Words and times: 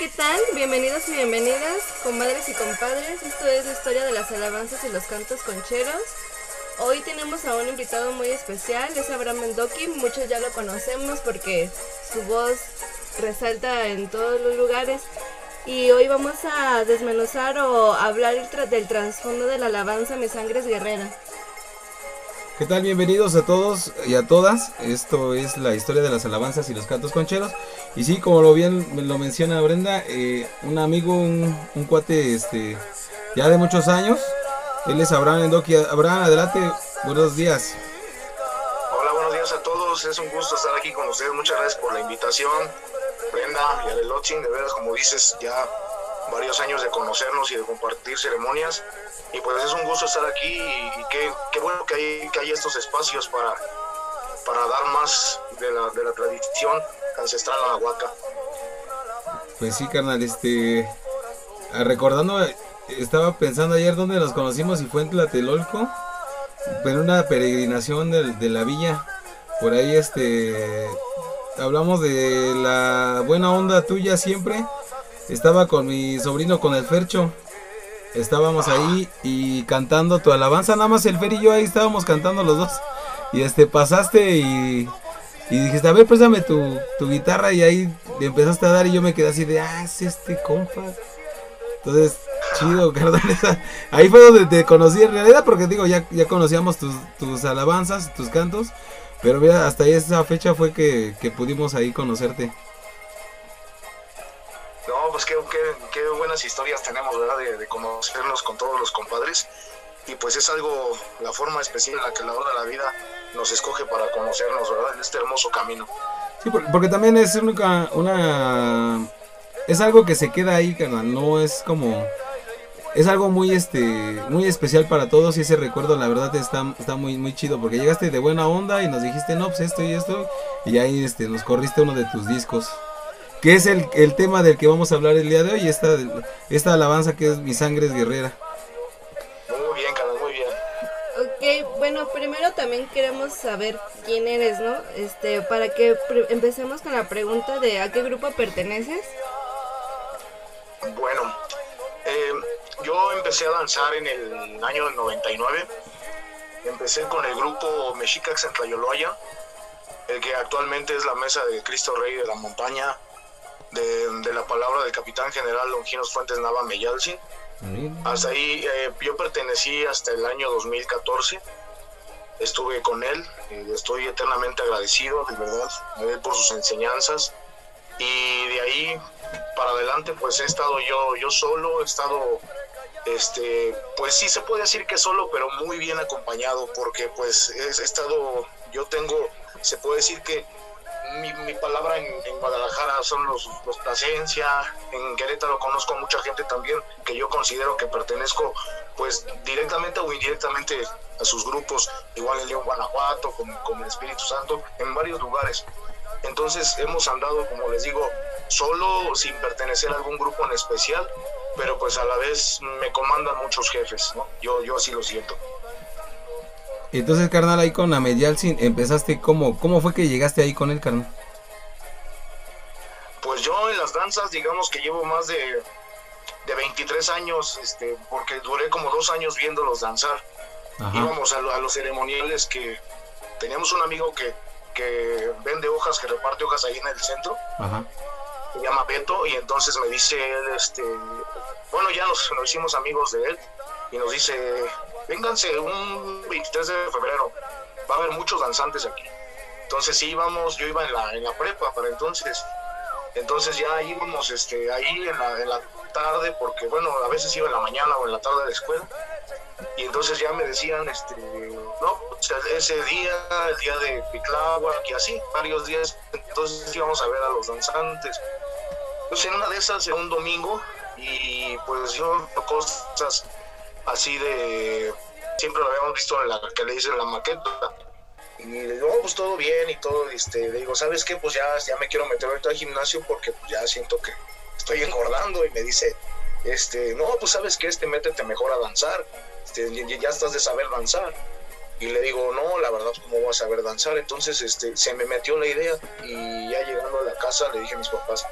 ¿qué 0.00 0.08
tal? 0.08 0.40
Bienvenidos 0.54 1.06
y 1.10 1.12
bienvenidas, 1.12 1.82
comadres 2.02 2.48
y 2.48 2.54
compadres. 2.54 3.22
Esto 3.22 3.46
es 3.46 3.66
la 3.66 3.72
historia 3.72 4.02
de 4.06 4.12
las 4.12 4.32
alabanzas 4.32 4.82
y 4.84 4.88
los 4.88 5.04
cantos 5.04 5.42
concheros. 5.42 6.00
Hoy 6.78 7.00
tenemos 7.00 7.44
a 7.44 7.54
un 7.56 7.68
invitado 7.68 8.10
muy 8.12 8.28
especial, 8.28 8.88
es 8.96 9.10
Abraham 9.10 9.40
Mendoki. 9.40 9.88
Muchos 9.88 10.26
ya 10.26 10.40
lo 10.40 10.48
conocemos 10.52 11.20
porque 11.20 11.68
su 12.14 12.22
voz 12.22 12.56
resalta 13.20 13.88
en 13.88 14.08
todos 14.08 14.40
los 14.40 14.56
lugares. 14.56 15.02
Y 15.66 15.90
hoy 15.90 16.08
vamos 16.08 16.36
a 16.50 16.82
desmenuzar 16.86 17.58
o 17.58 17.92
hablar 17.92 18.36
del 18.70 18.88
trasfondo 18.88 19.48
de 19.48 19.58
la 19.58 19.66
alabanza 19.66 20.16
Mi 20.16 20.28
Sangre 20.28 20.60
es 20.60 20.66
Guerrera. 20.66 21.10
¿Qué 22.58 22.64
tal? 22.64 22.82
Bienvenidos 22.82 23.34
a 23.36 23.44
todos 23.44 23.92
y 24.06 24.14
a 24.14 24.26
todas. 24.26 24.72
Esto 24.80 25.34
es 25.34 25.58
la 25.58 25.74
historia 25.74 26.00
de 26.00 26.08
las 26.08 26.24
alabanzas 26.24 26.70
y 26.70 26.74
los 26.74 26.86
cantos 26.86 27.12
concheros. 27.12 27.52
Y 27.96 28.04
sí, 28.04 28.20
como 28.20 28.40
lo 28.40 28.54
bien 28.54 28.86
lo 29.08 29.18
menciona 29.18 29.60
Brenda, 29.60 30.04
eh, 30.06 30.48
un 30.62 30.78
amigo, 30.78 31.12
un, 31.12 31.86
cuate 31.88 32.34
este, 32.34 32.78
ya 33.34 33.48
de 33.48 33.56
muchos 33.56 33.88
años. 33.88 34.20
Él 34.86 35.00
es 35.00 35.10
Abraham 35.10 35.44
Endoki. 35.44 35.74
Abraham, 35.74 36.24
adelante, 36.24 36.60
buenos 37.04 37.36
días. 37.36 37.74
Hola, 38.96 39.12
buenos 39.12 39.32
días 39.32 39.52
a 39.52 39.62
todos. 39.62 40.04
Es 40.04 40.18
un 40.20 40.28
gusto 40.30 40.54
estar 40.54 40.76
aquí 40.76 40.92
con 40.92 41.08
ustedes. 41.08 41.32
Muchas 41.32 41.58
gracias 41.58 41.80
por 41.80 41.92
la 41.92 42.00
invitación. 42.00 42.50
Brenda 43.32 43.84
y 43.86 43.90
Adelotzin, 43.90 44.40
de 44.40 44.48
veras, 44.48 44.72
como 44.72 44.94
dices, 44.94 45.36
ya 45.40 45.68
varios 46.30 46.60
años 46.60 46.82
de 46.82 46.90
conocernos 46.90 47.50
y 47.50 47.56
de 47.56 47.62
compartir 47.62 48.16
ceremonias 48.16 48.84
y 49.32 49.40
pues 49.40 49.64
es 49.64 49.72
un 49.72 49.84
gusto 49.84 50.06
estar 50.06 50.24
aquí 50.26 50.60
y, 50.60 51.04
qué, 51.10 51.60
bueno 51.60 51.84
que 51.86 51.94
hay, 51.94 52.28
que 52.30 52.40
hay 52.40 52.50
estos 52.50 52.76
espacios 52.76 53.28
para, 53.28 53.54
para 54.50 54.66
dar 54.66 54.92
más 54.92 55.40
de 55.60 55.70
la, 55.70 55.90
de 55.90 56.04
la 56.04 56.12
tradición 56.12 56.82
ancestral 57.20 57.56
a 57.64 57.68
la 57.68 57.76
huaca. 57.76 58.06
Pues 59.58 59.76
sí, 59.76 59.86
carnal, 59.86 60.22
este, 60.22 60.88
ah, 61.72 61.84
recordando, 61.84 62.44
estaba 62.88 63.38
pensando 63.38 63.76
ayer 63.76 63.94
dónde 63.94 64.18
nos 64.18 64.32
conocimos 64.32 64.80
y 64.80 64.86
fue 64.86 65.02
en 65.02 65.10
Tlatelolco, 65.10 65.88
en 66.84 66.98
una 66.98 67.28
peregrinación 67.28 68.10
de, 68.10 68.32
de 68.32 68.48
la 68.48 68.64
villa, 68.64 69.06
por 69.60 69.72
ahí 69.72 69.94
este, 69.94 70.88
hablamos 71.58 72.00
de 72.00 72.54
la 72.56 73.22
buena 73.24 73.52
onda 73.52 73.82
tuya 73.82 74.16
siempre, 74.16 74.64
estaba 75.28 75.68
con 75.68 75.86
mi 75.86 76.18
sobrino 76.18 76.58
con 76.58 76.74
el 76.74 76.84
Fercho, 76.84 77.30
estábamos 78.14 78.66
ahí 78.66 79.08
y 79.22 79.62
cantando 79.64 80.18
tu 80.18 80.32
alabanza, 80.32 80.74
nada 80.74 80.88
más 80.88 81.06
el 81.06 81.18
Fer 81.18 81.34
y 81.34 81.40
yo 81.40 81.52
ahí 81.52 81.62
estábamos 81.62 82.04
cantando 82.04 82.42
los 82.42 82.58
dos. 82.58 82.72
Y 83.32 83.42
este 83.42 83.66
pasaste 83.66 84.36
y, 84.36 84.88
dijiste, 85.50 85.88
a 85.88 85.92
ver, 85.92 86.06
préstame 86.06 86.40
tu, 86.40 86.78
tu 86.98 87.08
guitarra 87.08 87.52
y 87.52 87.62
ahí 87.62 87.94
le 88.18 88.26
empezaste 88.26 88.66
a 88.66 88.70
dar 88.70 88.86
y 88.86 88.92
yo 88.92 89.02
me 89.02 89.14
quedé 89.14 89.28
así 89.28 89.44
de, 89.44 89.60
ah, 89.60 89.84
es 89.84 90.02
este 90.02 90.40
compa. 90.42 90.82
Entonces, 91.84 92.18
chido, 92.58 92.92
carnal. 92.94 93.20
Ahí 93.90 94.08
fue 94.08 94.20
donde 94.20 94.46
te 94.46 94.64
conocí 94.64 95.02
en 95.02 95.12
realidad, 95.12 95.44
porque 95.44 95.66
digo, 95.66 95.86
ya, 95.86 96.06
ya 96.10 96.26
conocíamos 96.26 96.76
tus, 96.76 96.94
tus 97.18 97.44
alabanzas, 97.44 98.12
tus 98.14 98.28
cantos, 98.28 98.68
pero 99.22 99.40
mira, 99.40 99.66
hasta 99.66 99.86
esa 99.86 100.24
fecha 100.24 100.54
fue 100.54 100.72
que, 100.72 101.14
que 101.20 101.30
pudimos 101.30 101.74
ahí 101.74 101.92
conocerte. 101.92 102.52
No, 104.88 105.12
pues 105.12 105.24
qué, 105.24 105.34
qué, 105.92 106.08
buenas 106.16 106.44
historias 106.44 106.82
tenemos, 106.82 107.18
¿verdad? 107.18 107.58
De, 107.58 107.66
conocernos 107.66 108.42
con 108.42 108.56
todos 108.56 108.80
los 108.80 108.90
compadres. 108.90 109.46
Y 110.06 110.14
pues 110.14 110.36
es 110.36 110.48
algo, 110.48 110.92
la 111.20 111.32
forma 111.32 111.60
especial 111.60 111.98
en 111.98 112.04
la 112.04 112.12
que 112.12 112.24
la 112.24 112.32
hora 112.32 112.48
de 112.50 112.54
la 112.56 112.64
vida 112.64 112.94
nos 113.34 113.52
escoge 113.52 113.84
para 113.84 114.10
conocernos, 114.10 114.70
¿verdad? 114.70 114.94
En 114.94 115.00
este 115.00 115.18
hermoso 115.18 115.50
camino. 115.50 115.86
Sí, 116.42 116.50
porque, 116.50 116.88
también 116.88 117.16
es 117.16 117.34
una, 117.36 117.88
una... 117.92 119.06
Es 119.68 119.80
algo 119.80 120.04
que 120.04 120.14
se 120.14 120.32
queda 120.32 120.56
ahí, 120.56 120.74
carnal. 120.74 121.12
No 121.12 121.40
es 121.40 121.62
como 121.66 122.06
es 122.92 123.06
algo 123.06 123.30
muy 123.30 123.52
este 123.52 123.80
muy 124.30 124.46
especial 124.46 124.88
para 124.88 125.08
todos 125.08 125.36
y 125.36 125.42
ese 125.42 125.54
recuerdo 125.54 125.96
la 125.96 126.08
verdad 126.08 126.34
está, 126.34 126.74
está 126.76 126.96
muy 126.96 127.16
muy 127.18 127.32
chido 127.32 127.60
porque 127.60 127.78
llegaste 127.78 128.10
de 128.10 128.18
buena 128.18 128.48
onda 128.48 128.82
y 128.82 128.88
nos 128.88 129.00
dijiste 129.00 129.36
no 129.36 129.46
pues 129.46 129.60
esto 129.60 129.84
y 129.84 129.92
esto 129.92 130.28
y 130.66 130.76
ahí 130.78 131.04
este 131.04 131.28
nos 131.28 131.44
corriste 131.44 131.82
uno 131.82 131.94
de 131.94 132.04
tus 132.06 132.26
discos 132.26 132.68
que 133.40 133.54
es 133.54 133.66
el, 133.66 133.86
el, 133.94 134.14
tema 134.14 134.42
del 134.42 134.58
que 134.58 134.66
vamos 134.66 134.92
a 134.92 134.96
hablar 134.96 135.16
el 135.16 135.28
día 135.28 135.42
de 135.42 135.52
hoy, 135.52 135.66
esta, 135.66 135.96
esta 136.50 136.74
alabanza 136.74 137.16
que 137.16 137.32
es 137.32 137.38
Mi 137.38 137.54
sangre 137.54 137.86
es 137.86 137.94
guerrera. 137.94 138.32
Ok, 141.40 141.78
bueno, 141.78 142.06
primero 142.10 142.52
también 142.52 142.86
queremos 142.90 143.32
saber 143.32 143.80
quién 144.04 144.28
eres, 144.28 144.60
¿no? 144.60 144.76
Este, 144.94 145.40
para 145.40 145.70
que 145.70 145.96
empecemos 146.28 146.82
con 146.82 146.92
la 146.92 147.08
pregunta 147.08 147.58
de 147.60 147.80
¿a 147.80 147.90
qué 147.90 148.02
grupo 148.02 148.30
perteneces? 148.32 149.06
Bueno, 150.94 151.34
eh, 152.04 152.32
yo 152.82 153.12
empecé 153.12 153.46
a 153.46 153.52
danzar 153.52 153.94
en 153.94 154.06
el 154.06 154.62
año 154.62 154.90
99. 154.90 155.66
Empecé 156.66 157.04
con 157.04 157.24
el 157.24 157.34
grupo 157.34 157.94
Mexicax 157.94 158.44
en 158.44 158.52
Tlayoloya, 158.52 159.16
el 160.08 160.20
que 160.20 160.34
actualmente 160.34 160.94
es 160.94 161.06
la 161.06 161.14
mesa 161.14 161.42
de 161.46 161.62
Cristo 161.62 161.96
Rey 161.96 162.16
de 162.16 162.26
la 162.26 162.34
Montaña, 162.34 162.98
de, 163.70 164.34
la 164.34 164.44
palabra 164.44 164.82
del 164.82 164.92
capitán 164.92 165.32
general 165.32 165.70
Longinos 165.70 166.12
Fuentes 166.12 166.38
Nava 166.38 166.64
Meyalcin. 166.64 167.18
Hasta 168.04 168.28
ahí 168.28 168.64
eh, 168.64 168.92
yo 169.00 169.16
pertenecí 169.16 169.84
hasta 169.84 170.12
el 170.12 170.24
año 170.24 170.50
2014. 170.50 171.40
Estuve 172.38 172.80
con 172.80 173.02
él, 173.02 173.26
estoy 173.74 174.06
eternamente 174.06 174.62
agradecido, 174.62 175.26
de 175.28 175.36
verdad, 175.36 175.68
por 176.22 176.34
sus 176.34 176.52
enseñanzas. 176.52 177.34
Y 177.98 178.48
de 178.48 178.60
ahí 178.62 179.00
para 179.56 179.72
adelante, 179.72 180.14
pues 180.18 180.40
he 180.40 180.44
estado 180.44 180.80
yo, 180.80 181.16
yo 181.16 181.30
solo, 181.30 181.82
he 181.82 181.84
estado, 181.84 182.40
este, 183.04 183.76
pues 183.96 184.14
sí 184.14 184.30
se 184.30 184.40
puede 184.40 184.62
decir 184.62 184.86
que 184.86 184.96
solo, 184.96 185.28
pero 185.30 185.50
muy 185.50 185.76
bien 185.76 185.98
acompañado, 185.98 186.66
porque 186.74 187.08
pues 187.08 187.50
he 187.50 187.68
estado, 187.68 188.46
yo 188.72 188.86
tengo, 188.86 189.28
se 189.60 189.76
puede 189.76 189.96
decir 189.96 190.22
que 190.22 190.46
mi, 191.18 191.54
palabra 191.54 191.98
en, 191.98 192.40
Guadalajara 192.40 193.02
son 193.02 193.26
los, 193.26 193.48
los 193.66 193.76
Plasencia, 193.78 194.46
en 194.92 195.16
Querétaro 195.16 195.58
conozco 195.58 195.94
mucha 195.96 196.22
gente 196.22 196.44
también 196.44 196.78
que 197.04 197.16
yo 197.16 197.28
considero 197.28 197.76
que 197.76 197.86
pertenezco 197.86 198.54
pues 198.96 199.26
directamente 199.44 200.00
o 200.00 200.12
indirectamente 200.12 200.82
a 201.20 201.24
sus 201.24 201.44
grupos, 201.44 201.90
igual 202.14 202.40
en 202.40 202.48
León, 202.48 202.64
Guanajuato, 202.64 203.30
con, 203.32 203.52
con 203.64 203.80
el 203.80 203.86
Espíritu 203.86 204.22
Santo, 204.24 204.62
en 204.78 204.94
varios 204.94 205.20
lugares. 205.20 205.64
Entonces 206.22 206.76
hemos 206.78 207.08
andado, 207.08 207.46
como 207.48 207.68
les 207.68 207.82
digo, 207.82 208.06
solo 208.48 209.14
sin 209.14 209.34
pertenecer 209.40 209.90
a 209.90 209.96
algún 209.96 210.18
grupo 210.18 210.44
en 210.44 210.52
especial, 210.52 211.08
pero 211.56 211.78
pues 211.78 211.96
a 211.98 212.04
la 212.04 212.16
vez 212.16 212.60
me 212.60 212.92
comandan 212.92 213.36
muchos 213.38 213.70
jefes, 213.70 214.12
¿no? 214.14 214.26
Yo, 214.42 214.62
yo 214.62 214.76
así 214.76 214.92
lo 214.92 215.02
siento. 215.02 215.36
Entonces, 216.92 217.28
carnal, 217.28 217.60
ahí 217.60 217.72
con 217.72 217.94
Ahmed 217.94 218.16
Yalcin, 218.16 218.56
empezaste, 218.60 219.20
¿cómo, 219.20 219.58
¿cómo 219.58 219.80
fue 219.80 219.94
que 219.94 220.08
llegaste 220.08 220.42
ahí 220.42 220.52
con 220.52 220.70
él, 220.70 220.80
carnal? 220.80 221.08
Pues 223.22 223.42
yo 223.42 223.70
en 223.70 223.78
las 223.78 223.92
danzas, 223.92 224.30
digamos 224.30 224.68
que 224.70 224.80
llevo 224.80 225.04
más 225.04 225.28
de, 225.28 225.62
de 226.46 226.54
23 226.54 227.08
años, 227.10 227.60
este, 227.62 227.96
porque 228.08 228.40
duré 228.40 228.68
como 228.70 228.90
dos 228.90 229.10
años 229.10 229.36
viéndolos 229.36 229.80
danzar. 229.80 230.20
Íbamos 230.94 231.32
a, 231.34 231.40
los 231.40 231.74
ceremoniales 231.74 232.46
que 232.46 232.80
teníamos 233.38 233.70
un 233.72 233.82
amigo 233.82 234.14
que, 234.14 234.34
que 234.74 235.30
vende 235.44 235.68
hojas, 235.68 235.98
que 235.98 236.06
reparte 236.06 236.42
hojas 236.42 236.64
ahí 236.64 236.78
en 236.78 236.86
el 236.86 236.98
centro. 236.98 237.36
Se 238.54 238.60
llama 238.60 238.84
Beto, 238.84 239.26
y 239.26 239.34
entonces 239.36 239.76
me 239.76 239.88
dice 239.88 240.16
él, 240.16 240.54
este, 240.56 240.82
bueno, 241.70 241.90
ya 241.90 242.06
nos, 242.06 242.32
nos 242.34 242.44
hicimos 242.48 242.74
amigos 242.74 243.12
de 243.12 243.24
él, 243.24 243.38
y 243.92 243.98
nos 243.98 244.10
dice, 244.10 244.64
vénganse 245.08 245.58
un 245.58 246.28
23 246.28 246.66
de 246.66 246.74
febrero, 246.90 247.32
va 247.90 247.94
a 247.94 247.98
haber 247.98 248.12
muchos 248.12 248.40
danzantes 248.40 248.86
aquí. 248.86 249.04
Entonces 249.62 249.96
sí 249.96 250.10
íbamos, 250.10 250.56
yo 250.56 250.66
iba 250.66 250.84
en 250.84 250.92
la, 250.92 251.12
en 251.12 251.24
la 251.24 251.32
prepa 251.32 251.72
para 251.72 251.88
entonces, 251.88 252.44
entonces 253.14 253.56
ya 253.56 253.82
íbamos 253.82 254.30
este, 254.30 254.72
ahí 254.72 255.08
en 255.08 255.18
la, 255.18 255.40
en 255.40 255.48
la 255.48 255.60
tarde, 255.92 256.34
porque 256.38 256.66
bueno, 256.68 256.90
a 257.04 257.08
veces 257.08 257.34
iba 257.36 257.46
en 257.46 257.52
la 257.52 257.60
mañana 257.60 257.96
o 257.96 258.06
en 258.06 258.12
la 258.12 258.20
tarde 258.20 258.38
de 258.40 258.44
la 258.46 258.50
escuela, 258.52 258.88
y 259.76 259.84
entonces 259.84 260.18
ya 260.18 260.32
me 260.32 260.44
decían, 260.44 260.88
este, 260.88 261.16
no, 261.16 262.00
ese 262.54 262.82
día, 262.84 263.48
el 263.48 263.56
día 263.56 263.76
de 263.78 264.02
Picláhuac 264.12 264.88
y 264.88 264.94
así, 264.94 265.20
varios 265.32 265.66
días, 265.66 265.96
entonces 266.12 266.74
íbamos 266.74 267.00
a 267.02 267.06
ver 267.08 267.22
a 267.22 267.28
los 267.30 267.46
danzantes. 267.46 268.20
Entonces 269.04 269.26
en 269.26 269.34
una 269.34 269.48
de 269.48 269.56
esas, 269.56 269.86
en 269.86 269.94
un 269.94 270.08
domingo, 270.08 270.60
y 270.96 271.56
pues 271.66 271.92
yo 271.92 272.28
cosas 272.46 273.24
así 273.86 274.18
de 274.18 274.92
siempre 275.38 275.62
lo 275.62 275.68
habíamos 275.68 275.94
visto 275.94 276.20
en 276.22 276.28
la 276.28 276.40
que 276.54 276.64
le 276.64 276.74
dicen 276.74 276.96
la 276.98 277.04
maqueta 277.04 277.74
y 278.38 278.44
le 278.44 278.74
digo, 278.74 278.88
oh, 278.90 279.00
pues 279.02 279.14
todo 279.14 279.36
bien 279.36 279.68
y 279.68 279.76
todo, 279.76 280.08
este, 280.10 280.48
le 280.48 280.58
digo, 280.60 280.74
¿sabes 280.74 281.04
qué? 281.04 281.16
Pues 281.16 281.34
ya, 281.34 281.58
ya 281.58 281.76
me 281.76 281.88
quiero 281.88 282.06
meter 282.06 282.28
ahorita 282.28 282.50
al 282.50 282.56
gimnasio 282.56 283.02
porque 283.06 283.32
pues, 283.32 283.50
ya 283.50 283.66
siento 283.66 283.98
que 283.98 284.12
estoy 284.56 284.82
engordando 284.82 285.44
y 285.44 285.50
me 285.50 285.62
dice, 285.62 285.94
este, 286.44 286.94
no, 286.94 287.16
pues 287.18 287.32
sabes 287.32 287.56
que 287.56 287.66
este, 287.66 287.86
métete 287.86 288.22
mejor 288.24 288.52
a 288.52 288.58
danzar, 288.58 289.04
este, 289.44 289.70
ya 289.98 290.08
estás 290.08 290.32
de 290.32 290.40
saber 290.40 290.68
danzar. 290.70 291.14
Y 291.80 291.86
le 291.86 292.00
digo, 292.02 292.32
no, 292.34 292.58
la 292.60 292.70
verdad, 292.70 292.92
¿cómo 293.04 293.20
voy 293.20 293.30
a 293.30 293.32
saber 293.32 293.62
danzar? 293.62 293.96
Entonces, 293.96 294.42
este, 294.42 294.76
se 294.76 294.92
me 294.94 295.06
metió 295.06 295.38
la 295.38 295.46
idea 295.46 295.74
y 296.04 296.50
ya 296.50 296.62
llegando 296.66 297.00
a 297.00 297.04
la 297.04 297.14
casa 297.14 297.50
le 297.52 297.60
dije 297.60 297.74
a 297.74 297.78
mis 297.78 297.88
papás, 297.88 298.26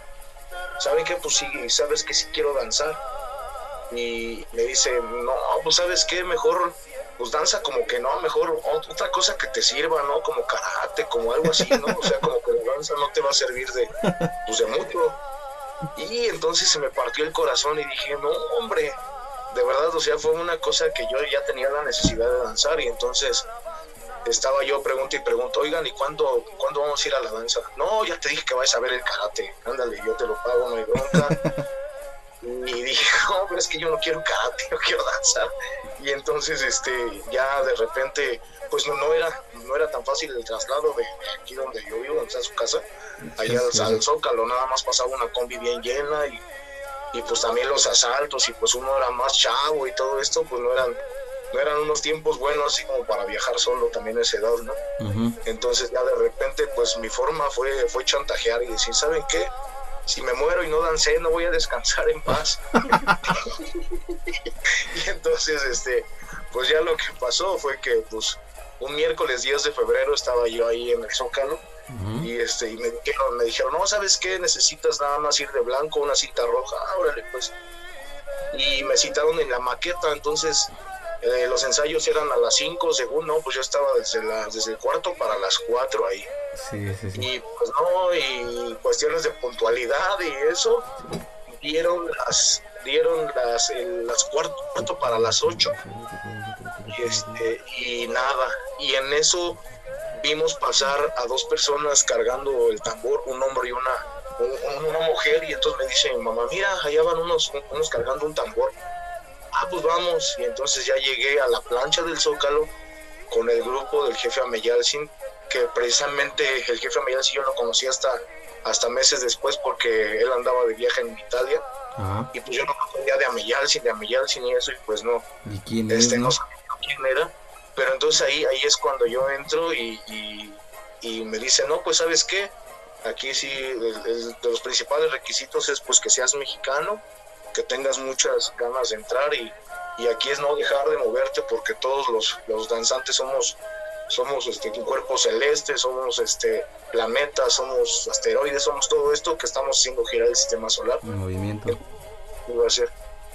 ¿saben 0.80 1.04
qué? 1.04 1.16
Pues 1.16 1.36
sí, 1.36 1.46
sabes 1.70 2.04
que 2.04 2.12
sí 2.12 2.26
quiero 2.34 2.52
danzar. 2.52 3.17
Y 3.92 4.46
me 4.52 4.62
dice, 4.62 5.00
no, 5.00 5.32
pues 5.62 5.76
sabes 5.76 6.04
qué, 6.04 6.22
mejor 6.24 6.72
pues 7.18 7.32
danza 7.32 7.60
como 7.62 7.84
que 7.86 7.98
no, 7.98 8.20
mejor 8.20 8.60
otra 8.64 9.10
cosa 9.10 9.36
que 9.36 9.48
te 9.48 9.60
sirva, 9.60 10.02
¿no? 10.04 10.22
Como 10.22 10.46
karate, 10.46 11.04
como 11.06 11.32
algo 11.32 11.50
así, 11.50 11.68
¿no? 11.68 11.86
O 11.98 12.02
sea, 12.02 12.20
como 12.20 12.40
que 12.40 12.52
la 12.52 12.72
danza 12.74 12.94
no 12.96 13.10
te 13.10 13.20
va 13.20 13.30
a 13.30 13.34
servir 13.34 13.68
de, 13.72 13.88
pues 14.46 14.58
de 14.58 14.66
mucho. 14.66 15.12
Y 15.96 16.26
entonces 16.26 16.68
se 16.68 16.78
me 16.78 16.90
partió 16.90 17.24
el 17.24 17.32
corazón 17.32 17.78
y 17.78 17.84
dije, 17.84 18.16
no, 18.16 18.30
hombre, 18.58 18.92
de 19.54 19.64
verdad, 19.64 19.94
o 19.94 20.00
sea, 20.00 20.16
fue 20.18 20.32
una 20.32 20.58
cosa 20.58 20.92
que 20.92 21.02
yo 21.10 21.18
ya 21.30 21.44
tenía 21.44 21.68
la 21.70 21.82
necesidad 21.82 22.30
de 22.30 22.38
danzar 22.38 22.80
y 22.80 22.86
entonces 22.86 23.44
estaba 24.26 24.62
yo 24.62 24.82
pregunto 24.82 25.16
y 25.16 25.20
pregunto, 25.20 25.60
oigan, 25.60 25.86
¿y 25.86 25.90
cuándo, 25.92 26.44
cuándo 26.56 26.80
vamos 26.80 27.04
a 27.04 27.08
ir 27.08 27.14
a 27.14 27.20
la 27.20 27.32
danza? 27.32 27.60
No, 27.76 28.04
ya 28.04 28.18
te 28.20 28.28
dije 28.28 28.44
que 28.44 28.54
vais 28.54 28.72
a 28.74 28.80
ver 28.80 28.92
el 28.92 29.02
karate, 29.02 29.54
ándale, 29.64 30.00
yo 30.04 30.14
te 30.14 30.26
lo 30.26 30.34
pago, 30.42 30.68
no 30.68 30.76
hay 30.76 30.84
bronca. 30.84 31.28
Y 32.42 32.82
dije, 32.82 33.04
no, 33.30 33.46
pero 33.48 33.58
es 33.58 33.68
que 33.68 33.78
yo 33.78 33.90
no 33.90 33.98
quiero 33.98 34.22
karate, 34.22 34.64
yo 34.70 34.78
quiero 34.78 35.04
danzar. 35.04 35.48
Y 36.00 36.10
entonces, 36.10 36.62
este, 36.62 36.92
ya 37.32 37.62
de 37.62 37.74
repente, 37.74 38.40
pues 38.70 38.86
no, 38.86 38.94
no 38.96 39.12
era 39.12 39.42
no 39.68 39.76
era 39.76 39.90
tan 39.90 40.04
fácil 40.04 40.34
el 40.34 40.44
traslado 40.44 40.92
de 40.94 41.04
aquí 41.40 41.54
donde 41.54 41.82
yo 41.84 42.00
vivo, 42.00 42.14
donde 42.16 42.28
está 42.28 42.42
su 42.42 42.54
casa, 42.54 42.80
allá 43.36 43.60
al, 43.84 44.02
Zócalo, 44.02 44.46
nada 44.46 44.66
más 44.66 44.82
pasaba 44.82 45.10
una 45.10 45.30
combi 45.32 45.58
bien 45.58 45.82
llena 45.82 46.26
y, 46.26 46.40
y 47.14 47.22
pues 47.22 47.40
también 47.40 47.68
los 47.68 47.86
asaltos 47.86 48.48
y 48.48 48.52
pues 48.54 48.74
uno 48.74 48.96
era 48.96 49.10
más 49.10 49.36
chavo 49.36 49.86
y 49.86 49.94
todo 49.94 50.20
esto, 50.20 50.42
pues 50.44 50.60
no 50.60 50.72
eran 50.72 50.96
no 51.52 51.60
eran 51.60 51.78
unos 51.78 52.02
tiempos 52.02 52.38
buenos 52.38 52.74
así 52.74 52.84
como 52.84 53.04
para 53.04 53.24
viajar 53.24 53.58
solo 53.58 53.86
también 53.86 54.18
a 54.18 54.20
esa 54.20 54.36
edad, 54.36 54.54
¿no? 54.62 54.74
Entonces 55.46 55.90
ya 55.90 56.02
de 56.04 56.14
repente 56.16 56.66
pues 56.76 56.96
mi 56.98 57.08
forma 57.08 57.48
fue, 57.50 57.88
fue 57.88 58.04
chantajear 58.04 58.62
y 58.62 58.66
decir, 58.66 58.94
¿saben 58.94 59.24
qué? 59.30 59.48
Si 60.08 60.22
me 60.22 60.32
muero 60.32 60.64
y 60.64 60.68
no 60.68 60.80
dancé, 60.80 61.20
no 61.20 61.30
voy 61.30 61.44
a 61.44 61.50
descansar 61.50 62.08
en 62.08 62.22
paz. 62.22 62.58
y 64.26 65.10
entonces, 65.10 65.62
este, 65.64 66.04
pues 66.52 66.68
ya 66.68 66.80
lo 66.80 66.96
que 66.96 67.04
pasó 67.20 67.58
fue 67.58 67.78
que 67.80 68.02
pues 68.10 68.38
un 68.80 68.94
miércoles 68.94 69.42
10 69.42 69.64
de 69.64 69.72
febrero 69.72 70.14
estaba 70.14 70.48
yo 70.48 70.66
ahí 70.66 70.92
en 70.92 71.04
el 71.04 71.10
Zócalo 71.14 71.58
y 72.22 72.38
este 72.38 72.70
y 72.70 72.76
me 72.76 72.90
dijeron, 72.90 73.36
me 73.38 73.44
dijeron, 73.44 73.72
no, 73.72 73.86
¿sabes 73.86 74.18
qué? 74.18 74.38
Necesitas 74.38 75.00
nada 75.00 75.18
más 75.18 75.40
ir 75.40 75.50
de 75.52 75.60
blanco, 75.60 76.00
una 76.00 76.14
cinta 76.14 76.44
roja, 76.44 76.76
ah, 76.86 76.98
órale, 76.98 77.24
pues. 77.32 77.52
Y 78.54 78.82
me 78.84 78.96
citaron 78.96 79.38
en 79.40 79.50
la 79.50 79.58
maqueta, 79.58 80.12
entonces 80.12 80.68
eh, 81.20 81.46
los 81.48 81.64
ensayos 81.64 82.06
eran 82.06 82.30
a 82.30 82.36
las 82.36 82.54
5, 82.56 82.92
según, 82.94 83.26
no, 83.26 83.40
pues 83.40 83.56
yo 83.56 83.60
estaba 83.60 83.86
desde, 83.98 84.22
la, 84.22 84.46
desde 84.46 84.72
el 84.72 84.78
cuarto 84.78 85.14
para 85.18 85.36
las 85.38 85.58
4 85.58 86.06
ahí. 86.06 86.24
Sí, 86.70 86.94
sí, 86.94 87.10
sí. 87.10 87.20
Y 87.20 87.40
pues 87.40 87.70
no, 87.70 88.14
y 88.14 88.74
cuestiones 88.82 89.24
de 89.24 89.30
puntualidad 89.30 90.20
y 90.20 90.52
eso, 90.52 90.82
dieron 91.60 92.08
las 92.08 92.62
dieron 92.84 93.30
las, 93.34 93.70
el, 93.70 94.06
las 94.06 94.24
cuarto, 94.24 94.98
para 94.98 95.18
las 95.18 95.42
8 95.42 95.72
y, 96.86 97.02
este, 97.02 97.60
y 97.78 98.06
nada, 98.06 98.48
y 98.78 98.94
en 98.94 99.12
eso 99.12 99.58
vimos 100.22 100.54
pasar 100.54 101.14
a 101.16 101.26
dos 101.26 101.44
personas 101.44 102.04
cargando 102.04 102.70
el 102.70 102.80
tambor, 102.80 103.22
un 103.26 103.42
hombre 103.42 103.68
y 103.68 103.72
una, 103.72 104.86
una 104.88 105.00
mujer, 105.00 105.44
y 105.44 105.52
entonces 105.52 105.78
me 105.78 105.86
dice 105.86 106.12
mi 106.14 106.22
mamá, 106.22 106.42
mira, 106.50 106.68
allá 106.84 107.02
van 107.02 107.18
unos, 107.18 107.52
unos 107.70 107.90
cargando 107.90 108.24
un 108.24 108.34
tambor 108.34 108.70
ah, 109.52 109.66
pues 109.70 109.82
vamos. 109.82 110.36
Y 110.38 110.44
entonces 110.44 110.86
ya 110.86 110.94
llegué 110.96 111.40
a 111.40 111.48
la 111.48 111.60
plancha 111.60 112.02
del 112.02 112.18
Zócalo 112.18 112.68
con 113.30 113.48
el 113.50 113.62
grupo 113.62 114.06
del 114.06 114.16
jefe 114.16 114.40
Ameyalcin, 114.40 115.08
que 115.50 115.60
precisamente 115.74 116.44
el 116.56 116.78
jefe 116.78 116.98
Ameyalcin 117.00 117.36
yo 117.36 117.42
lo 117.42 117.54
conocí 117.54 117.86
hasta, 117.86 118.10
hasta 118.64 118.88
meses 118.88 119.20
después 119.20 119.56
porque 119.58 120.20
él 120.20 120.32
andaba 120.32 120.64
de 120.66 120.74
viaje 120.74 121.00
en 121.00 121.18
Italia. 121.18 121.62
Y 122.32 122.40
pues 122.40 122.56
yo 122.56 122.64
no 122.64 122.74
conocía 122.76 123.16
de 123.16 123.24
Ameyalcin, 123.24 123.82
de 123.82 123.90
Ameyalcin 123.90 124.44
y 124.46 124.54
eso, 124.54 124.70
y 124.70 124.76
pues 124.86 125.02
no. 125.02 125.22
¿Y 125.50 125.58
quién 125.60 125.90
este, 125.90 126.16
no? 126.16 126.30
sabía 126.30 126.58
quién 126.80 127.04
era. 127.06 127.30
Pero 127.74 127.92
entonces 127.92 128.22
ahí, 128.22 128.44
ahí 128.44 128.60
es 128.64 128.76
cuando 128.76 129.06
yo 129.06 129.28
entro 129.30 129.72
y, 129.72 130.00
y, 131.02 131.24
me 131.24 131.38
dice, 131.38 131.66
no, 131.68 131.80
pues 131.82 131.98
sabes 131.98 132.24
qué, 132.24 132.50
aquí 133.04 133.32
sí, 133.34 133.48
de 133.48 134.34
los 134.42 134.60
principales 134.60 135.12
requisitos 135.12 135.68
es 135.68 135.80
pues 135.80 136.00
que 136.00 136.10
seas 136.10 136.34
mexicano, 136.34 137.00
que 137.58 137.64
tengas 137.64 137.98
muchas 137.98 138.52
ganas 138.56 138.90
de 138.90 138.96
entrar 138.96 139.34
y, 139.34 139.52
aquí 140.08 140.30
es 140.30 140.38
no 140.38 140.54
dejar 140.54 140.88
de 140.90 140.96
moverte 140.98 141.42
porque 141.50 141.74
todos 141.74 142.08
los, 142.08 142.38
los 142.46 142.68
danzantes 142.68 143.16
somos 143.16 143.56
somos 144.06 144.46
este 144.46 144.70
un 144.70 144.84
cuerpo 144.84 145.18
celeste, 145.18 145.76
somos 145.76 146.20
este 146.20 146.64
planetas, 146.92 147.54
somos 147.54 148.08
asteroides, 148.08 148.62
somos 148.62 148.88
todo 148.88 149.12
esto 149.12 149.36
que 149.36 149.46
estamos 149.46 149.76
haciendo 149.76 150.04
girar 150.04 150.28
el 150.28 150.36
sistema 150.36 150.70
solar. 150.70 151.00
En 151.02 151.18
movimiento. 151.18 151.76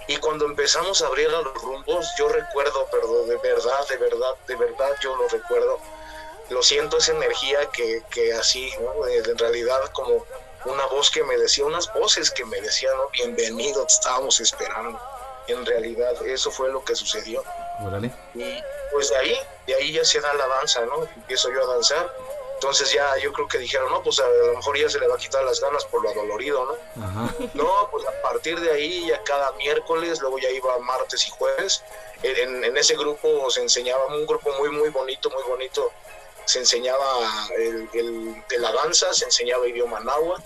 Y 0.07 0.15
cuando 0.17 0.45
empezamos 0.45 1.01
a 1.01 1.07
abrir 1.07 1.27
a 1.27 1.41
los 1.41 1.53
rumbos, 1.61 2.07
yo 2.17 2.29
recuerdo, 2.29 2.87
perdón, 2.89 3.27
de 3.27 3.37
verdad, 3.37 3.87
de 3.89 3.97
verdad, 3.97 4.35
de 4.47 4.55
verdad, 4.55 4.95
yo 5.01 5.15
lo 5.17 5.27
recuerdo. 5.27 5.79
Lo 6.49 6.63
siento, 6.63 6.97
esa 6.97 7.11
energía 7.11 7.69
que, 7.71 8.01
que 8.09 8.33
así, 8.33 8.71
¿no? 8.79 9.05
en 9.05 9.37
realidad 9.37 9.91
como 9.91 10.25
una 10.65 10.85
voz 10.87 11.09
que 11.09 11.23
me 11.23 11.37
decía, 11.37 11.65
unas 11.65 11.91
voces 11.93 12.31
que 12.31 12.45
me 12.45 12.59
decían, 12.61 12.93
bienvenido, 13.11 13.85
te 13.85 13.93
estábamos 13.93 14.39
esperando. 14.39 14.99
En 15.47 15.65
realidad, 15.65 16.25
eso 16.25 16.51
fue 16.51 16.69
lo 16.69 16.83
que 16.85 16.95
sucedió. 16.95 17.43
Y 18.33 18.63
pues 18.91 19.09
de 19.09 19.17
ahí, 19.17 19.37
de 19.67 19.75
ahí 19.75 19.91
ya 19.91 20.05
se 20.05 20.21
da 20.21 20.33
la 20.35 20.47
danza, 20.47 20.85
¿no? 20.85 21.03
Empiezo 21.03 21.51
yo 21.51 21.63
a 21.63 21.73
danzar. 21.73 22.13
Entonces 22.55 22.93
ya 22.93 23.17
yo 23.17 23.33
creo 23.33 23.47
que 23.49 23.57
dijeron, 23.57 23.91
no, 23.91 24.01
pues 24.01 24.21
a 24.21 24.27
lo 24.27 24.53
mejor 24.53 24.77
ya 24.77 24.87
se 24.87 24.97
le 24.99 25.07
va 25.07 25.15
a 25.15 25.17
quitar 25.17 25.43
las 25.43 25.59
ganas 25.59 25.83
por 25.85 26.01
lo 26.01 26.09
adolorido, 26.09 26.65
¿no? 26.95 27.33
No, 27.53 27.89
pues 27.91 28.05
a 28.07 28.21
partir 28.21 28.57
de 28.57 28.71
ahí 28.71 29.07
ya 29.07 29.21
cada 29.23 29.51
miércoles, 29.53 30.21
luego 30.21 30.39
ya 30.39 30.49
iba 30.49 30.79
martes 30.79 31.27
y 31.27 31.31
jueves. 31.31 31.83
En, 32.21 32.63
en 32.63 32.77
ese 32.77 32.95
grupo 32.95 33.51
se 33.51 33.61
enseñaba 33.61 34.05
un 34.05 34.25
grupo 34.25 34.49
muy, 34.53 34.69
muy 34.69 34.87
bonito, 34.89 35.29
muy 35.29 35.43
bonito 35.43 35.91
se 36.45 36.59
enseñaba 36.59 37.05
el, 37.57 37.89
de 38.49 38.59
la 38.59 38.71
danza, 38.71 39.13
se 39.13 39.25
enseñaba 39.25 39.67
idioma 39.67 39.99
náhuatl 39.99 40.43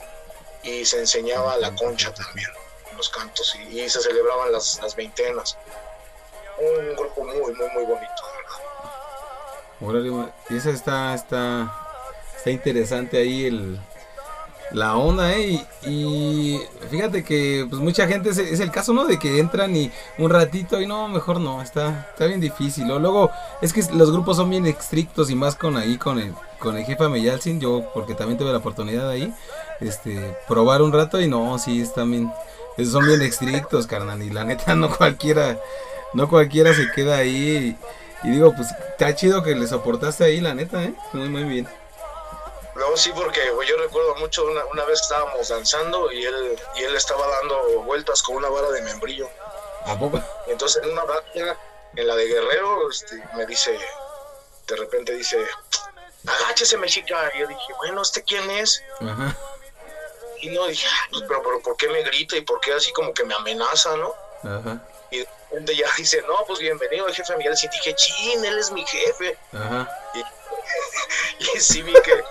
y 0.64 0.86
se 0.86 1.00
enseñaba 1.00 1.58
la 1.58 1.74
concha 1.76 2.14
también, 2.14 2.50
los 2.96 3.10
cantos, 3.10 3.56
y, 3.70 3.90
se 3.90 4.02
celebraban 4.02 4.52
las, 4.52 4.80
las, 4.82 4.96
veintenas. 4.96 5.58
Un 6.58 6.96
grupo 6.96 7.24
muy, 7.24 7.54
muy, 7.54 7.70
muy 7.70 7.84
bonito, 7.84 8.24
verdad. 9.80 10.34
y 10.50 10.58
esa 10.58 10.72
está, 10.72 11.14
está, 11.14 11.72
está 12.36 12.50
interesante 12.50 13.18
ahí 13.18 13.46
el, 13.46 13.80
la 14.72 14.98
onda, 14.98 15.34
¿eh? 15.34 15.66
Y, 15.86 16.60
fíjate 16.90 17.24
que 17.24 17.66
pues 17.70 17.82
mucha 17.82 18.08
gente 18.08 18.30
es, 18.30 18.60
el 18.60 18.72
caso, 18.72 18.94
¿no? 18.94 19.06
De 19.06 19.18
que 19.18 19.40
entran 19.40 19.76
y 19.76 19.92
un 20.18 20.30
ratito 20.30 20.82
y 20.82 20.88
no, 20.88 21.08
mejor 21.08 21.40
no, 21.40 21.62
está, 21.62 22.08
está 22.12 22.26
bien 22.26 22.40
difícil. 22.40 22.90
O 22.92 23.00
luego 23.00 23.32
es 23.62 23.74
que 23.74 23.84
los 23.94 24.12
grupos 24.12 24.38
son 24.38 24.50
bien 24.50 24.66
estrictos 24.66 25.30
y 25.30 25.36
más 25.36 25.56
con 25.56 25.78
ahí, 25.78 25.98
con 25.98 26.20
el, 26.20 26.34
con 26.60 26.78
el 26.78 26.86
jefe 26.86 27.08
Meyalcin, 27.08 27.60
yo 27.60 27.86
porque 27.94 28.14
también 28.14 28.38
tuve 28.38 28.52
la 28.52 28.58
oportunidad 28.58 29.10
ahí, 29.10 29.34
este, 29.80 30.36
probar 30.48 30.82
un 30.82 30.92
rato 30.92 31.22
y 31.22 31.28
no, 31.28 31.58
sí, 31.60 31.82
están 31.82 32.12
bien, 32.12 32.32
son 32.86 33.06
bien 33.06 33.22
estrictos, 33.22 33.88
carnal, 33.88 34.22
y 34.22 34.30
la 34.30 34.44
neta 34.44 34.76
no 34.76 34.90
cualquiera, 34.96 35.58
no 36.14 36.28
cualquiera 36.28 36.74
se 36.74 36.92
queda 36.92 37.18
ahí. 37.18 37.78
Y, 38.24 38.28
y 38.28 38.32
digo, 38.32 38.54
pues 38.56 38.70
está 38.90 39.16
chido 39.16 39.44
que 39.44 39.56
le 39.56 39.68
soportaste 39.68 40.24
ahí, 40.26 40.42
la 40.42 40.54
neta, 40.54 40.84
¿eh? 40.84 40.94
Muy, 41.14 41.30
muy 41.30 41.44
bien. 41.44 41.68
No, 42.88 42.96
sí, 42.96 43.12
porque 43.14 43.42
yo 43.68 43.78
recuerdo 43.78 44.16
mucho 44.16 44.46
una, 44.46 44.64
una, 44.66 44.86
vez 44.86 45.02
estábamos 45.02 45.50
danzando 45.50 46.12
y 46.12 46.26
él, 46.26 46.60
y 46.76 46.84
él 46.84 46.96
estaba 46.96 47.28
dando 47.28 47.82
vueltas 47.82 48.22
con 48.24 48.38
una 48.38 48.50
vara 48.50 48.70
de 48.72 48.82
membrillo. 48.82 49.30
¿A 49.86 49.98
poco? 49.98 50.22
Entonces 50.48 50.84
en 50.84 50.92
una 50.92 51.04
batalla, 51.04 51.58
en 51.96 52.08
la 52.08 52.16
de 52.16 52.28
Guerrero, 52.28 52.90
este, 52.90 53.22
me 53.36 53.46
dice, 53.46 53.78
de 54.68 54.76
repente 54.76 55.14
dice, 55.14 55.46
agáchese 56.26 56.78
mexica. 56.78 57.32
Y 57.36 57.40
yo 57.40 57.48
dije, 57.48 57.74
bueno, 57.78 58.02
¿este 58.02 58.24
quién 58.24 58.50
es? 58.52 58.84
Ajá. 59.02 59.36
Y 60.42 60.50
no 60.50 60.68
dije, 60.68 60.88
pues, 61.12 61.24
pero, 61.28 61.42
pero 61.44 61.62
¿por 61.62 61.78
qué 61.78 61.90
me 61.90 62.04
grita 62.04 62.38
y 62.38 62.42
por 62.42 62.60
qué 62.62 62.74
así 62.74 62.92
como 62.94 63.14
que 63.14 63.24
me 63.24 63.34
amenaza, 63.34 63.98
no? 63.98 64.14
Ajá. 64.44 64.82
Y 65.12 65.20
de 65.20 65.28
repente 65.50 65.76
ya 65.76 65.88
dice, 65.98 66.24
no, 66.28 66.46
pues 66.46 66.60
bienvenido 66.60 67.08
el 67.08 67.14
jefe 67.14 67.36
Miguel. 67.36 67.56
Y 67.62 67.68
dije, 67.68 67.96
chin, 67.96 68.46
él 68.46 68.58
es 68.58 68.72
mi 68.72 68.86
jefe. 68.86 69.38
Ajá. 69.52 69.90
Y, 70.14 70.24
y 71.58 71.60
sí 71.60 71.82
vi 71.82 71.94
que 71.94 72.24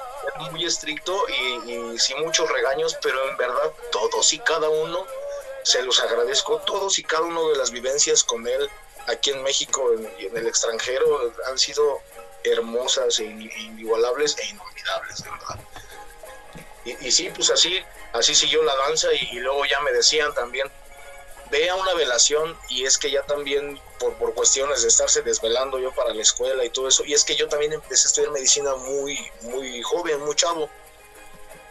muy 0.51 0.65
estricto 0.65 1.25
y, 1.29 1.99
sin 1.99 2.21
muchos 2.21 2.51
regaños, 2.51 2.97
pero 3.03 3.29
en 3.29 3.37
verdad 3.37 3.73
todos 3.93 4.33
y 4.33 4.39
cada 4.41 4.69
uno 4.69 5.07
se 5.63 5.83
los 5.83 6.01
agradezco, 6.01 6.59
todos 6.67 6.99
y 6.99 7.03
cada 7.03 7.25
uno 7.25 7.49
de 7.49 7.57
las 7.57 7.71
vivencias 7.71 8.23
con 8.23 8.47
él 8.47 8.71
aquí 9.09 9.31
en 9.31 9.43
México 9.43 9.91
y 10.19 10.27
en, 10.27 10.37
el 10.37 10.47
extranjero 10.47 11.33
han 11.47 11.59
sido 11.59 12.01
hermosas 12.45 13.19
e 13.19 13.25
inigualables 13.25 14.37
e 14.39 14.47
inolvidables, 14.47 15.23
de 15.23 15.31
verdad. 15.31 15.59
Y, 16.85 17.11
sí, 17.11 17.31
pues 17.35 17.51
así, 17.51 17.83
así 18.13 18.35
siguió 18.35 18.63
la 18.63 18.77
danza 18.77 19.09
y 19.13 19.41
luego 19.41 19.65
ya 19.65 19.81
me 19.81 19.91
decían 19.91 20.33
también, 20.35 20.71
ve 21.51 21.69
a 21.69 21.75
una 21.75 21.95
velación 21.95 22.57
y 22.69 22.85
es 22.85 22.99
que 22.99 23.11
ya 23.11 23.23
también 23.23 23.81
por, 23.99 24.15
por 24.15 24.35
cuestiones 24.35 24.83
de 24.83 24.89
estarse 24.89 25.23
desvelando 25.23 25.79
yo 25.79 25.93
para 25.93 26.13
la 26.13 26.23
escuela 26.23 26.65
y 26.65 26.71
todo 26.71 26.89
eso, 26.89 27.05
y 27.05 27.15
es 27.15 27.25
que 27.25 27.37
yo 27.37 27.49
también 27.49 27.73
empecé 27.73 28.07
a 28.07 28.09
estudiar 28.09 28.33
medicina 28.33 28.75
muy, 28.75 29.19
muy 29.43 29.83
joven, 29.83 30.21
muy 30.21 30.35
chavo. 30.35 30.69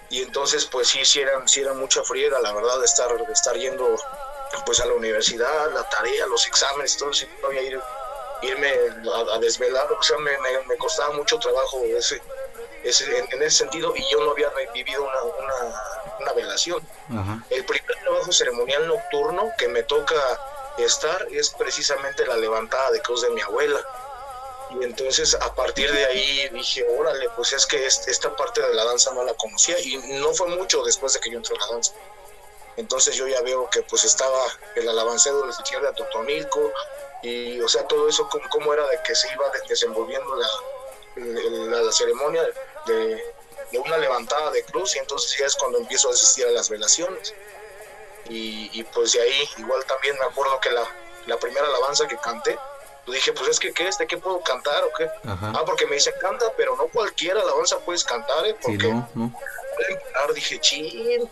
y 0.10 0.22
entonces 0.22 0.66
pues 0.66 0.88
sí, 0.88 1.04
sí 1.04 1.22
era, 1.22 1.48
sí 1.48 1.62
era 1.62 1.74
mucha 1.74 2.04
friega, 2.04 2.40
la 2.40 2.54
verdad, 2.54 2.80
de 2.80 2.86
estar, 2.86 3.26
de 3.26 3.34
estar 3.34 3.56
yendo 3.56 3.96
pues 4.66 4.80
a 4.80 4.86
la 4.86 4.94
universidad, 4.94 5.72
la 5.74 5.88
tarea, 5.90 6.28
los 6.28 6.46
exámenes, 6.48 6.98
todo 6.98 7.10
eso, 7.12 7.26
a 7.50 7.54
ir, 7.54 7.80
irme 8.42 8.74
a, 9.34 9.38
desvelar, 9.40 9.92
o 9.92 10.04
sea, 10.04 10.18
me, 10.20 10.32
me, 10.68 10.78
costaba 10.78 11.14
mucho 11.14 11.38
trabajo 11.40 11.82
ese, 11.84 12.22
ese, 12.84 13.18
en, 13.18 13.44
ese 13.44 13.58
sentido 13.58 13.94
y 13.96 14.10
yo 14.10 14.24
no 14.24 14.32
había 14.32 14.50
vivido 14.74 15.04
una, 15.04 15.22
una, 15.24 16.05
una 16.26 16.34
velación. 16.34 16.82
El 17.50 17.66
primer 17.66 17.96
trabajo 18.02 18.32
ceremonial 18.32 18.88
nocturno 18.88 19.52
que 19.58 19.68
me 19.68 19.84
toca 19.84 20.16
estar 20.78 21.28
es 21.32 21.50
precisamente 21.52 22.26
la 22.26 22.36
levantada 22.36 22.92
de 22.92 23.02
cruz 23.02 23.22
de 23.22 23.30
mi 23.30 23.42
abuela. 23.42 23.80
Y 24.72 24.84
entonces 24.84 25.36
a 25.36 25.54
partir 25.54 25.92
de 25.92 26.06
ahí 26.06 26.50
dije, 26.50 26.86
órale, 26.98 27.30
pues 27.36 27.54
es 27.54 27.66
que 27.66 27.86
esta 27.86 28.36
parte 28.36 28.62
de 28.62 28.74
la 28.74 28.84
danza 28.84 29.14
no 29.14 29.24
la 29.24 29.34
conocía 29.36 29.80
y 29.80 29.98
no 30.20 30.34
fue 30.34 30.48
mucho 30.48 30.84
después 30.84 31.14
de 31.14 31.20
que 31.20 31.30
yo 31.30 31.38
entré 31.38 31.56
a 31.56 31.60
la 31.60 31.74
danza. 31.74 31.94
Entonces 32.78 33.16
yo 33.16 33.28
ya 33.28 33.42
veo 33.42 33.70
que 33.70 33.84
pues 33.84 34.04
estaba 34.04 34.42
el 34.76 34.90
alabancero 34.90 35.44
de 35.44 35.54
Tierra 35.64 35.92
de 35.92 35.94
Totonilco 35.94 36.74
y 37.22 37.62
o 37.62 37.70
sea 37.70 37.88
todo 37.88 38.10
eso 38.10 38.28
cómo, 38.50 38.74
era 38.74 38.86
de 38.88 39.00
que 39.04 39.16
se 39.16 39.32
iba 39.32 39.46
desenvolviendo 39.70 40.36
la, 40.36 41.82
la, 41.82 41.92
ceremonia 41.92 42.44
de, 42.86 43.35
de, 43.76 43.80
una 43.80 43.98
levantada 43.98 44.52
de 44.52 44.64
cruz 44.64 44.96
y 44.96 45.00
entonces 45.00 45.38
ya 45.38 45.46
es 45.46 45.56
cuando 45.56 45.78
empiezo 45.78 46.10
a 46.10 46.12
asistir 46.12 46.46
a 46.46 46.52
las 46.52 46.70
velaciones. 46.70 47.34
Y, 48.30 48.70
y 48.74 48.84
pues 48.84 49.14
de 49.14 49.22
ahí 49.22 49.50
igual 49.58 49.84
también 49.86 50.18
me 50.18 50.26
acuerdo 50.26 50.60
que 50.60 50.72
la, 50.72 50.84
la 51.28 51.38
primera 51.38 51.68
alabanza 51.68 52.08
que 52.08 52.18
canté, 52.18 52.58
dije, 53.08 53.34
pues 53.34 53.50
es 53.50 53.60
que, 53.60 53.72
¿qué 53.72 53.88
es? 53.88 53.98
¿De 53.98 54.08
qué 54.08 54.18
puedo 54.18 54.42
cantar 54.42 54.84
o 54.84 54.92
qué? 54.98 55.10
Ah, 55.26 55.64
porque 55.66 55.86
me 55.86 55.96
dicen, 55.96 56.14
canta, 56.20 56.52
pero 56.58 56.76
no 56.76 56.88
cualquier 56.88 57.38
alabanza 57.38 57.78
puedes 57.80 58.04
cantar, 58.04 58.46
¿eh? 58.48 58.56
Porque 58.62 58.78
sí, 58.80 58.88
no, 58.88 59.10
no. 59.14 60.34
dije, 60.34 60.60
ching, 60.60 61.30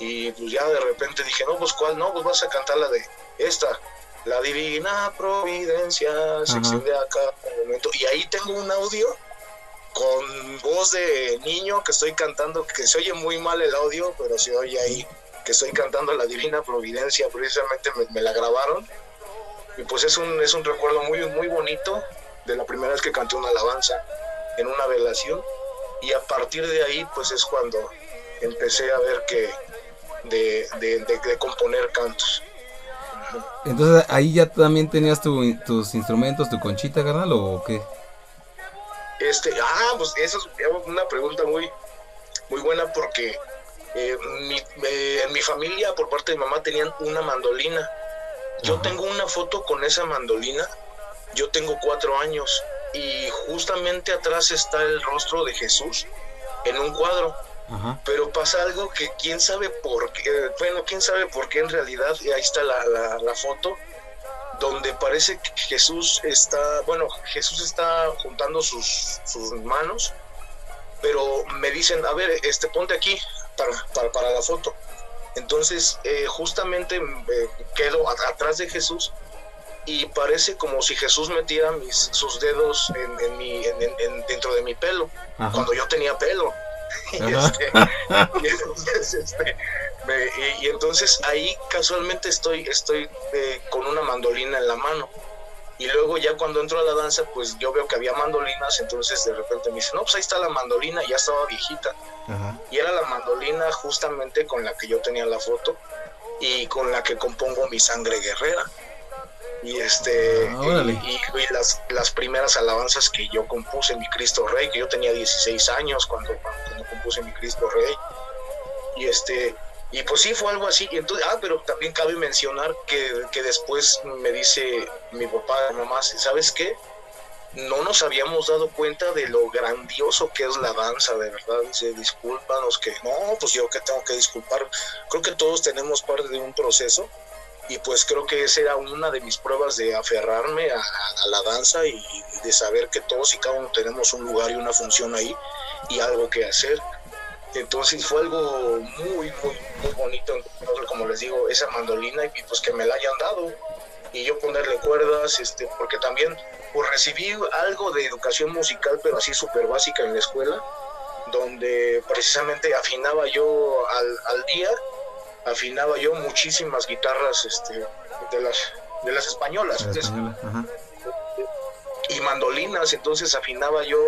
y 0.00 0.32
pues 0.32 0.52
ya 0.52 0.66
de 0.68 0.80
repente 0.80 1.22
dije, 1.22 1.44
no, 1.46 1.56
pues 1.56 1.72
cuál, 1.72 1.98
no, 1.98 2.12
pues 2.12 2.24
vas 2.24 2.42
a 2.42 2.48
cantar 2.48 2.76
la 2.76 2.88
de 2.88 3.04
esta, 3.38 3.80
la 4.24 4.40
divina 4.40 5.12
providencia 5.16 6.10
se 6.44 6.58
extiende 6.58 6.96
acá 6.96 7.20
momento. 7.64 7.90
Y 7.92 8.04
ahí 8.06 8.26
tengo 8.28 8.58
un 8.58 8.70
audio 8.70 9.16
con 9.94 10.60
voz 10.60 10.90
de 10.90 11.38
niño 11.44 11.82
que 11.84 11.92
estoy 11.92 12.12
cantando, 12.12 12.66
que 12.66 12.86
se 12.86 12.98
oye 12.98 13.14
muy 13.14 13.38
mal 13.38 13.62
el 13.62 13.74
audio, 13.74 14.12
pero 14.18 14.36
se 14.38 14.54
oye 14.54 14.78
ahí 14.80 15.06
que 15.44 15.52
estoy 15.52 15.72
cantando 15.72 16.12
la 16.14 16.26
divina 16.26 16.62
providencia, 16.62 17.28
precisamente 17.28 17.90
me, 18.10 18.22
la 18.22 18.32
grabaron. 18.32 18.86
Y 19.76 19.82
pues 19.84 20.04
es 20.04 20.16
un, 20.16 20.42
es 20.42 20.54
un 20.54 20.64
recuerdo 20.64 21.02
muy, 21.04 21.24
muy 21.30 21.48
bonito 21.48 22.02
de 22.46 22.56
la 22.56 22.64
primera 22.64 22.92
vez 22.92 23.02
que 23.02 23.12
canté 23.12 23.36
una 23.36 23.48
alabanza 23.48 24.04
en 24.56 24.66
una 24.66 24.86
velación. 24.86 25.40
Y 26.02 26.12
a 26.12 26.20
partir 26.20 26.66
de 26.66 26.82
ahí, 26.82 27.06
pues 27.14 27.30
es 27.30 27.44
cuando 27.44 27.78
empecé 28.40 28.90
a 28.90 28.98
ver 28.98 29.24
que, 29.26 29.50
de, 30.24 30.68
de, 30.80 31.38
componer 31.38 31.90
cantos. 31.92 32.42
Entonces 33.64 34.04
ahí 34.08 34.32
ya 34.34 34.46
también 34.46 34.88
tenías 34.88 35.20
tus 35.20 35.94
instrumentos, 35.94 36.48
tu 36.50 36.58
conchita, 36.58 37.04
carnal, 37.04 37.32
o 37.32 37.62
qué? 37.66 37.82
Este, 39.20 39.50
ah, 39.60 39.94
pues 39.96 40.12
esa 40.16 40.38
es 40.38 40.44
una 40.86 41.06
pregunta 41.08 41.44
muy, 41.44 41.70
muy 42.48 42.60
buena 42.60 42.92
porque 42.92 43.38
eh, 43.94 44.16
mi, 44.40 44.62
en 45.22 45.32
mi 45.32 45.40
familia, 45.40 45.94
por 45.94 46.08
parte 46.08 46.32
de 46.32 46.38
mamá, 46.38 46.62
tenían 46.62 46.92
una 47.00 47.22
mandolina. 47.22 47.88
Yo 48.62 48.80
tengo 48.80 49.04
una 49.04 49.26
foto 49.26 49.62
con 49.64 49.84
esa 49.84 50.04
mandolina. 50.04 50.68
Yo 51.34 51.48
tengo 51.50 51.78
cuatro 51.80 52.18
años 52.18 52.62
y 52.92 53.28
justamente 53.46 54.12
atrás 54.12 54.50
está 54.50 54.82
el 54.82 55.02
rostro 55.02 55.44
de 55.44 55.52
Jesús 55.52 56.06
en 56.64 56.78
un 56.78 56.92
cuadro. 56.94 57.34
Pero 58.04 58.30
pasa 58.30 58.62
algo 58.62 58.90
que 58.90 59.10
quién 59.20 59.40
sabe 59.40 59.70
por 59.70 60.12
qué, 60.12 60.50
bueno, 60.58 60.84
quién 60.86 61.00
sabe 61.00 61.26
por 61.26 61.48
qué 61.48 61.60
en 61.60 61.70
realidad, 61.70 62.14
ahí 62.20 62.40
está 62.40 62.62
la, 62.62 63.18
la, 63.18 63.34
foto, 63.34 63.76
donde 64.60 64.92
parece 64.94 65.38
que 65.38 65.52
Jesús 65.56 66.20
está, 66.24 66.80
bueno, 66.82 67.08
Jesús 67.24 67.60
está 67.60 68.10
juntando 68.22 68.62
sus, 68.62 69.20
sus 69.24 69.52
manos, 69.62 70.12
pero 71.00 71.44
me 71.56 71.70
dicen, 71.70 72.04
a 72.04 72.12
ver, 72.12 72.30
este, 72.42 72.68
ponte 72.68 72.94
aquí 72.94 73.18
para, 73.56 74.10
para, 74.10 74.30
la 74.30 74.42
foto. 74.42 74.74
Entonces, 75.36 75.98
eh, 76.04 76.26
justamente 76.28 76.96
eh, 76.96 77.48
quedo 77.74 78.08
atrás 78.08 78.58
de 78.58 78.68
Jesús 78.68 79.12
y 79.86 80.06
parece 80.06 80.56
como 80.56 80.80
si 80.80 80.96
Jesús 80.96 81.28
metiera 81.28 81.72
mis, 81.72 82.08
sus 82.12 82.40
dedos 82.40 82.90
en, 83.20 83.36
mi, 83.36 83.62
dentro 84.28 84.54
de 84.54 84.62
mi 84.62 84.74
pelo, 84.74 85.10
cuando 85.36 85.74
yo 85.74 85.86
tenía 85.88 86.16
pelo. 86.16 86.52
Este, 88.94 89.18
este, 89.18 89.56
y, 90.60 90.68
entonces, 90.68 91.20
ahí 91.24 91.56
casualmente 91.70 92.28
estoy, 92.28 92.62
estoy 92.68 93.08
eh, 93.32 93.60
con 93.70 93.86
una 93.86 94.02
mandolina 94.02 94.58
en 94.58 94.68
la 94.68 94.76
mano. 94.76 95.08
Y 95.78 95.86
luego 95.88 96.18
ya 96.18 96.36
cuando 96.36 96.60
entro 96.60 96.78
a 96.78 96.82
la 96.82 96.94
danza, 96.94 97.24
pues 97.34 97.56
yo 97.58 97.72
veo 97.72 97.88
que 97.88 97.96
había 97.96 98.12
mandolinas, 98.12 98.78
entonces 98.80 99.24
de 99.24 99.34
repente 99.34 99.70
me 99.70 99.76
dicen, 99.76 99.92
no, 99.94 100.02
pues 100.02 100.14
ahí 100.14 100.20
está 100.20 100.38
la 100.38 100.48
mandolina, 100.48 101.02
ya 101.08 101.16
estaba 101.16 101.44
viejita. 101.46 101.94
Y 102.70 102.78
era 102.78 102.92
la 102.92 103.02
mandolina 103.02 103.70
justamente 103.72 104.46
con 104.46 104.64
la 104.64 104.74
que 104.74 104.86
yo 104.86 105.00
tenía 105.00 105.26
la 105.26 105.40
foto 105.40 105.76
y 106.40 106.66
con 106.68 106.90
la 106.92 107.02
que 107.02 107.16
compongo 107.16 107.68
mi 107.68 107.80
sangre 107.80 108.20
guerrera 108.20 108.64
y 109.64 109.78
este 109.78 110.48
ah, 110.50 110.84
y, 110.84 111.52
las, 111.52 111.80
las 111.88 112.10
primeras 112.10 112.56
alabanzas 112.56 113.08
que 113.08 113.28
yo 113.32 113.46
compuse 113.46 113.96
mi 113.96 114.06
Cristo 114.10 114.46
Rey 114.46 114.68
que 114.70 114.80
yo 114.80 114.88
tenía 114.88 115.12
16 115.12 115.68
años 115.70 116.06
cuando, 116.06 116.36
cuando 116.42 116.73
compuse 117.04 117.22
mi 117.22 117.32
Cristo 117.32 117.68
Rey 117.68 117.94
y 118.96 119.06
este 119.06 119.54
y 119.90 120.02
pues 120.02 120.22
sí 120.22 120.34
fue 120.34 120.50
algo 120.50 120.66
así 120.66 120.88
y 120.90 120.96
entonces 120.96 121.26
ah 121.30 121.38
pero 121.40 121.60
también 121.62 121.92
cabe 121.92 122.14
mencionar 122.14 122.74
que, 122.86 123.26
que 123.30 123.42
después 123.42 124.00
me 124.04 124.32
dice 124.32 124.88
mi 125.12 125.26
papá 125.26 125.54
mamá 125.72 126.02
sabes 126.02 126.50
qué 126.50 126.74
no 127.52 127.84
nos 127.84 128.02
habíamos 128.02 128.48
dado 128.48 128.68
cuenta 128.70 129.12
de 129.12 129.28
lo 129.28 129.48
grandioso 129.48 130.28
que 130.34 130.42
es 130.42 130.56
la 130.56 130.72
danza, 130.72 131.14
de 131.14 131.30
verdad. 131.30 131.60
Dice, 131.64 131.92
discúlpanos 131.92 132.80
que 132.80 132.90
no, 133.04 133.36
pues 133.38 133.52
yo 133.52 133.68
que 133.68 133.78
tengo 133.78 134.02
que 134.02 134.14
disculpar. 134.14 134.68
Creo 135.08 135.22
que 135.22 135.36
todos 135.36 135.62
tenemos 135.62 136.02
parte 136.02 136.26
de 136.26 136.40
un 136.40 136.52
proceso 136.52 137.08
y 137.68 137.78
pues 137.78 138.04
creo 138.04 138.26
que 138.26 138.44
esa 138.44 138.60
era 138.60 138.76
una 138.76 139.10
de 139.10 139.20
mis 139.20 139.38
pruebas 139.38 139.76
de 139.76 139.94
aferrarme 139.94 140.70
a, 140.70 140.82
la 141.28 141.42
danza 141.42 141.86
y, 141.86 142.04
de 142.42 142.52
saber 142.52 142.88
que 142.90 143.00
todos 143.02 143.32
y 143.34 143.38
cada 143.38 143.58
uno 143.58 143.70
tenemos 143.72 144.12
un 144.12 144.24
lugar 144.24 144.50
y 144.50 144.54
una 144.54 144.72
función 144.72 145.14
ahí 145.14 145.34
y 145.88 146.00
algo 146.00 146.28
que 146.28 146.44
hacer. 146.44 146.78
Entonces 147.54 148.04
fue 148.04 148.20
algo 148.20 148.80
muy, 148.80 149.32
muy, 149.42 149.58
muy 149.82 149.92
bonito, 149.96 150.34
como 150.88 151.06
les 151.06 151.20
digo, 151.20 151.48
esa 151.48 151.68
mandolina 151.70 152.24
y 152.24 152.42
pues 152.42 152.60
que 152.60 152.72
me 152.72 152.86
la 152.86 152.94
hayan 152.94 153.12
dado. 153.20 153.52
Y 154.12 154.24
yo 154.24 154.38
ponerle 154.38 154.76
cuerdas, 154.76 155.40
este, 155.40 155.68
porque 155.78 155.98
también 155.98 156.36
pues 156.72 156.90
recibí 156.90 157.32
algo 157.52 157.90
de 157.92 158.06
educación 158.06 158.52
musical, 158.52 159.00
pero 159.02 159.16
así 159.18 159.34
súper 159.34 159.66
básica 159.66 160.04
en 160.04 160.12
la 160.12 160.18
escuela, 160.18 160.62
donde 161.32 162.02
precisamente 162.08 162.74
afinaba 162.74 163.26
yo 163.26 163.88
al, 163.88 164.18
al 164.26 164.44
día 164.46 164.70
afinaba 165.46 165.98
yo 165.98 166.14
muchísimas 166.14 166.86
guitarras 166.86 167.44
este, 167.44 167.74
de 168.30 168.40
las 168.40 168.56
de 169.04 169.12
las 169.12 169.26
españolas 169.26 169.86
y 172.08 172.20
mandolinas 172.20 172.92
entonces 172.92 173.34
afinaba 173.34 173.82
yo 173.84 173.98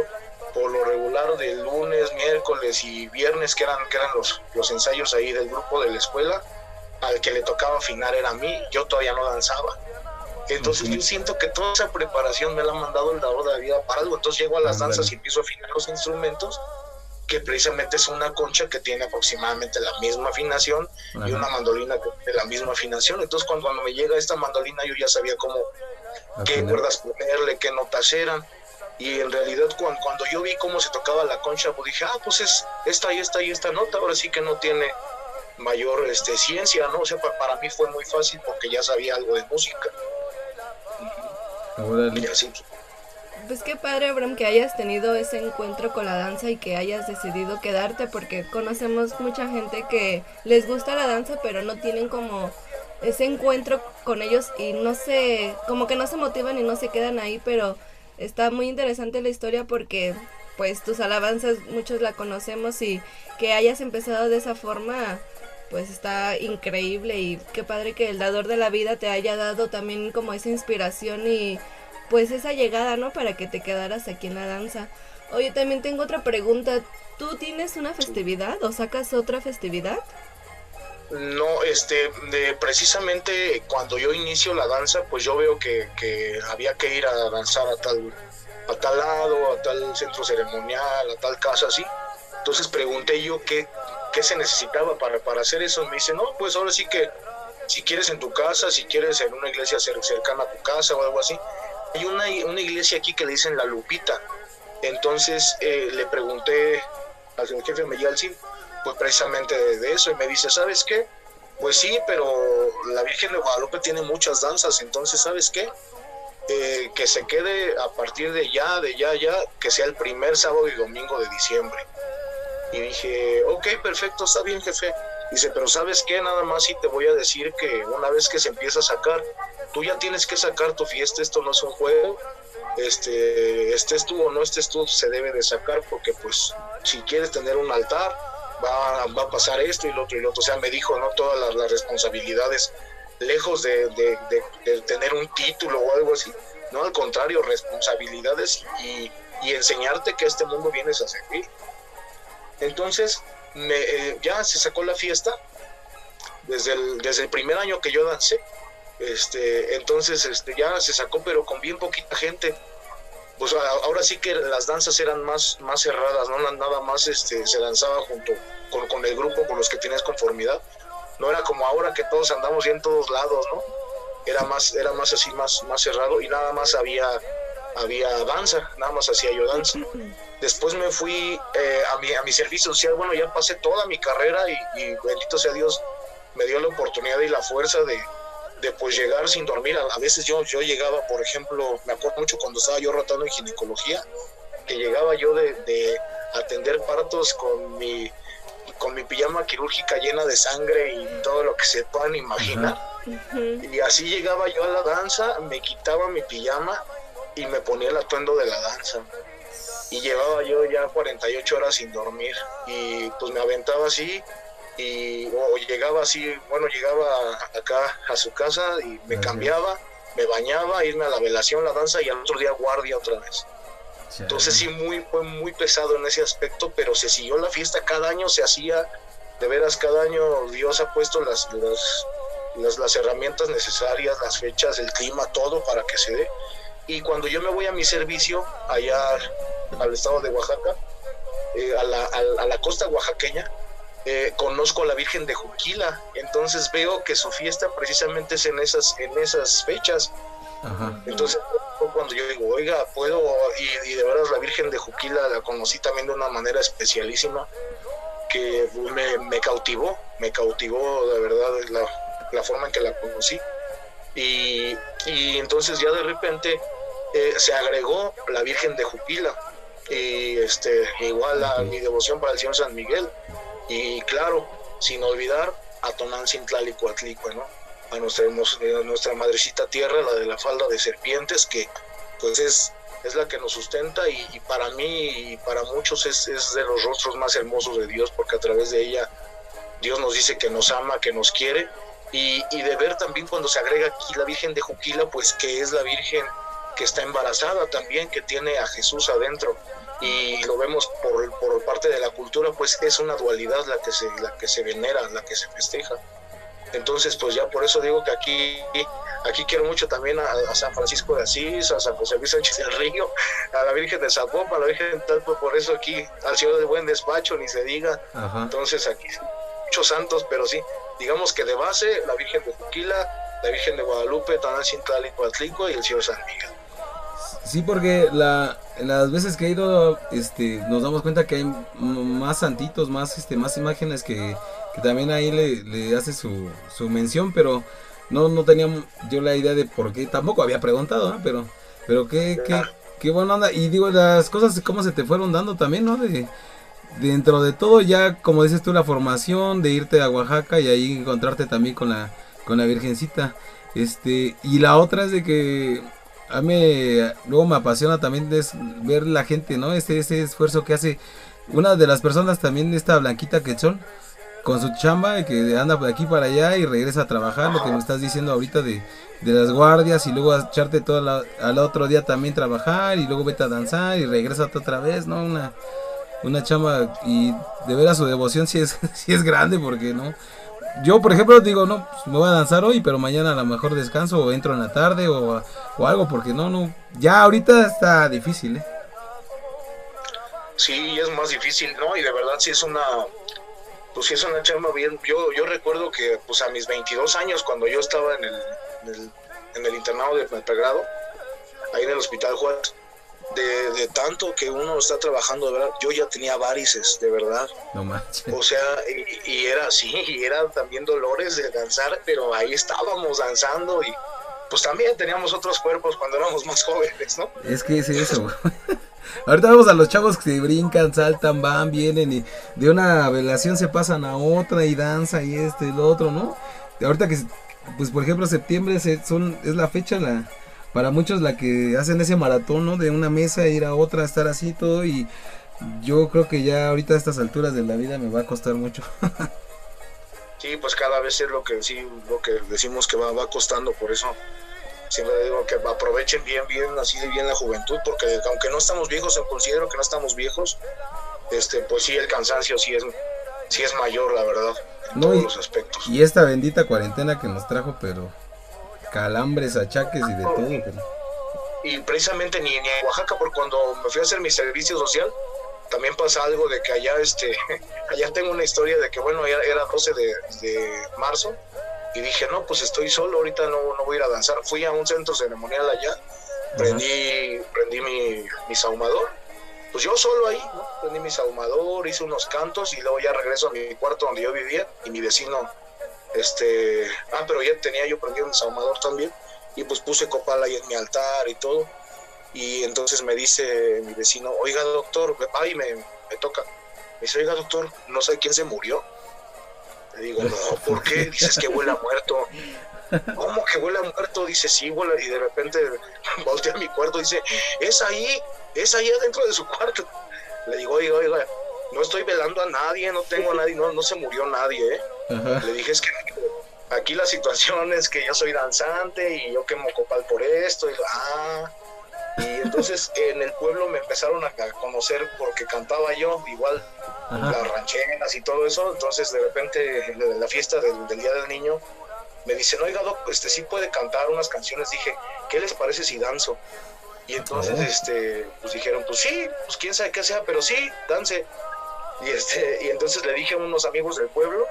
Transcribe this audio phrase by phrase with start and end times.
[0.56, 5.12] por lo regular de lunes miércoles y viernes que eran que eran los los ensayos
[5.12, 6.42] ahí del grupo de la escuela
[7.02, 9.78] al que le tocaba afinar era a mí yo todavía no danzaba.
[10.48, 13.58] Entonces yo siento que toda esa preparación me la ha mandado el dador de la
[13.58, 14.16] vida para algo.
[14.16, 16.58] Entonces llego a las danzas y empiezo a afinar los instrumentos
[17.26, 20.88] que precisamente es una concha que tiene aproximadamente la misma afinación
[21.26, 23.20] y una mandolina que tiene la misma afinación.
[23.20, 25.56] Entonces cuando, cuando me llega esta mandolina yo ya sabía cómo,
[26.44, 28.46] qué cuerdas ponerle, qué notas eran.
[28.98, 32.18] Y en realidad cuando, cuando yo vi cómo se tocaba la concha, pues dije, ah,
[32.24, 34.86] pues es esta y esta y esta nota, ahora sí que no tiene
[35.58, 37.00] mayor este, ciencia, ¿no?
[37.00, 39.90] O sea, para, mí fue muy fácil porque ya sabía algo de música.
[42.14, 42.50] Y así,
[43.46, 47.06] pues qué padre, Abraham, que hayas tenido ese encuentro con la danza y que hayas
[47.06, 52.50] decidido quedarte, porque conocemos mucha gente que les gusta la danza, pero no tienen como
[53.02, 56.88] ese encuentro con ellos y no se, como que no se motivan y no se
[56.88, 57.76] quedan ahí, pero
[58.18, 60.14] está muy interesante la historia porque
[60.56, 63.00] pues tus alabanzas muchos la conocemos y
[63.38, 65.18] que hayas empezado de esa forma
[65.70, 69.68] pues está increíble y qué padre que el dador de la vida te haya dado
[69.68, 71.58] también como esa inspiración y
[72.08, 73.10] pues esa llegada, ¿no?
[73.12, 74.88] Para que te quedaras aquí en la danza.
[75.32, 76.82] Oye, también tengo otra pregunta.
[77.18, 79.98] ¿Tú tienes una festividad o sacas otra festividad?
[81.10, 85.88] No, este, de, precisamente cuando yo inicio la danza, pues yo veo que,
[86.50, 88.12] había que ir a danzar a tal,
[88.68, 91.84] a tal lado, a tal centro ceremonial, a tal casa, así.
[92.38, 93.68] Entonces pregunté yo qué,
[94.12, 95.84] qué se necesitaba para, para hacer eso.
[95.86, 97.08] Me dice, no, pues ahora sí que
[97.66, 101.02] si quieres en tu casa, si quieres en una iglesia cercana a tu casa o
[101.02, 101.38] algo así.
[101.94, 104.20] Hay una, una iglesia aquí que le dicen La Lupita.
[104.82, 106.82] Entonces eh, le pregunté
[107.36, 108.36] al jefe Meyalcin,
[108.86, 111.08] pues precisamente de, eso, y me dice, ¿sabes qué?
[111.58, 115.68] Pues sí, pero la Virgen de Guadalupe tiene muchas danzas, entonces, ¿sabes qué?
[116.48, 120.36] Eh, que se quede a partir de ya, de ya, ya, que sea el primer
[120.36, 121.84] sábado y domingo de diciembre.
[122.72, 124.94] Y dije, ok, perfecto, está bien, jefe.
[125.32, 126.22] Dice, pero ¿sabes qué?
[126.22, 129.20] Nada más sí te voy a decir que una vez que se empieza a sacar,
[129.72, 132.18] tú ya tienes que sacar tu fiesta, esto no es un juego,
[132.76, 137.32] este, estés tú o no estés tú, se debe de sacar porque pues si quieres
[137.32, 140.40] tener un altar, va, a pasar esto y lo otro y lo otro.
[140.40, 141.08] O sea, me dijo, ¿no?
[141.10, 142.72] Todas las, responsabilidades,
[143.18, 144.18] lejos de,
[144.86, 146.32] tener un título o algo así,
[146.72, 149.10] no, al contrario, responsabilidades y,
[149.42, 151.46] enseñarte que este mundo vienes a servir.
[152.60, 153.22] Entonces,
[153.54, 155.30] me, eh, ya se sacó la fiesta,
[156.44, 158.40] desde el, desde el primer año que yo dancé,
[158.98, 162.54] este, entonces este, ya se sacó, pero con bien poquita gente.
[163.38, 167.60] Pues ahora sí que las danzas eran más, más cerradas, no nada más este, se
[167.60, 168.32] danzaba junto
[168.88, 170.60] con, el grupo con los que tienes conformidad.
[171.18, 173.62] No era como ahora que todos andamos bien en todos lados, ¿no?
[174.24, 177.06] Era más, era más así, más, más cerrado y nada más había,
[177.76, 179.78] había danza, nada más hacía yo danza.
[180.40, 183.98] Después me fui eh, a, mi, a mi servicio social, bueno, ya pasé toda mi
[183.98, 185.80] carrera y, y bendito sea Dios,
[186.34, 187.98] me dio la oportunidad y la fuerza de,
[188.60, 189.76] de pues llegar sin dormir.
[189.78, 193.30] A, veces yo, yo llegaba, por ejemplo, me acuerdo mucho cuando estaba yo rotando en
[193.30, 194.02] ginecología,
[194.66, 195.98] que llegaba yo de,
[196.34, 198.12] atender partos con mi
[198.78, 202.76] con mi pijama quirúrgica llena de sangre y todo lo que se puedan imaginar.
[203.72, 206.84] Y así llegaba yo a la danza, me quitaba mi pijama
[207.36, 209.00] y me ponía el atuendo de la danza.
[209.90, 212.34] Y llevaba yo ya 48 horas sin dormir.
[212.66, 214.22] Y pues me aventaba así
[214.76, 219.78] y o llegaba así, bueno, llegaba acá a su casa y me cambiaba,
[220.16, 223.46] me bañaba, irme a la velación, la danza y al otro día guardia otra vez.
[224.18, 228.08] Entonces sí, muy, fue muy pesado en ese aspecto, pero se siguió la fiesta, cada
[228.08, 228.88] año se hacía,
[229.40, 234.90] de veras, cada año Dios ha puesto las, las, las, herramientas necesarias, las fechas, el
[234.92, 236.30] clima, todo para que se dé.
[236.86, 238.98] Y cuando yo me voy a mi servicio allá
[239.78, 240.76] al estado de Oaxaca,
[241.56, 243.50] eh, a, la, a la costa oaxaqueña,
[244.08, 248.56] eh, conozco a la Virgen de Juquila, entonces veo que su fiesta precisamente es en
[248.60, 250.12] esas, en esas fechas.
[251.06, 251.40] Entonces,
[251.92, 253.20] cuando yo digo, oiga, puedo,
[253.84, 257.48] y, de verdad la Virgen de Juquila la conocí también de una manera especialísima,
[258.30, 258.68] que
[259.28, 261.50] me, cautivó, me cautivó de verdad
[262.32, 263.40] la, forma en que la conocí.
[264.14, 264.76] Y,
[265.36, 266.60] entonces ya de repente
[267.12, 269.34] eh, se agregó la Virgen de Juquila,
[269.90, 273.08] y este, igual a mi devoción para el Señor San Miguel
[273.68, 274.46] y claro,
[274.80, 275.52] sin olvidar
[275.82, 277.46] a Tonantzin y ¿no?
[277.90, 281.68] A nuestra, a nuestra madrecita tierra, la de la falda de serpientes, que
[282.20, 282.72] pues es,
[283.04, 286.82] es la que nos sustenta y, para mí y para muchos es, es, de los
[286.82, 289.08] rostros más hermosos de Dios, porque a través de ella
[289.80, 291.68] Dios nos dice que nos ama, que nos quiere,
[292.12, 295.60] y, y de ver también cuando se agrega aquí la Virgen de Juquila, pues que
[295.60, 296.24] es la Virgen
[296.76, 299.56] que está embarazada también, que tiene a Jesús adentro
[300.00, 303.92] y lo vemos por, por parte de la cultura, pues es una dualidad la que
[303.92, 305.94] se, la que se venera, la que se festeja.
[306.72, 308.60] Entonces, pues ya por eso digo que aquí,
[309.24, 312.72] aquí quiero mucho también a, San Francisco de Asís, a San José Luis Sánchez del
[312.72, 313.10] Río,
[313.52, 316.58] a la Virgen de Zapopan, a la Virgen de Talpo, por eso aquí, al Ciudad
[316.58, 318.00] de Buen Despacho, ni se diga.
[318.36, 319.08] Entonces aquí
[319.64, 320.60] muchos santos, pero sí,
[320.98, 325.84] digamos que de base la Virgen de Juquila, la Virgen de Guadalupe, Tanancintlali, y el
[325.84, 326.55] Señor San Miguel.
[327.46, 332.38] Sí, porque la, las veces que he ido, este, nos damos cuenta que hay más
[332.38, 334.36] santitos, más, este, más imágenes que,
[334.82, 337.62] también ahí le, hace su, su, mención, pero
[338.10, 338.68] no, no tenía
[339.10, 341.46] yo la idea de por qué, tampoco había preguntado, pero,
[341.86, 342.62] pero qué, qué,
[342.98, 343.52] qué buena onda.
[343.52, 345.96] Y digo, las cosas, cómo se te fueron dando también, ¿no?
[345.96, 346.26] De,
[347.00, 350.98] dentro de todo, ya, como dices tú, la formación, de irte a Oaxaca y ahí
[350.98, 352.10] encontrarte también con la,
[352.44, 353.36] con la Virgencita.
[353.76, 355.82] Este, y la otra es de que
[356.28, 358.28] a mí luego me apasiona también
[358.82, 359.72] ver la gente, ¿no?
[359.72, 360.98] Este, ese esfuerzo que hace
[361.48, 363.80] una de las personas también, esta Blanquita Quechón,
[364.42, 367.70] con su chamba, que anda de aquí para allá y regresa a trabajar, lo que
[367.70, 368.82] me estás diciendo ahorita de,
[369.22, 373.48] las guardias y luego echarte todo al otro día también trabajar y luego vete a
[373.48, 375.24] danzar y regresa otra vez, ¿no?
[375.24, 375.52] Una,
[376.22, 377.32] una chamba y
[377.66, 380.14] de ver a su devoción si es, si es grande porque, ¿no?
[380.82, 383.44] Yo, por ejemplo, digo, no, pues, me voy a danzar hoy, pero mañana a lo
[383.44, 385.42] mejor descanso o entro en la tarde o,
[385.78, 388.64] algo, porque no, no, ya ahorita está difícil, ¿eh?
[390.56, 391.96] Sí, es más difícil, ¿no?
[391.96, 392.80] Y de verdad sí es una,
[393.94, 394.98] pues sí es una chamba bien.
[395.04, 398.88] Yo, yo recuerdo que, pues a mis 22 años, cuando yo estaba en el, en
[398.88, 399.10] el,
[399.54, 400.82] en el internado de pregrado,
[401.74, 402.74] ahí en el Hospital Juárez,
[403.34, 407.48] de, tanto que uno está trabajando, de verdad, yo ya tenía varices, de verdad.
[407.74, 408.24] No manches.
[408.32, 408.58] O sea,
[409.26, 413.92] y, era así, y era también dolores de danzar, pero ahí estábamos danzando y
[414.48, 417.28] pues también teníamos otros cuerpos cuando éramos más jóvenes, ¿no?
[417.44, 418.28] Es que es eso.
[419.26, 423.56] Ahorita vemos a los chavos que se brincan, saltan, van, vienen y de una velación
[423.56, 426.36] se pasan a otra y danza y este y lo otro, ¿no?
[426.80, 427.18] Ahorita que,
[427.76, 430.28] pues por ejemplo, septiembre son, es la fecha, la,
[430.76, 432.76] para muchos la que hacen ese maratón, ¿no?
[432.76, 435.06] De una mesa, ir a otra, estar así todo y
[435.80, 438.52] yo creo que ya ahorita a estas alturas de la vida me va a costar
[438.52, 438.82] mucho.
[440.38, 443.72] sí, pues cada vez es lo que sí, lo que decimos que va, va costando,
[443.72, 444.14] por eso
[444.90, 448.90] siempre digo que aprovechen bien, bien, así de bien la juventud, porque aunque no estamos
[448.90, 450.58] viejos, considero que no estamos viejos,
[451.30, 452.84] este, pues sí el cansancio sí es,
[453.48, 454.54] sí es mayor, la verdad,
[454.94, 455.88] en todos los aspectos.
[455.88, 458.12] Y esta bendita cuarentena que nos trajo, pero
[458.96, 460.82] calambres, achaques y de todo.
[461.64, 465.12] Y precisamente ni, ni en Oaxaca, porque cuando me fui a hacer mi servicio social,
[465.70, 467.36] también pasa algo de que allá, este,
[467.90, 469.92] allá tengo una historia de que, bueno, era, era 12
[470.40, 471.34] de, marzo,
[471.94, 474.36] y dije, no, pues estoy solo, ahorita no, no voy a ir a danzar.
[474.44, 475.98] Fui a un centro ceremonial allá,
[476.56, 479.08] prendí, prendí mi, mi saumador,
[479.72, 480.66] pues yo solo ahí, ¿no?
[480.82, 484.32] Prendí mi saumador, hice unos cantos y luego ya regreso a mi cuarto donde yo
[484.32, 485.50] vivía y mi vecino
[486.18, 489.12] este, ah, pero ya tenía yo prendido un saumador también
[489.56, 491.68] y pues puse copal ahí en mi altar y todo.
[492.34, 496.42] Y entonces me dice mi vecino, oiga doctor, ay, me, me toca.
[496.42, 498.84] Me dice, oiga doctor, no sé quién se murió.
[499.96, 501.06] Le digo, no, ¿por qué?
[501.06, 502.28] Dices que huele a muerto.
[503.14, 504.26] ¿Cómo que huele a muerto?
[504.26, 505.02] Dice, sí, huele.
[505.02, 505.58] Y de repente
[506.24, 507.22] voltea a mi cuarto y dice,
[507.60, 508.22] es ahí,
[508.54, 509.88] es ahí adentro de su cuarto.
[510.48, 511.26] Le digo, oiga, oiga,
[511.72, 514.80] no estoy velando a nadie, no tengo a nadie, no, no se murió nadie, ¿eh?
[515.08, 515.90] Le dije, es que
[516.70, 520.74] aquí la situación es que yo soy danzante y yo quemo copal por esto, y,
[520.88, 521.50] ah,
[522.18, 526.64] y entonces en el pueblo me empezaron a conocer porque cantaba yo, igual
[527.10, 531.60] las rancheras y todo eso, entonces de repente en la fiesta del, Día del Niño
[532.24, 534.96] me dicen, oiga, Doc, este sí puede cantar unas canciones, dije,
[535.30, 536.36] ¿qué les parece si danzo?
[537.06, 537.62] Y entonces, oh.
[537.62, 540.56] este, pues dijeron, pues sí, pues quién sabe qué sea, pero sí,
[540.88, 541.24] dance.
[542.02, 544.46] Y, este, y entonces le dije a unos amigos del pueblo,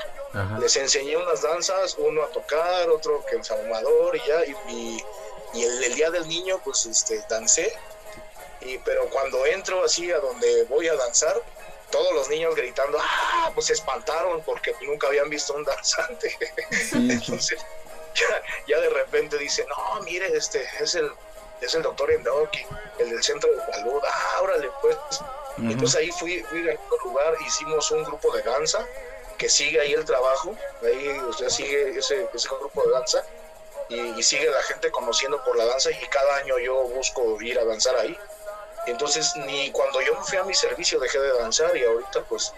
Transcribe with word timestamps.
les 0.59 0.75
enseñé 0.75 1.15
unas 1.15 1.41
danzas, 1.41 1.95
uno 1.97 2.23
a 2.23 2.27
tocar, 2.27 2.89
otro 2.89 3.23
que 3.25 3.35
el 3.35 3.43
saumador 3.43 4.15
y 4.15 4.21
ya, 4.27 4.45
y, 4.45 5.03
y 5.53 5.63
el, 5.63 5.95
día 5.95 6.09
del 6.11 6.27
niño, 6.27 6.59
pues 6.63 6.85
este, 6.85 7.23
dancé. 7.29 7.73
Y, 8.61 8.77
pero 8.79 9.09
cuando 9.09 9.45
entro 9.45 9.83
así 9.83 10.11
a 10.11 10.19
donde 10.19 10.63
voy 10.65 10.87
a 10.87 10.95
danzar, 10.95 11.41
todos 11.91 12.13
los 12.13 12.29
niños 12.29 12.55
gritando, 12.55 12.97
ah, 12.99 13.51
pues 13.53 13.67
se 13.67 13.73
espantaron 13.73 14.41
porque 14.41 14.73
nunca 14.81 15.07
habían 15.07 15.29
visto 15.29 15.53
un 15.53 15.63
danzante. 15.63 16.35
entonces, 16.93 17.63
ya, 18.15 18.43
ya, 18.67 18.79
de 18.79 18.89
repente 18.89 19.37
dice, 19.37 19.65
no, 19.67 20.01
mire, 20.01 20.35
este 20.35 20.67
es 20.81 20.95
el, 20.95 21.11
es 21.61 21.73
el 21.75 21.83
doctor 21.83 22.11
Endoki, 22.11 22.65
el 22.99 23.11
del 23.11 23.23
centro 23.23 23.49
de 23.55 23.73
salud, 23.73 24.01
ah, 24.05 24.39
órale, 24.41 24.69
pues 24.81 24.97
entonces 25.57 25.99
ahí 25.99 26.11
fui, 26.11 26.41
fui 26.43 26.69
a 26.69 26.73
otro 26.73 27.09
lugar, 27.09 27.35
hicimos 27.45 27.89
un 27.91 28.03
grupo 28.03 28.35
de 28.35 28.43
danza, 28.43 28.85
que 29.37 29.49
sigue 29.49 29.79
ahí 29.79 29.93
el 29.93 30.05
trabajo, 30.05 30.55
ahí 30.83 31.19
usted 31.29 31.49
sigue 31.49 31.97
ese, 31.97 32.27
ese 32.33 32.49
grupo 32.49 32.83
de 32.83 32.91
danza, 32.91 33.23
y, 33.89 34.23
sigue 34.23 34.49
la 34.49 34.61
gente 34.63 34.89
conociendo 34.91 35.43
por 35.43 35.55
la 35.57 35.65
danza, 35.65 35.91
y 35.91 36.07
cada 36.07 36.37
año 36.37 36.57
yo 36.57 36.83
busco 36.83 37.39
ir 37.41 37.59
a 37.59 37.65
danzar 37.65 37.95
ahí. 37.95 38.17
Entonces, 38.87 39.31
ni 39.35 39.71
cuando 39.71 40.01
yo 40.01 40.15
me 40.15 40.23
fui 40.23 40.37
a 40.37 40.43
mi 40.43 40.53
servicio 40.53 40.99
dejé 40.99 41.19
de 41.19 41.33
danzar, 41.33 41.75
y 41.77 41.83
ahorita 41.83 42.23
pues, 42.23 42.53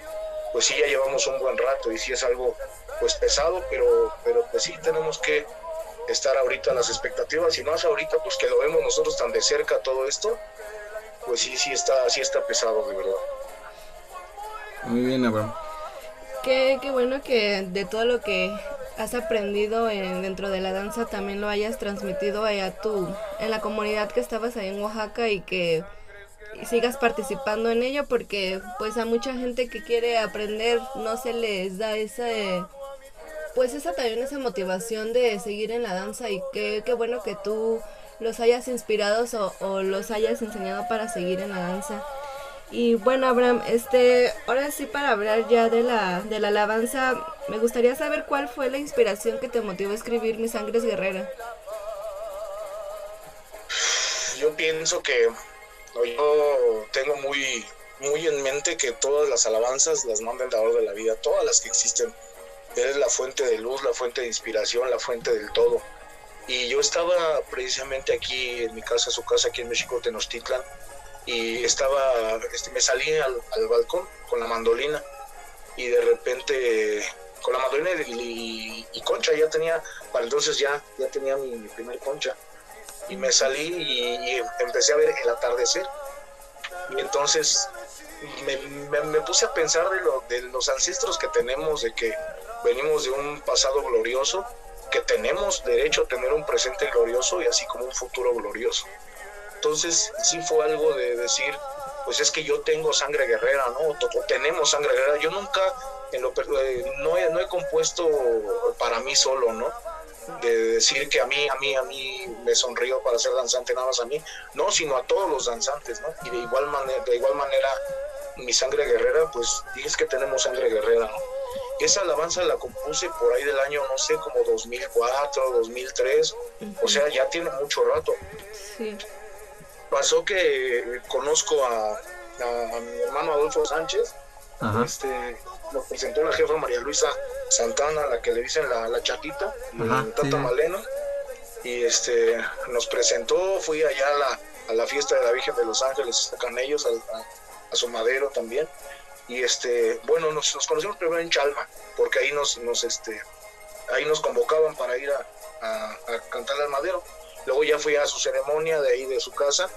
pues 0.54 0.66
sí, 0.66 0.76
ya 0.80 0.88
llevamos 0.88 1.28
un 1.28 1.40
buen 1.40 1.58
rato, 1.58 1.92
y 1.92 1.98
sí 1.98 2.14
es 2.14 2.24
algo 2.24 2.56
pues 3.00 3.16
pesado, 3.16 3.64
pero, 3.70 4.14
pero 4.24 4.46
pues 4.52 4.64
sí 4.64 4.74
tenemos 4.82 5.20
que 5.20 5.46
estar 6.08 6.36
ahorita 6.38 6.72
en 6.72 6.78
las 6.78 6.90
expectativas, 6.90 7.58
y 7.58 7.64
más 7.64 7.84
ahorita 7.84 8.18
pues 8.24 8.38
que 8.38 8.48
lo 8.48 8.60
vemos 8.60 8.82
nosotros 8.82 9.18
tan 9.18 9.32
de 9.32 9.42
cerca 9.42 9.80
todo 9.80 10.08
esto, 10.08 10.38
pues 11.28 11.42
sí, 11.42 11.56
sí 11.58 11.72
está, 11.72 11.94
sí 12.10 12.22
está 12.22 12.46
pesado, 12.48 12.88
de 12.88 12.96
verdad. 12.96 13.12
Muy 14.86 15.02
bien, 15.02 15.26
Abraham. 15.26 15.54
Qué, 16.44 16.80
qué 16.82 16.92
bueno 16.92 17.22
que 17.22 17.64
de 17.64 17.86
todo 17.86 18.06
lo 18.06 18.22
que 18.22 18.58
has 18.98 19.14
aprendido 19.14 19.90
en, 19.90 20.22
dentro 20.22 20.50
de 20.50 20.62
la 20.62 20.72
danza 20.72 21.06
también 21.06 21.42
lo 21.42 21.50
hayas 21.50 21.78
transmitido 21.78 22.46
allá 22.46 22.72
tú, 22.82 23.08
en 23.40 23.52
la 23.52 23.60
comunidad 23.60 24.10
que 24.10 24.22
estabas 24.22 24.58
ahí 24.58 24.70
en 24.70 24.82
Oaxaca 24.82 25.30
y 25.30 25.42
que 25.42 25.84
sigas 26.68 26.98
participando 26.98 27.70
en 27.70 27.84
ello 27.84 28.06
porque 28.08 28.60
pues 28.80 28.98
a 28.98 29.06
mucha 29.06 29.34
gente 29.34 29.70
que 29.70 29.84
quiere 29.84 30.18
aprender 30.18 30.80
no 30.96 31.16
se 31.18 31.34
les 31.34 31.78
da 31.78 31.96
ese 31.96 32.64
pues 33.54 33.76
esa 33.76 33.94
también 33.94 34.20
esa 34.20 34.40
motivación 34.40 35.14
de 35.14 35.40
seguir 35.40 35.72
en 35.72 35.84
la 35.84 35.94
danza 35.94 36.32
y 36.32 36.42
qué, 36.54 36.82
qué 36.84 36.94
bueno 36.94 37.22
que 37.22 37.36
tú 37.44 37.80
los 38.20 38.40
hayas 38.40 38.68
inspirado 38.68 39.26
o, 39.60 39.82
los 39.82 40.12
hayas 40.12 40.42
enseñado 40.42 40.88
para 40.88 41.08
seguir 41.08 41.40
en 41.40 41.50
la 41.50 41.60
danza. 41.60 42.04
Y 42.70 42.96
bueno, 42.96 43.28
Abraham, 43.28 43.64
este, 43.68 44.34
ahora 44.46 44.72
sí 44.72 44.86
para 44.86 45.12
hablar 45.12 45.48
ya 45.48 45.70
de 45.70 45.84
la, 45.84 46.22
de 46.22 46.40
la 46.40 46.50
alabanza, 46.50 47.14
me 47.48 47.60
gustaría 47.60 47.96
saber 47.96 48.26
cuál 48.28 48.50
fue 48.50 48.70
la 48.70 48.78
inspiración 48.78 49.40
que 49.40 49.48
te 49.48 49.62
motivó 49.62 49.92
a 49.92 49.96
escribir 49.96 50.38
Mi 50.38 50.50
sangre 50.50 50.78
es 50.78 50.84
guerrera. 50.84 51.30
Yo 54.38 54.54
pienso 54.56 55.02
que 55.02 55.30
yo 56.06 56.86
tengo 56.92 57.16
muy, 57.18 57.66
muy 58.00 58.28
en 58.28 58.44
mente 58.44 58.78
que 58.78 58.92
todas 58.92 59.30
las 59.30 59.46
alabanzas 59.46 60.06
las 60.06 60.22
manda 60.22 60.44
el 60.44 60.50
dador 60.50 60.76
de 60.76 60.84
la 60.84 60.92
vida, 60.92 61.16
todas 61.16 61.46
las 61.46 61.62
que 61.62 61.70
existen. 61.70 62.14
Él 62.76 62.90
es 62.90 62.98
la 62.98 63.08
fuente 63.08 63.46
de 63.46 63.58
luz, 63.58 63.82
la 63.84 63.94
fuente 63.94 64.22
de 64.22 64.28
inspiración, 64.28 64.88
la 64.90 65.00
fuente 65.00 65.34
del 65.34 65.52
todo 65.54 65.82
Y 66.48 66.70
yo 66.70 66.80
estaba 66.80 67.42
precisamente 67.52 68.14
aquí 68.14 68.64
en 68.64 68.74
mi 68.74 68.82
casa, 68.82 69.12
su 69.12 69.24
casa 69.26 69.50
aquí 69.50 69.62
en 69.62 69.70
México, 69.70 70.00
Tenochtitlan, 70.02 70.64
y 71.26 71.64
estaba, 71.66 72.40
este, 72.54 72.72
me 72.72 72.80
salí 72.80 73.14
al, 73.18 73.36
balcón 73.70 74.08
con 74.30 74.40
la 74.40 74.48
mandolina 74.48 75.04
y 75.76 75.88
de 75.90 76.02
repente 76.02 77.06
con 77.42 77.54
la 77.54 77.60
mandolina 77.60 77.90
y, 78.08 79.02
concha 79.04 79.34
ya 79.34 79.50
tenía, 79.50 79.82
para 80.12 80.24
entonces 80.24 80.58
ya, 80.58 80.82
ya 80.98 81.08
tenía 81.08 81.36
mi, 81.38 81.68
primer 81.70 82.00
concha. 82.00 82.36
Y 83.10 83.16
me 83.18 83.32
salí 83.32 83.68
y, 83.68 84.42
empecé 84.60 84.94
a 84.94 84.98
ver 84.98 85.14
el 85.22 85.30
atardecer. 85.30 85.86
Y 86.96 87.00
entonces 87.00 87.70
me, 88.46 89.02
me, 89.02 89.22
puse 89.22 89.46
a 89.46 89.54
pensar 89.54 89.90
de, 89.90 90.02
lo, 90.02 90.24
de 90.30 90.42
los 90.44 90.68
ancestros 90.70 91.18
que 91.18 91.28
tenemos, 91.30 91.82
de 91.82 91.94
que 91.94 92.14
venimos 92.64 93.04
de 93.04 93.12
un 93.12 93.42
pasado 93.42 93.82
glorioso, 93.84 94.46
que 94.92 95.02
tenemos 95.02 95.64
derecho 95.64 96.04
a 96.04 96.08
tener 96.08 96.32
un 96.34 96.46
presente 96.46 96.90
glorioso 96.92 97.42
y 97.42 97.46
así 97.46 97.66
como 97.68 97.86
un 97.86 97.92
futuro 97.92 98.34
glorioso. 98.34 98.86
Entonces 99.56 100.12
sí 100.24 100.40
fue 100.42 100.64
algo 100.66 100.94
de 100.94 101.16
decir, 101.16 101.54
pues 102.06 102.20
es 102.20 102.32
que 102.32 102.44
yo 102.44 102.62
tengo 102.62 102.94
sangre 102.94 103.26
guerrera, 103.28 103.66
¿no? 103.70 103.90
O 103.90 103.98
tenemos 104.28 104.70
sangre 104.70 104.94
guerrera. 104.94 105.18
Yo 105.18 105.32
nunca 105.32 105.62
en 106.12 106.22
lo, 106.22 106.32
eh, 106.62 106.86
no, 107.00 107.18
he, 107.18 107.30
no 107.30 107.40
he 107.40 107.48
compuesto 107.48 108.08
para 108.78 109.00
mí 109.00 109.16
solo, 109.16 109.52
¿no? 109.54 109.72
De 110.42 110.74
decir 110.74 111.10
que 111.10 111.22
a 111.22 111.26
mí, 111.26 111.48
a 111.50 111.56
mí, 111.56 111.76
a 111.76 111.84
mí 111.84 112.38
me 112.44 112.54
sonrío 112.54 113.02
para 113.02 113.18
ser 113.18 113.34
danzante 113.34 113.74
nada 113.74 113.88
más 113.88 114.00
a 114.00 114.06
mí, 114.06 114.22
no, 114.54 114.72
sino 114.72 114.96
a 114.96 115.04
todos 115.04 115.30
los 115.30 115.46
danzantes, 115.46 116.02
¿no? 116.02 116.08
Y 116.24 116.30
de 116.30 116.38
igual 116.38 116.68
manera, 116.68 117.04
de 117.04 117.16
igual 117.16 117.36
manera 117.36 117.70
mi 118.38 118.54
sangre 118.54 118.86
guerrera, 118.86 119.32
pues 119.32 119.64
dices 119.76 119.98
que 119.98 120.06
tenemos 120.06 120.44
sangre 120.44 120.70
guerrera, 120.70 121.08
¿no? 121.08 121.37
Esa 121.80 122.02
alabanza 122.02 122.44
la 122.44 122.56
compuse 122.56 123.10
por 123.20 123.34
ahí 123.34 123.44
del 123.44 123.60
año, 123.60 123.82
no 123.90 123.98
sé, 123.98 124.16
como 124.16 124.44
2004, 124.44 125.52
2003, 125.52 126.36
o 126.82 126.88
sea, 126.88 127.08
ya 127.10 127.30
tiene 127.30 127.50
mucho 127.52 127.84
rato. 127.86 128.14
Sí. 128.78 128.98
Pasó 129.90 130.26
que 130.26 131.02
conozco 131.08 131.64
a, 131.66 132.00
mi 132.82 133.02
hermano 133.02 133.34
Adolfo 133.34 133.66
Sánchez, 133.66 134.14
este 134.84 135.38
nos 135.72 135.86
presentó 135.86 136.24
la 136.24 136.32
jefa 136.32 136.56
María 136.58 136.80
Luisa 136.80 137.08
Santana, 137.50 138.08
la 138.08 138.22
que 138.22 138.32
le 138.32 138.42
dicen 138.42 138.68
la, 138.70 138.88
la 138.88 139.02
chatita, 139.04 139.54
la 139.78 140.06
Tata 140.16 140.38
Maleno, 140.38 140.82
y 141.64 141.84
este 141.84 142.38
nos 142.70 142.88
presentó, 142.88 143.60
fui 143.60 143.84
allá 143.84 144.08
a 144.08 144.18
la, 144.18 144.40
a 144.70 144.74
la 144.74 144.88
fiesta 144.88 145.16
de 145.16 145.26
la 145.26 145.32
Virgen 145.32 145.56
de 145.56 145.66
los 145.66 145.82
Ángeles, 145.82 146.34
a 146.34 146.62
ellos, 146.62 146.88
a, 147.72 147.76
su 147.76 147.88
madero 147.90 148.30
también, 148.30 148.68
y 149.28 149.44
este, 149.44 150.00
bueno, 150.04 150.32
nos, 150.32 150.56
conocimos 150.68 150.98
primero 150.98 151.20
en 151.22 151.30
Chalma, 151.30 151.68
porque 151.96 152.20
ahí 152.20 152.32
nos, 152.32 152.58
nos 152.60 152.84
este, 152.84 153.22
ahí 153.94 154.06
nos 154.06 154.22
convocaban 154.22 154.76
para 154.76 154.98
ir 154.98 155.10
a, 155.12 155.26
a 155.62 156.20
cantar 156.30 156.62
al 156.62 156.70
madero 156.70 157.04
Luego 157.48 157.64
ya 157.64 157.80
fui 157.80 157.96
a 157.96 158.06
su 158.06 158.20
ceremonia 158.20 158.82
de 158.82 158.92
ahí 158.92 159.06
de 159.06 159.22
su 159.22 159.32
casa, 159.32 159.70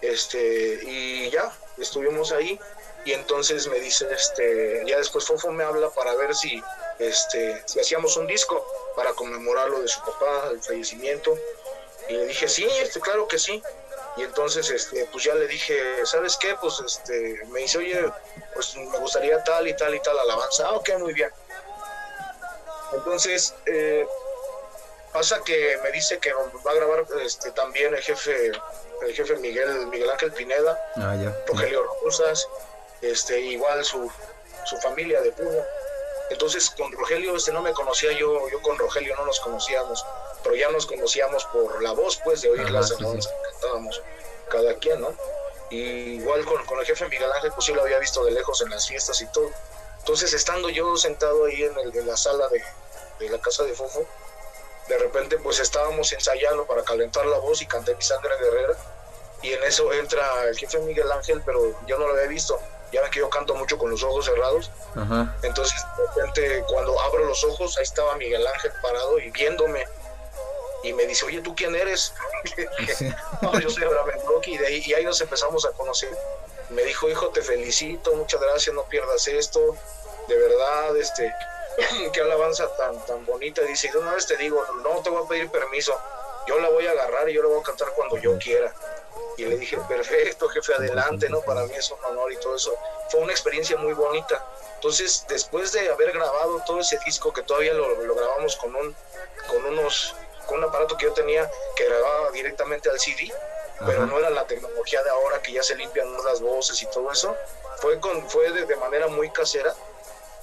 este, 0.00 0.80
y 0.82 1.30
ya, 1.30 1.52
estuvimos 1.76 2.32
ahí. 2.32 2.58
Y 3.04 3.12
entonces 3.12 3.66
me 3.66 3.78
dice, 3.78 4.06
este, 4.10 4.82
ya 4.86 4.96
después 4.96 5.26
Fofo 5.26 5.52
me 5.52 5.64
habla 5.64 5.90
para 5.90 6.14
ver 6.14 6.34
si, 6.34 6.62
este, 6.98 7.62
si 7.66 7.78
hacíamos 7.78 8.16
un 8.16 8.26
disco 8.26 8.66
para 8.96 9.12
conmemorar 9.12 9.68
lo 9.68 9.82
de 9.82 9.88
su 9.88 10.00
papá, 10.00 10.48
el 10.50 10.62
fallecimiento. 10.62 11.36
Y 12.08 12.14
le 12.14 12.26
dije, 12.26 12.48
sí, 12.48 12.66
este, 12.80 13.00
claro 13.00 13.28
que 13.28 13.38
sí. 13.38 13.62
Y 14.16 14.22
entonces, 14.22 14.70
este, 14.70 15.06
pues 15.06 15.24
ya 15.24 15.34
le 15.34 15.46
dije, 15.48 15.76
¿sabes 16.04 16.36
qué? 16.36 16.54
Pues, 16.60 16.80
este, 16.80 17.40
me 17.48 17.60
dice, 17.60 17.78
oye, 17.78 18.12
pues 18.54 18.76
me 18.76 18.98
gustaría 18.98 19.42
tal 19.42 19.66
y 19.66 19.74
tal 19.76 19.94
y 19.94 20.00
tal 20.00 20.18
alabanza. 20.18 20.66
Ah, 20.68 20.72
ok, 20.72 20.90
muy 20.98 21.12
bien. 21.14 21.30
Entonces, 22.92 23.54
eh, 23.66 24.06
Pasa 25.14 25.40
que 25.44 25.78
me 25.84 25.92
dice 25.92 26.18
que 26.18 26.32
va 26.32 26.72
a 26.72 26.74
grabar 26.74 27.06
este, 27.24 27.52
también 27.52 27.94
el 27.94 28.02
jefe, 28.02 28.50
el 29.00 29.14
jefe 29.14 29.36
Miguel, 29.36 29.86
Miguel 29.86 30.10
Ángel 30.10 30.32
Pineda, 30.32 30.76
ah, 30.96 31.14
Rogelio 31.46 31.84
Rosas, 32.02 32.48
este, 33.00 33.38
igual 33.38 33.84
su, 33.84 34.10
su 34.64 34.76
familia 34.78 35.20
de 35.20 35.30
Puno. 35.30 35.62
Entonces 36.30 36.68
con 36.70 36.90
Rogelio 36.90 37.36
este 37.36 37.52
no 37.52 37.62
me 37.62 37.72
conocía 37.74 38.10
yo, 38.10 38.50
yo 38.50 38.60
con 38.62 38.76
Rogelio 38.76 39.14
no 39.14 39.24
nos 39.24 39.38
conocíamos, 39.38 40.04
pero 40.44 40.54
ya 40.54 40.70
nos 40.70 40.86
conocíamos 40.86 41.44
por 41.46 41.82
la 41.82 41.92
voz 41.92 42.20
pues 42.22 42.42
de 42.42 42.50
oír 42.50 42.70
las 42.70 42.92
cantábamos 42.92 44.00
cada 44.50 44.74
quien, 44.74 45.00
¿no? 45.00 45.12
Y 45.70 46.20
igual 46.20 46.44
con, 46.44 46.64
con, 46.66 46.78
el 46.78 46.86
jefe 46.86 47.08
Miguel 47.08 47.32
Ángel 47.32 47.50
pues 47.52 47.66
sí 47.66 47.72
lo 47.72 47.82
había 47.82 47.98
visto 47.98 48.24
de 48.24 48.30
lejos 48.30 48.60
en 48.60 48.70
las 48.70 48.86
fiestas 48.86 49.20
y 49.20 49.26
todo. 49.32 49.50
Entonces 49.98 50.32
estando 50.32 50.68
yo 50.68 50.96
sentado 50.96 51.46
ahí 51.46 51.64
en, 51.64 51.76
el, 51.78 51.96
en 51.96 52.06
la 52.06 52.16
sala 52.16 52.46
de, 52.48 52.62
de 53.18 53.30
la 53.30 53.40
casa 53.40 53.64
de 53.64 53.74
Fofo, 53.74 54.06
de 54.86 54.98
repente 54.98 55.38
pues 55.38 55.58
estábamos 55.58 56.12
ensayando 56.12 56.66
para 56.66 56.84
calentar 56.84 57.26
la 57.26 57.38
voz 57.38 57.62
y 57.62 57.66
canté 57.66 57.94
mi 57.96 58.02
sangre 58.02 58.36
guerrera 58.38 58.76
y 59.44 59.52
en 59.52 59.62
eso 59.62 59.92
entra 59.92 60.44
el 60.44 60.56
jefe 60.56 60.78
Miguel 60.78 61.12
Ángel, 61.12 61.42
pero 61.44 61.78
yo 61.86 61.98
no 61.98 62.06
lo 62.06 62.14
había 62.14 62.28
visto. 62.28 62.58
Ya 62.92 63.02
ven 63.02 63.10
que 63.10 63.18
yo 63.18 63.28
canto 63.28 63.54
mucho 63.54 63.76
con 63.76 63.90
los 63.90 64.02
ojos 64.02 64.24
cerrados. 64.24 64.70
Entonces, 65.42 65.84
de 65.98 66.06
repente, 66.06 66.64
cuando 66.66 66.98
abro 67.02 67.26
los 67.26 67.44
ojos, 67.44 67.76
ahí 67.76 67.82
estaba 67.82 68.16
Miguel 68.16 68.46
Ángel 68.46 68.72
parado 68.80 69.18
y 69.18 69.30
viéndome. 69.30 69.84
Y 70.84 70.92
me 70.92 71.06
dice, 71.06 71.24
oye, 71.24 71.40
¿tú 71.40 71.54
quién 71.56 71.74
eres? 71.74 72.12
yo 73.60 73.70
soy 73.70 73.84
Abraham 73.84 74.10
y, 74.46 74.58
de 74.58 74.66
ahí, 74.66 74.82
y 74.84 74.94
ahí 74.94 75.04
nos 75.04 75.20
empezamos 75.20 75.64
a 75.64 75.72
conocer. 75.72 76.16
Me 76.70 76.82
dijo, 76.84 77.08
hijo, 77.08 77.30
te 77.30 77.40
felicito, 77.42 78.14
muchas 78.14 78.40
gracias, 78.40 78.74
no 78.74 78.84
pierdas 78.84 79.26
esto. 79.26 79.76
De 80.28 80.36
verdad, 80.36 80.96
este, 80.96 81.32
qué 82.12 82.20
alabanza 82.20 82.68
tan, 82.76 83.04
tan 83.06 83.24
bonita. 83.24 83.62
Dice, 83.62 83.90
de 83.90 83.98
una 83.98 84.12
vez 84.12 84.26
te 84.26 84.36
digo, 84.36 84.62
no 84.82 85.02
te 85.02 85.10
voy 85.10 85.24
a 85.24 85.28
pedir 85.28 85.50
permiso, 85.50 85.98
yo 86.46 86.58
la 86.60 86.68
voy 86.68 86.86
a 86.86 86.90
agarrar 86.90 87.28
y 87.30 87.32
yo 87.32 87.42
la 87.42 87.48
voy 87.48 87.60
a 87.60 87.62
cantar 87.62 87.88
cuando 87.96 88.18
yo 88.18 88.38
quiera. 88.38 88.72
Y 89.36 89.46
le 89.46 89.56
dije, 89.56 89.78
perfecto, 89.88 90.48
jefe, 90.48 90.74
adelante, 90.74 91.28
¿no? 91.28 91.40
Para 91.40 91.64
mí 91.64 91.72
es 91.74 91.90
un 91.90 92.04
honor 92.04 92.32
y 92.32 92.36
todo 92.36 92.56
eso. 92.56 92.76
Fue 93.08 93.20
una 93.20 93.32
experiencia 93.32 93.76
muy 93.76 93.92
bonita. 93.92 94.44
Entonces, 94.76 95.24
después 95.28 95.72
de 95.72 95.88
haber 95.90 96.12
grabado 96.12 96.62
todo 96.66 96.80
ese 96.80 96.98
disco, 97.04 97.32
que 97.32 97.42
todavía 97.42 97.72
lo, 97.72 97.88
lo 98.04 98.14
grabamos 98.14 98.54
con 98.56 98.76
un, 98.76 98.94
con 99.48 99.64
unos, 99.64 100.14
con 100.46 100.58
un 100.58 100.64
aparato 100.64 100.96
que 100.96 101.06
yo 101.06 101.12
tenía 101.12 101.50
que 101.76 101.84
grababa 101.84 102.30
directamente 102.30 102.90
al 102.90 102.98
CD, 102.98 103.32
pero 103.86 104.06
no 104.06 104.18
era 104.18 104.30
la 104.30 104.46
tecnología 104.46 105.02
de 105.02 105.10
ahora 105.10 105.42
que 105.42 105.52
ya 105.52 105.62
se 105.62 105.74
limpian 105.76 106.06
las 106.24 106.40
voces 106.40 106.80
y 106.82 106.86
todo 106.86 107.10
eso. 107.10 107.36
Fue, 107.78 107.98
con, 108.00 108.28
fue 108.30 108.50
de 108.50 108.76
manera 108.76 109.08
muy 109.08 109.30
casera 109.30 109.74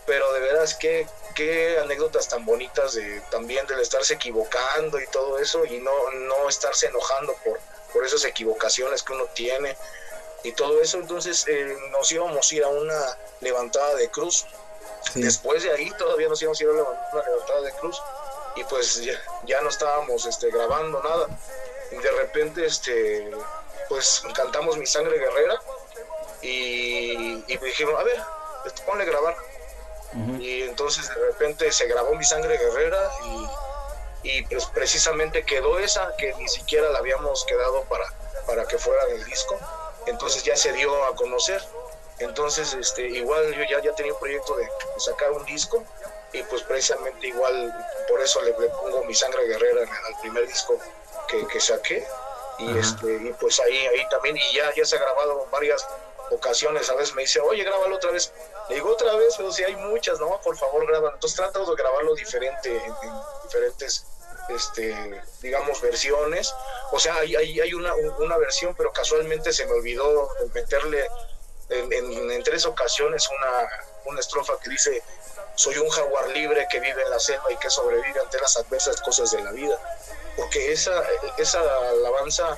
pero 0.06 0.32
de 0.34 0.40
veras 0.40 0.76
qué, 0.76 1.08
qué 1.36 1.78
anécdotas 1.80 2.28
tan 2.28 2.46
bonitas 2.46 2.94
de 2.94 3.22
también 3.30 3.66
del 3.68 3.80
estarse 3.80 4.16
equivocando 4.16 5.00
y 5.00 5.08
todo 5.08 5.38
eso 5.40 5.66
y 5.66 5.80
no, 5.80 6.12
no 6.12 6.50
estarse 6.50 6.88
enojando 6.88 7.34
por, 7.44 7.60
por 7.94 8.06
esas 8.06 8.26
equivocaciones 8.26 9.04
que 9.04 9.14
uno 9.14 9.26
tiene 9.34 9.78
y 10.44 10.52
todo 10.54 10.82
eso. 10.82 10.98
Entonces 10.98 11.46
eh, 11.48 11.78
nos 11.92 12.12
íbamos 12.12 12.52
a 12.52 12.56
ir 12.56 12.64
a 12.64 12.68
una 12.68 13.18
levantada 13.42 13.96
de 13.96 14.10
cruz. 14.10 14.46
Después 15.16 15.64
de 15.64 15.72
ahí 15.72 15.92
todavía 15.98 16.28
nos 16.28 16.42
íbamos 16.42 16.60
a 16.60 16.64
ir 16.64 16.70
a 16.70 16.74
una 16.74 17.24
levantada 17.24 17.62
de 17.62 17.72
cruz 17.74 18.02
y 18.56 18.64
pues 18.66 19.02
ya, 19.46 19.62
no 19.62 19.70
estábamos 19.70 20.26
este, 20.26 20.50
grabando 20.50 21.02
nada. 21.04 21.28
Y 21.92 21.98
de 21.98 22.12
repente 22.12 22.66
este, 22.66 23.30
pues 23.90 24.24
cantamos 24.34 24.78
Mi 24.78 24.86
Sangre 24.86 25.18
Guerrera 25.20 25.60
y, 26.42 27.44
y 27.48 27.58
me 27.60 27.68
dijeron, 27.68 27.96
a 27.98 28.04
ver, 28.04 28.22
este, 28.66 28.82
ponle 28.84 29.04
a 29.04 29.08
grabar 29.08 29.36
y 30.40 30.64
entonces 30.64 31.08
de 31.08 31.16
repente 31.16 31.72
se 31.72 31.88
grabó 31.88 32.16
Mi 32.16 32.26
Sangre 32.26 32.58
Guerrera 32.58 33.12
y, 34.24 34.30
y, 34.30 34.44
pues 34.44 34.66
precisamente 34.66 35.44
quedó 35.44 35.80
esa 35.80 36.14
que 36.18 36.34
ni 36.36 36.48
siquiera 36.48 36.90
la 36.90 37.00
habíamos 37.00 37.46
quedado 37.46 37.84
para, 37.84 38.06
para 38.46 38.66
que 38.66 38.78
fuera 38.78 39.06
del 39.06 39.24
disco. 39.24 39.58
Entonces 40.08 40.44
ya 40.44 40.56
se 40.58 40.74
dio 40.74 41.06
a 41.06 41.16
conocer. 41.16 41.64
Entonces 42.20 42.74
este, 42.74 43.08
igual 43.08 43.54
yo 43.54 43.64
ya, 43.70 43.82
ya 43.82 43.96
tenía 43.96 44.14
un 44.14 44.20
proyecto 44.20 44.56
de, 44.58 44.68
sacar 44.98 45.32
un 45.32 45.46
disco 45.46 45.84
y 46.34 46.44
pues 46.44 46.64
precisamente 46.64 47.28
igual 47.28 47.74
por 48.08 48.22
eso 48.22 48.42
le, 48.42 48.54
pongo 48.54 49.04
Mi 49.06 49.14
Sangre 49.14 49.48
Guerrera 49.48 49.82
al 49.82 50.22
primer 50.22 50.48
disco 50.48 50.80
que, 51.28 51.46
que 51.48 51.60
saqué. 51.60 52.08
Y, 52.60 52.78
este, 52.78 53.16
y 53.16 53.34
pues 53.40 53.60
ahí, 53.60 53.88
ahí 53.88 54.08
también, 54.10 54.38
y 54.38 54.56
ya, 54.56 54.74
ya 54.76 54.86
se 54.86 54.96
ha 54.96 55.00
grabado 55.00 55.48
varias 55.52 55.86
ocasiones, 56.32 56.90
a 56.90 56.96
veces 56.96 57.14
me 57.16 57.24
dice, 57.24 57.40
oye, 57.40 57.64
grábalo 57.64 57.96
otra 57.96 58.12
vez. 58.12 58.32
Le 58.70 58.76
digo 58.76 58.92
otra 58.92 59.14
vez, 59.16 59.34
pero 59.36 59.52
si 59.52 59.64
hay 59.64 59.76
muchas, 59.76 60.20
¿no? 60.20 60.40
Por 60.42 60.58
favor, 60.58 60.86
grábalo. 60.88 61.14
Entonces 61.14 61.38
trato 61.38 61.66
de 61.66 61.76
grabarlo 61.76 62.16
diferente, 62.16 62.70
en, 62.70 62.94
diferentes, 63.44 64.06
este, 64.50 65.22
digamos, 65.42 65.82
versiones. 65.82 66.54
O 66.92 67.00
sea, 67.00 67.16
hay, 67.16 67.36
hay, 67.36 67.74
una, 67.74 67.94
una 67.96 68.38
versión, 68.38 68.76
pero 68.76 68.92
casualmente 68.92 69.52
se 69.52 69.66
me 69.66 69.74
olvidó 69.74 70.30
meterle 70.54 71.08
en, 71.70 72.32
en, 72.32 72.44
tres 72.44 72.66
ocasiones 72.66 73.28
una, 73.30 73.70
una 74.06 74.20
estrofa 74.20 74.54
que 74.62 74.70
dice, 74.70 75.04
soy 75.56 75.78
un 75.78 75.90
jaguar 75.90 76.30
libre 76.30 76.68
que 76.70 76.80
vive 76.80 77.02
en 77.02 77.10
la 77.10 77.20
selva 77.20 77.52
y 77.52 77.58
que 77.58 77.70
sobrevive 77.70 78.20
ante 78.20 78.40
las 78.40 78.58
adversas 78.58 79.02
cosas 79.02 79.32
de 79.32 79.42
la 79.42 79.52
vida. 79.52 79.78
Porque 80.36 80.72
esa, 80.72 81.04
esa 81.38 81.60
alabanza 81.90 82.58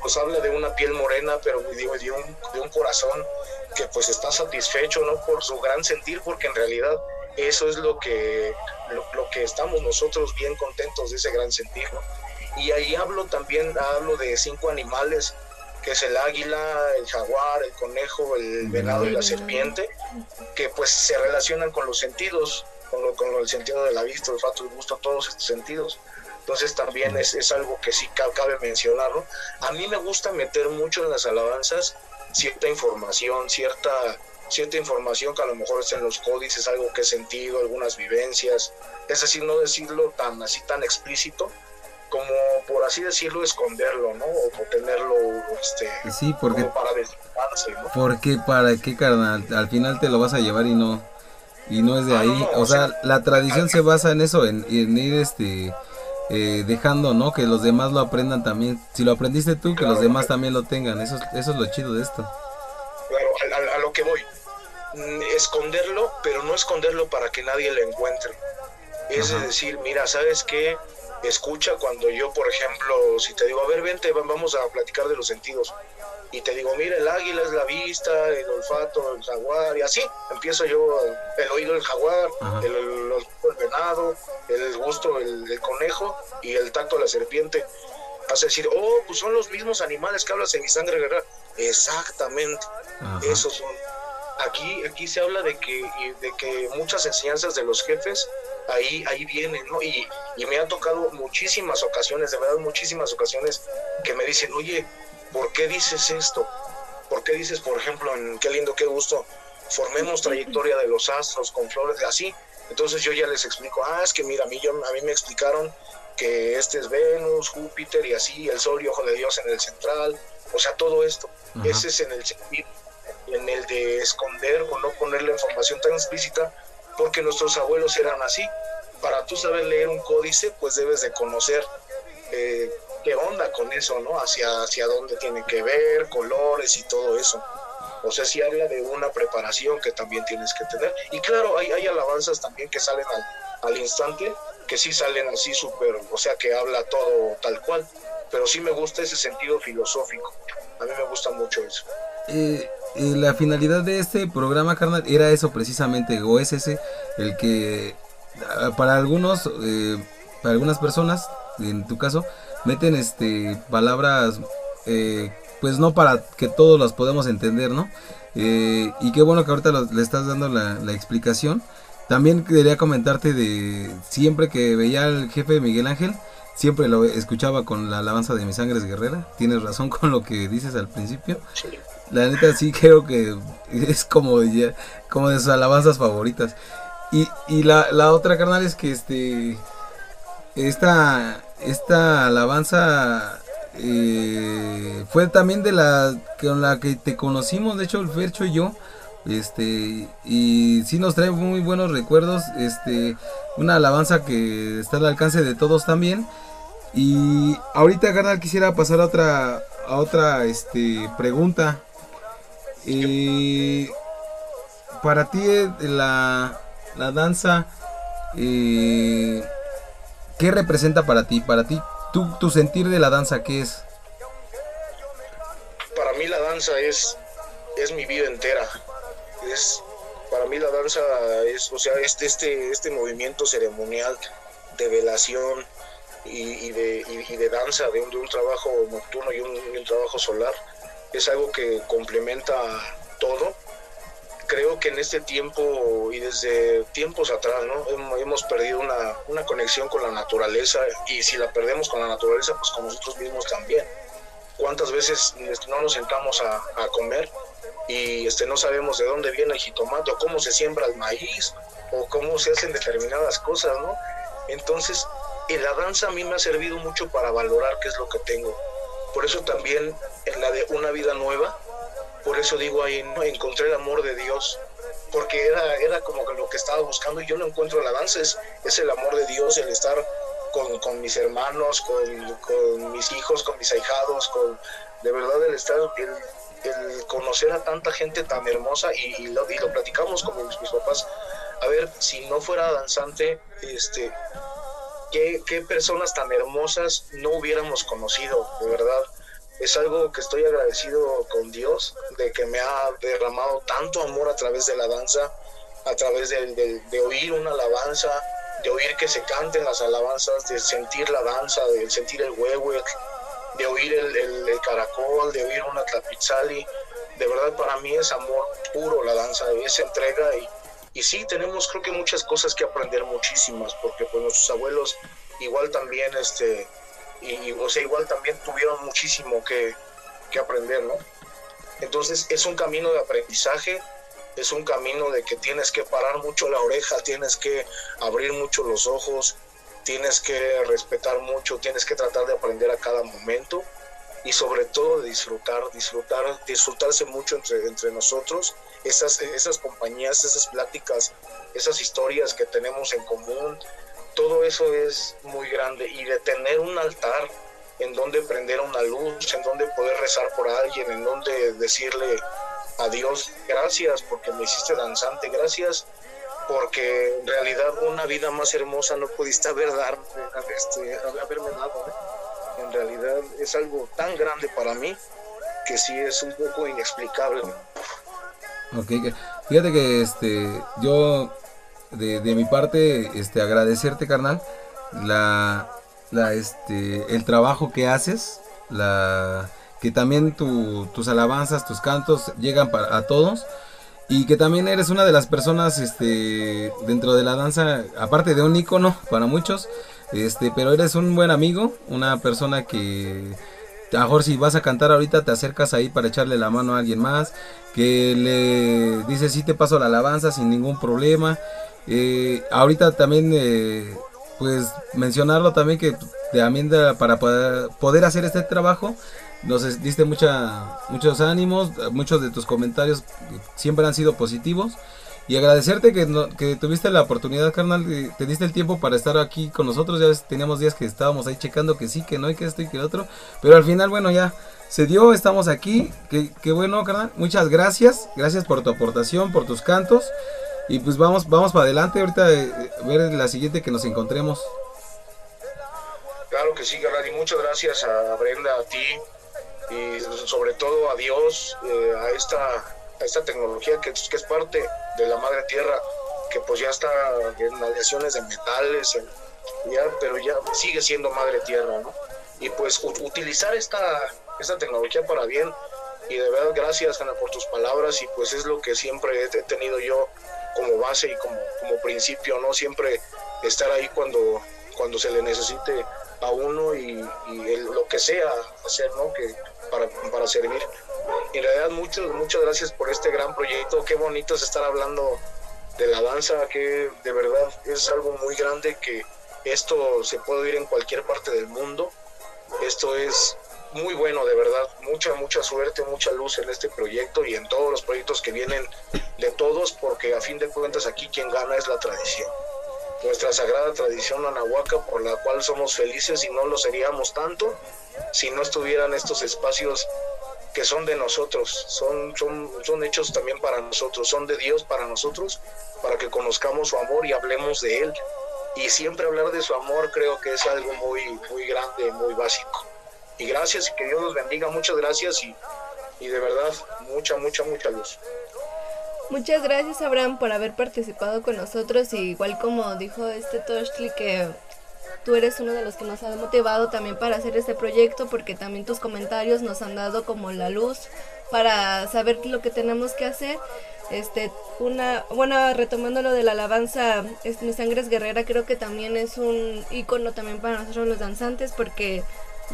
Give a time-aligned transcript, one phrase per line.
[0.00, 3.24] pues habla de una piel morena, pero digo, de un, de un corazón
[3.74, 5.20] que pues está satisfecho, ¿no?
[5.24, 7.00] Por su gran sentir, porque en realidad
[7.36, 8.52] eso es lo que,
[8.90, 11.88] lo, que estamos nosotros bien contentos de ese gran sentir,
[12.56, 15.34] Y ahí hablo también, hablo de cinco animales,
[15.88, 19.88] que es el águila, el jaguar, el conejo, el venado y la serpiente,
[20.54, 24.34] que pues se relacionan con los sentidos, con, con el sentido de la vista, el
[24.34, 25.98] olfato, el gusto, todos estos sentidos.
[26.40, 29.24] Entonces también es, es algo que sí cabe mencionarlo.
[29.60, 31.96] A mí me gusta meter mucho en las alabanzas
[32.32, 34.18] cierta información, cierta,
[34.50, 37.96] cierta información que a lo mejor está en los códices, algo que he sentido, algunas
[37.96, 38.74] vivencias.
[39.08, 41.50] Es decir, no decirlo tan así tan explícito,
[42.08, 42.32] como
[42.66, 44.24] por así decirlo esconderlo, ¿no?
[44.24, 45.14] O, tenerlo
[45.60, 47.90] este sí, porque, como para desligarse, ¿no?
[47.94, 51.02] Porque para qué carnal, al final te lo vas a llevar y no
[51.70, 54.64] y no es de ah, ahí, o, sea, la tradición se basa en eso, en,
[54.70, 55.74] en ir este
[56.30, 57.32] eh, dejando, ¿no?
[57.32, 58.78] Que los demás lo aprendan también.
[58.92, 61.00] Si lo aprendiste tú, que los demás también lo tengan.
[61.00, 62.30] Eso, eso es lo chido de esto.
[63.08, 64.20] Claro, a, lo que voy.
[64.94, 68.32] Mm, esconderlo, pero no esconderlo para que nadie lo encuentre.
[69.08, 70.76] Es decir, mira, ¿sabes qué?
[71.22, 75.16] Escucha cuando yo, por ejemplo, si te digo, a ver, vente, vamos a platicar de
[75.16, 75.72] los sentidos
[76.30, 80.02] y te digo, mira, el águila es la vista, el olfato, el jaguar, y así
[80.30, 81.00] empiezo yo,
[81.38, 82.28] el oído del jaguar,
[82.62, 83.12] el, el,
[83.58, 84.14] venado,
[84.48, 87.64] el gusto el, conejo y el tacto la serpiente.
[88.28, 91.24] Vas a decir, oh, pues son los mismos animales que hablas en mi sangre guerrera.
[91.56, 92.66] Exactamente,
[93.22, 93.72] esos son.
[94.46, 95.82] Aquí, aquí se habla de que,
[96.20, 98.28] de que muchas enseñanzas de los jefes
[98.68, 99.82] ahí, ahí vienen, ¿no?
[99.82, 103.62] Y, y me han tocado muchísimas ocasiones, de verdad muchísimas ocasiones,
[104.04, 104.86] que me dicen, oye,
[105.32, 106.46] ¿por qué dices esto?
[107.08, 109.26] ¿Por qué dices, por ejemplo, en qué lindo, qué gusto,
[109.70, 112.32] formemos trayectoria de los astros con flores, así?
[112.70, 115.12] Entonces yo ya les explico, ah, es que mira, a mí, yo, a mí me
[115.12, 115.72] explicaron
[116.16, 119.60] que este es Venus, Júpiter y así, el Sol y Ojo de Dios en el
[119.60, 120.18] central,
[120.52, 121.30] o sea, todo esto.
[121.64, 122.68] Ese es en el sentido,
[123.34, 126.52] en el de esconder o no poner la información tan explícita,
[126.96, 128.46] porque nuestros abuelos eran así.
[129.00, 131.64] Para tú saber leer un códice, pues debes de conocer
[132.32, 132.70] eh,
[133.04, 134.18] qué onda con eso, ¿no?
[134.18, 137.42] Hacia, hacia dónde tiene que ver, colores y todo eso.
[138.02, 140.94] O sea, sí habla de una preparación que también tienes que tener.
[141.10, 144.32] Y claro, hay, hay alabanzas también que salen al, al instante,
[144.66, 147.86] que sí salen así súper, o sea, que habla todo tal cual.
[148.30, 150.32] Pero sí me gusta ese sentido filosófico.
[150.80, 151.84] A mí me gusta mucho eso.
[152.28, 156.78] Eh, eh, la finalidad de este programa, carnal, era eso precisamente, o es ese,
[157.16, 157.94] el que
[158.60, 159.98] ah, para algunos, eh,
[160.42, 162.24] para algunas personas, en tu caso,
[162.64, 164.40] meten este palabras
[164.86, 167.88] eh, pues no para que todos las podamos entender, ¿no?
[168.34, 171.62] Eh, y qué bueno que ahorita le estás dando la, explicación.
[172.08, 176.14] También quería comentarte de siempre que veía al jefe Miguel Ángel,
[176.56, 179.28] siempre lo escuchaba con la alabanza de mis sangres guerrera.
[179.36, 181.38] Tienes razón con lo que dices al principio.
[182.10, 183.36] La neta sí creo que
[183.72, 184.74] es como de,
[185.08, 186.54] como de sus alabanzas favoritas.
[187.12, 189.56] Y, y la, la otra carnal es que este
[190.54, 193.38] esta esta alabanza
[193.74, 198.52] eh, fue también de la con la que te conocimos, de hecho el Fercho y
[198.52, 198.72] yo,
[199.26, 203.16] este y sí nos trae muy buenos recuerdos, este
[203.56, 206.26] una alabanza que está al alcance de todos también.
[206.94, 211.80] Y ahorita carnal quisiera pasar a otra a otra este pregunta.
[212.86, 213.90] Eh,
[215.02, 216.60] para ti eh, la,
[216.96, 217.66] la danza
[218.36, 219.42] eh,
[220.38, 221.40] ¿Qué representa para ti?
[221.40, 221.80] Para ti,
[222.12, 223.82] tu, tu sentir de la danza, ¿qué es?
[225.96, 227.16] Para mí la danza es,
[227.76, 228.68] es mi vida entera.
[229.52, 229.82] Es,
[230.30, 231.00] para mí la danza
[231.46, 234.16] es, o sea, este, este, este movimiento ceremonial
[234.76, 235.66] de velación
[236.24, 240.18] y, de, y, de, danza, de un, de un trabajo nocturno y un, un trabajo
[240.18, 240.54] solar,
[241.12, 242.54] es algo que complementa
[243.18, 243.54] todo
[244.48, 248.16] creo que en este tiempo y desde tiempos atrás, ¿no?
[248.16, 252.56] Hemos perdido una, una, conexión con la naturaleza y si la perdemos con la naturaleza,
[252.58, 253.86] pues con nosotros mismos también.
[254.56, 255.34] ¿Cuántas veces
[255.68, 257.30] no nos sentamos a, comer
[257.86, 261.54] y este, no sabemos de dónde viene el jitomate o cómo se siembra el maíz
[261.92, 263.94] o cómo se hacen determinadas cosas, ¿no?
[264.48, 265.06] Entonces,
[265.48, 268.18] en la danza a mí me ha servido mucho para valorar qué es lo que
[268.20, 268.56] tengo.
[269.14, 269.94] Por eso también
[270.26, 271.58] en la de una vida nueva,
[272.24, 274.58] por eso digo ahí, encontré el amor de Dios,
[275.10, 278.78] porque era, era como lo que estaba buscando y yo no encuentro la danza, es,
[278.78, 279.96] el amor de Dios, el estar
[280.82, 284.58] con, mis hermanos, con, mis hijos, con mis ahijados, con
[285.02, 290.22] de verdad el estar, el, conocer a tanta gente tan hermosa y, lo, lo, platicamos
[290.22, 291.06] con mis, papás.
[291.62, 294.12] A ver, si no fuera danzante, este,
[295.10, 299.02] ¿qué, personas tan hermosas no hubiéramos conocido, de verdad
[299.60, 304.36] es algo que estoy agradecido con Dios de que me ha derramado tanto amor a
[304.36, 305.32] través de la danza
[305.84, 308.10] a través de, oír una alabanza,
[308.62, 312.72] de oír que se canten las alabanzas, de sentir la danza, de sentir el huevo,
[313.54, 316.66] de oír el, caracol, de oír una tlapizali.
[317.16, 320.48] De verdad para mí es amor puro la danza, es entrega y,
[320.94, 324.96] y sí, tenemos creo que muchas cosas que aprender, muchísimas, porque pues nuestros abuelos
[325.40, 326.66] igual también, este,
[327.58, 329.74] o sea, igual también tuvieron muchísimo que,
[330.30, 330.94] que aprender, ¿no?
[331.80, 333.80] Entonces es un camino de aprendizaje,
[334.36, 337.66] es un camino de que tienes que parar mucho la oreja, tienes que
[338.00, 339.36] abrir mucho los ojos,
[339.84, 343.62] tienes que respetar mucho, tienes que tratar de aprender a cada momento
[344.24, 348.54] y sobre todo de disfrutar, disfrutar, disfrutarse mucho entre, entre nosotros,
[348.84, 351.12] esas, esas compañías, esas pláticas,
[351.54, 353.58] esas historias que tenemos en común,
[354.14, 357.28] todo eso es muy grande y de tener un altar
[357.78, 362.18] en donde prender una luz, en donde poder rezar por alguien, en donde decirle
[362.78, 365.86] a Dios gracias porque me hiciste danzante, gracias
[366.48, 369.98] porque en realidad una vida más hermosa no pudiste haber dar,
[370.56, 371.84] este, haberme dado.
[371.86, 372.62] ¿eh?
[372.62, 374.96] En realidad es algo tan grande para mí
[375.66, 377.42] que sí es un poco inexplicable.
[378.76, 378.92] Ok,
[379.48, 381.32] fíjate que este, yo
[381.90, 384.42] de, de mi parte, este, agradecerte carnal,
[385.04, 385.68] la,
[386.10, 389.48] la, este, el trabajo que haces, la,
[389.80, 393.46] que también tus alabanzas, tus cantos llegan para, a todos
[394.08, 398.42] y que también eres una de las personas este, dentro de la danza, aparte de
[398.42, 399.68] un icono para muchos,
[400.12, 403.34] este, pero eres un buen amigo, una persona que
[403.96, 406.78] a mejor si vas a cantar ahorita te acercas ahí para echarle la mano a
[406.78, 407.32] alguien más,
[407.74, 411.38] que le dices sí te paso la alabanza sin ningún problema.
[411.86, 413.96] Eh, ahorita también eh,
[414.38, 415.96] pues mencionarlo también que
[416.32, 418.94] también para poder, hacer este trabajo
[419.42, 423.04] nos diste mucha, muchos ánimos, muchos de tus comentarios
[423.54, 424.72] siempre han sido positivos.
[425.28, 426.06] Y agradecerte que,
[426.38, 427.84] que tuviste la oportunidad, carnal,
[428.16, 430.00] te diste el tiempo para estar aquí con nosotros.
[430.00, 432.68] Ya teníamos días que estábamos ahí checando que sí, que no, y que esto y
[432.68, 433.06] que otro.
[433.42, 434.32] Pero al final, bueno, ya
[434.68, 435.92] se dio, estamos aquí.
[436.08, 437.12] Qué que bueno, carnal.
[437.16, 438.08] Muchas gracias.
[438.16, 440.04] Gracias por tu aportación, por tus cantos.
[440.68, 444.40] Y pues vamos, vamos para adelante ahorita eh, ver la siguiente que nos encontremos.
[446.30, 448.76] Claro que sí, y muchas gracias a Brenda, a ti
[449.70, 454.64] y sobre todo a Dios, eh, a esta esta tecnología que, que, es parte
[454.96, 455.80] de la madre tierra,
[456.30, 456.90] que pues ya está
[457.38, 458.98] en aleaciones de metales,
[459.66, 461.92] ya, pero ya sigue siendo madre tierra, ¿no?
[462.40, 465.52] Y pues utilizar esta, esta tecnología para bien,
[466.08, 469.42] y de verdad gracias Ana por tus palabras, y pues es lo que siempre he
[469.42, 470.08] tenido yo
[470.54, 472.52] como base y como, como principio, ¿no?
[472.52, 473.00] Siempre
[473.42, 474.40] estar ahí cuando,
[474.76, 475.84] cuando se le necesite
[476.20, 477.00] a uno y,
[477.72, 478.30] lo que sea
[478.64, 479.12] hacer, ¿no?
[479.12, 479.34] Que
[479.70, 480.60] para, para servir.
[481.32, 483.84] En realidad, muchas, muchas gracias por este gran proyecto.
[483.84, 485.18] Qué bonito es estar hablando
[485.76, 489.02] de la danza, que de verdad es algo muy grande que
[489.44, 491.90] esto se puede oír en cualquier parte del mundo.
[492.62, 493.36] Esto es
[493.72, 494.68] muy bueno, de verdad.
[494.82, 498.66] Mucha, mucha suerte, mucha luz en este proyecto y en todos los proyectos que vienen
[499.18, 502.30] de todos, porque a fin de cuentas aquí quien gana es la tradición.
[503.02, 507.54] Nuestra sagrada tradición anahuaca, por la cual somos felices y no lo seríamos tanto
[508.12, 509.86] si no estuvieran estos espacios
[510.54, 514.86] que son de nosotros, son, son, son hechos también para nosotros, son de Dios para
[514.86, 515.40] nosotros,
[515.82, 517.92] para que conozcamos su amor y hablemos de Él.
[518.56, 522.66] Y siempre hablar de su amor creo que es algo muy, muy grande, muy básico.
[523.18, 525.34] Y gracias y que Dios los bendiga, muchas gracias y,
[526.00, 526.52] y de verdad
[526.88, 527.98] mucha, mucha, mucha luz.
[529.10, 534.28] Muchas gracias Abraham por haber participado con nosotros y igual como dijo este Toshli que
[535.08, 538.34] tú eres uno de los que nos ha motivado también para hacer este proyecto porque
[538.34, 540.80] también tus comentarios nos han dado como la luz
[541.30, 543.38] para saber lo que tenemos que hacer.
[543.90, 544.30] Este,
[544.60, 548.98] una, bueno, retomando lo de la alabanza, es, mi sangre es guerrera, creo que también
[548.98, 552.02] es un icono también para nosotros los danzantes porque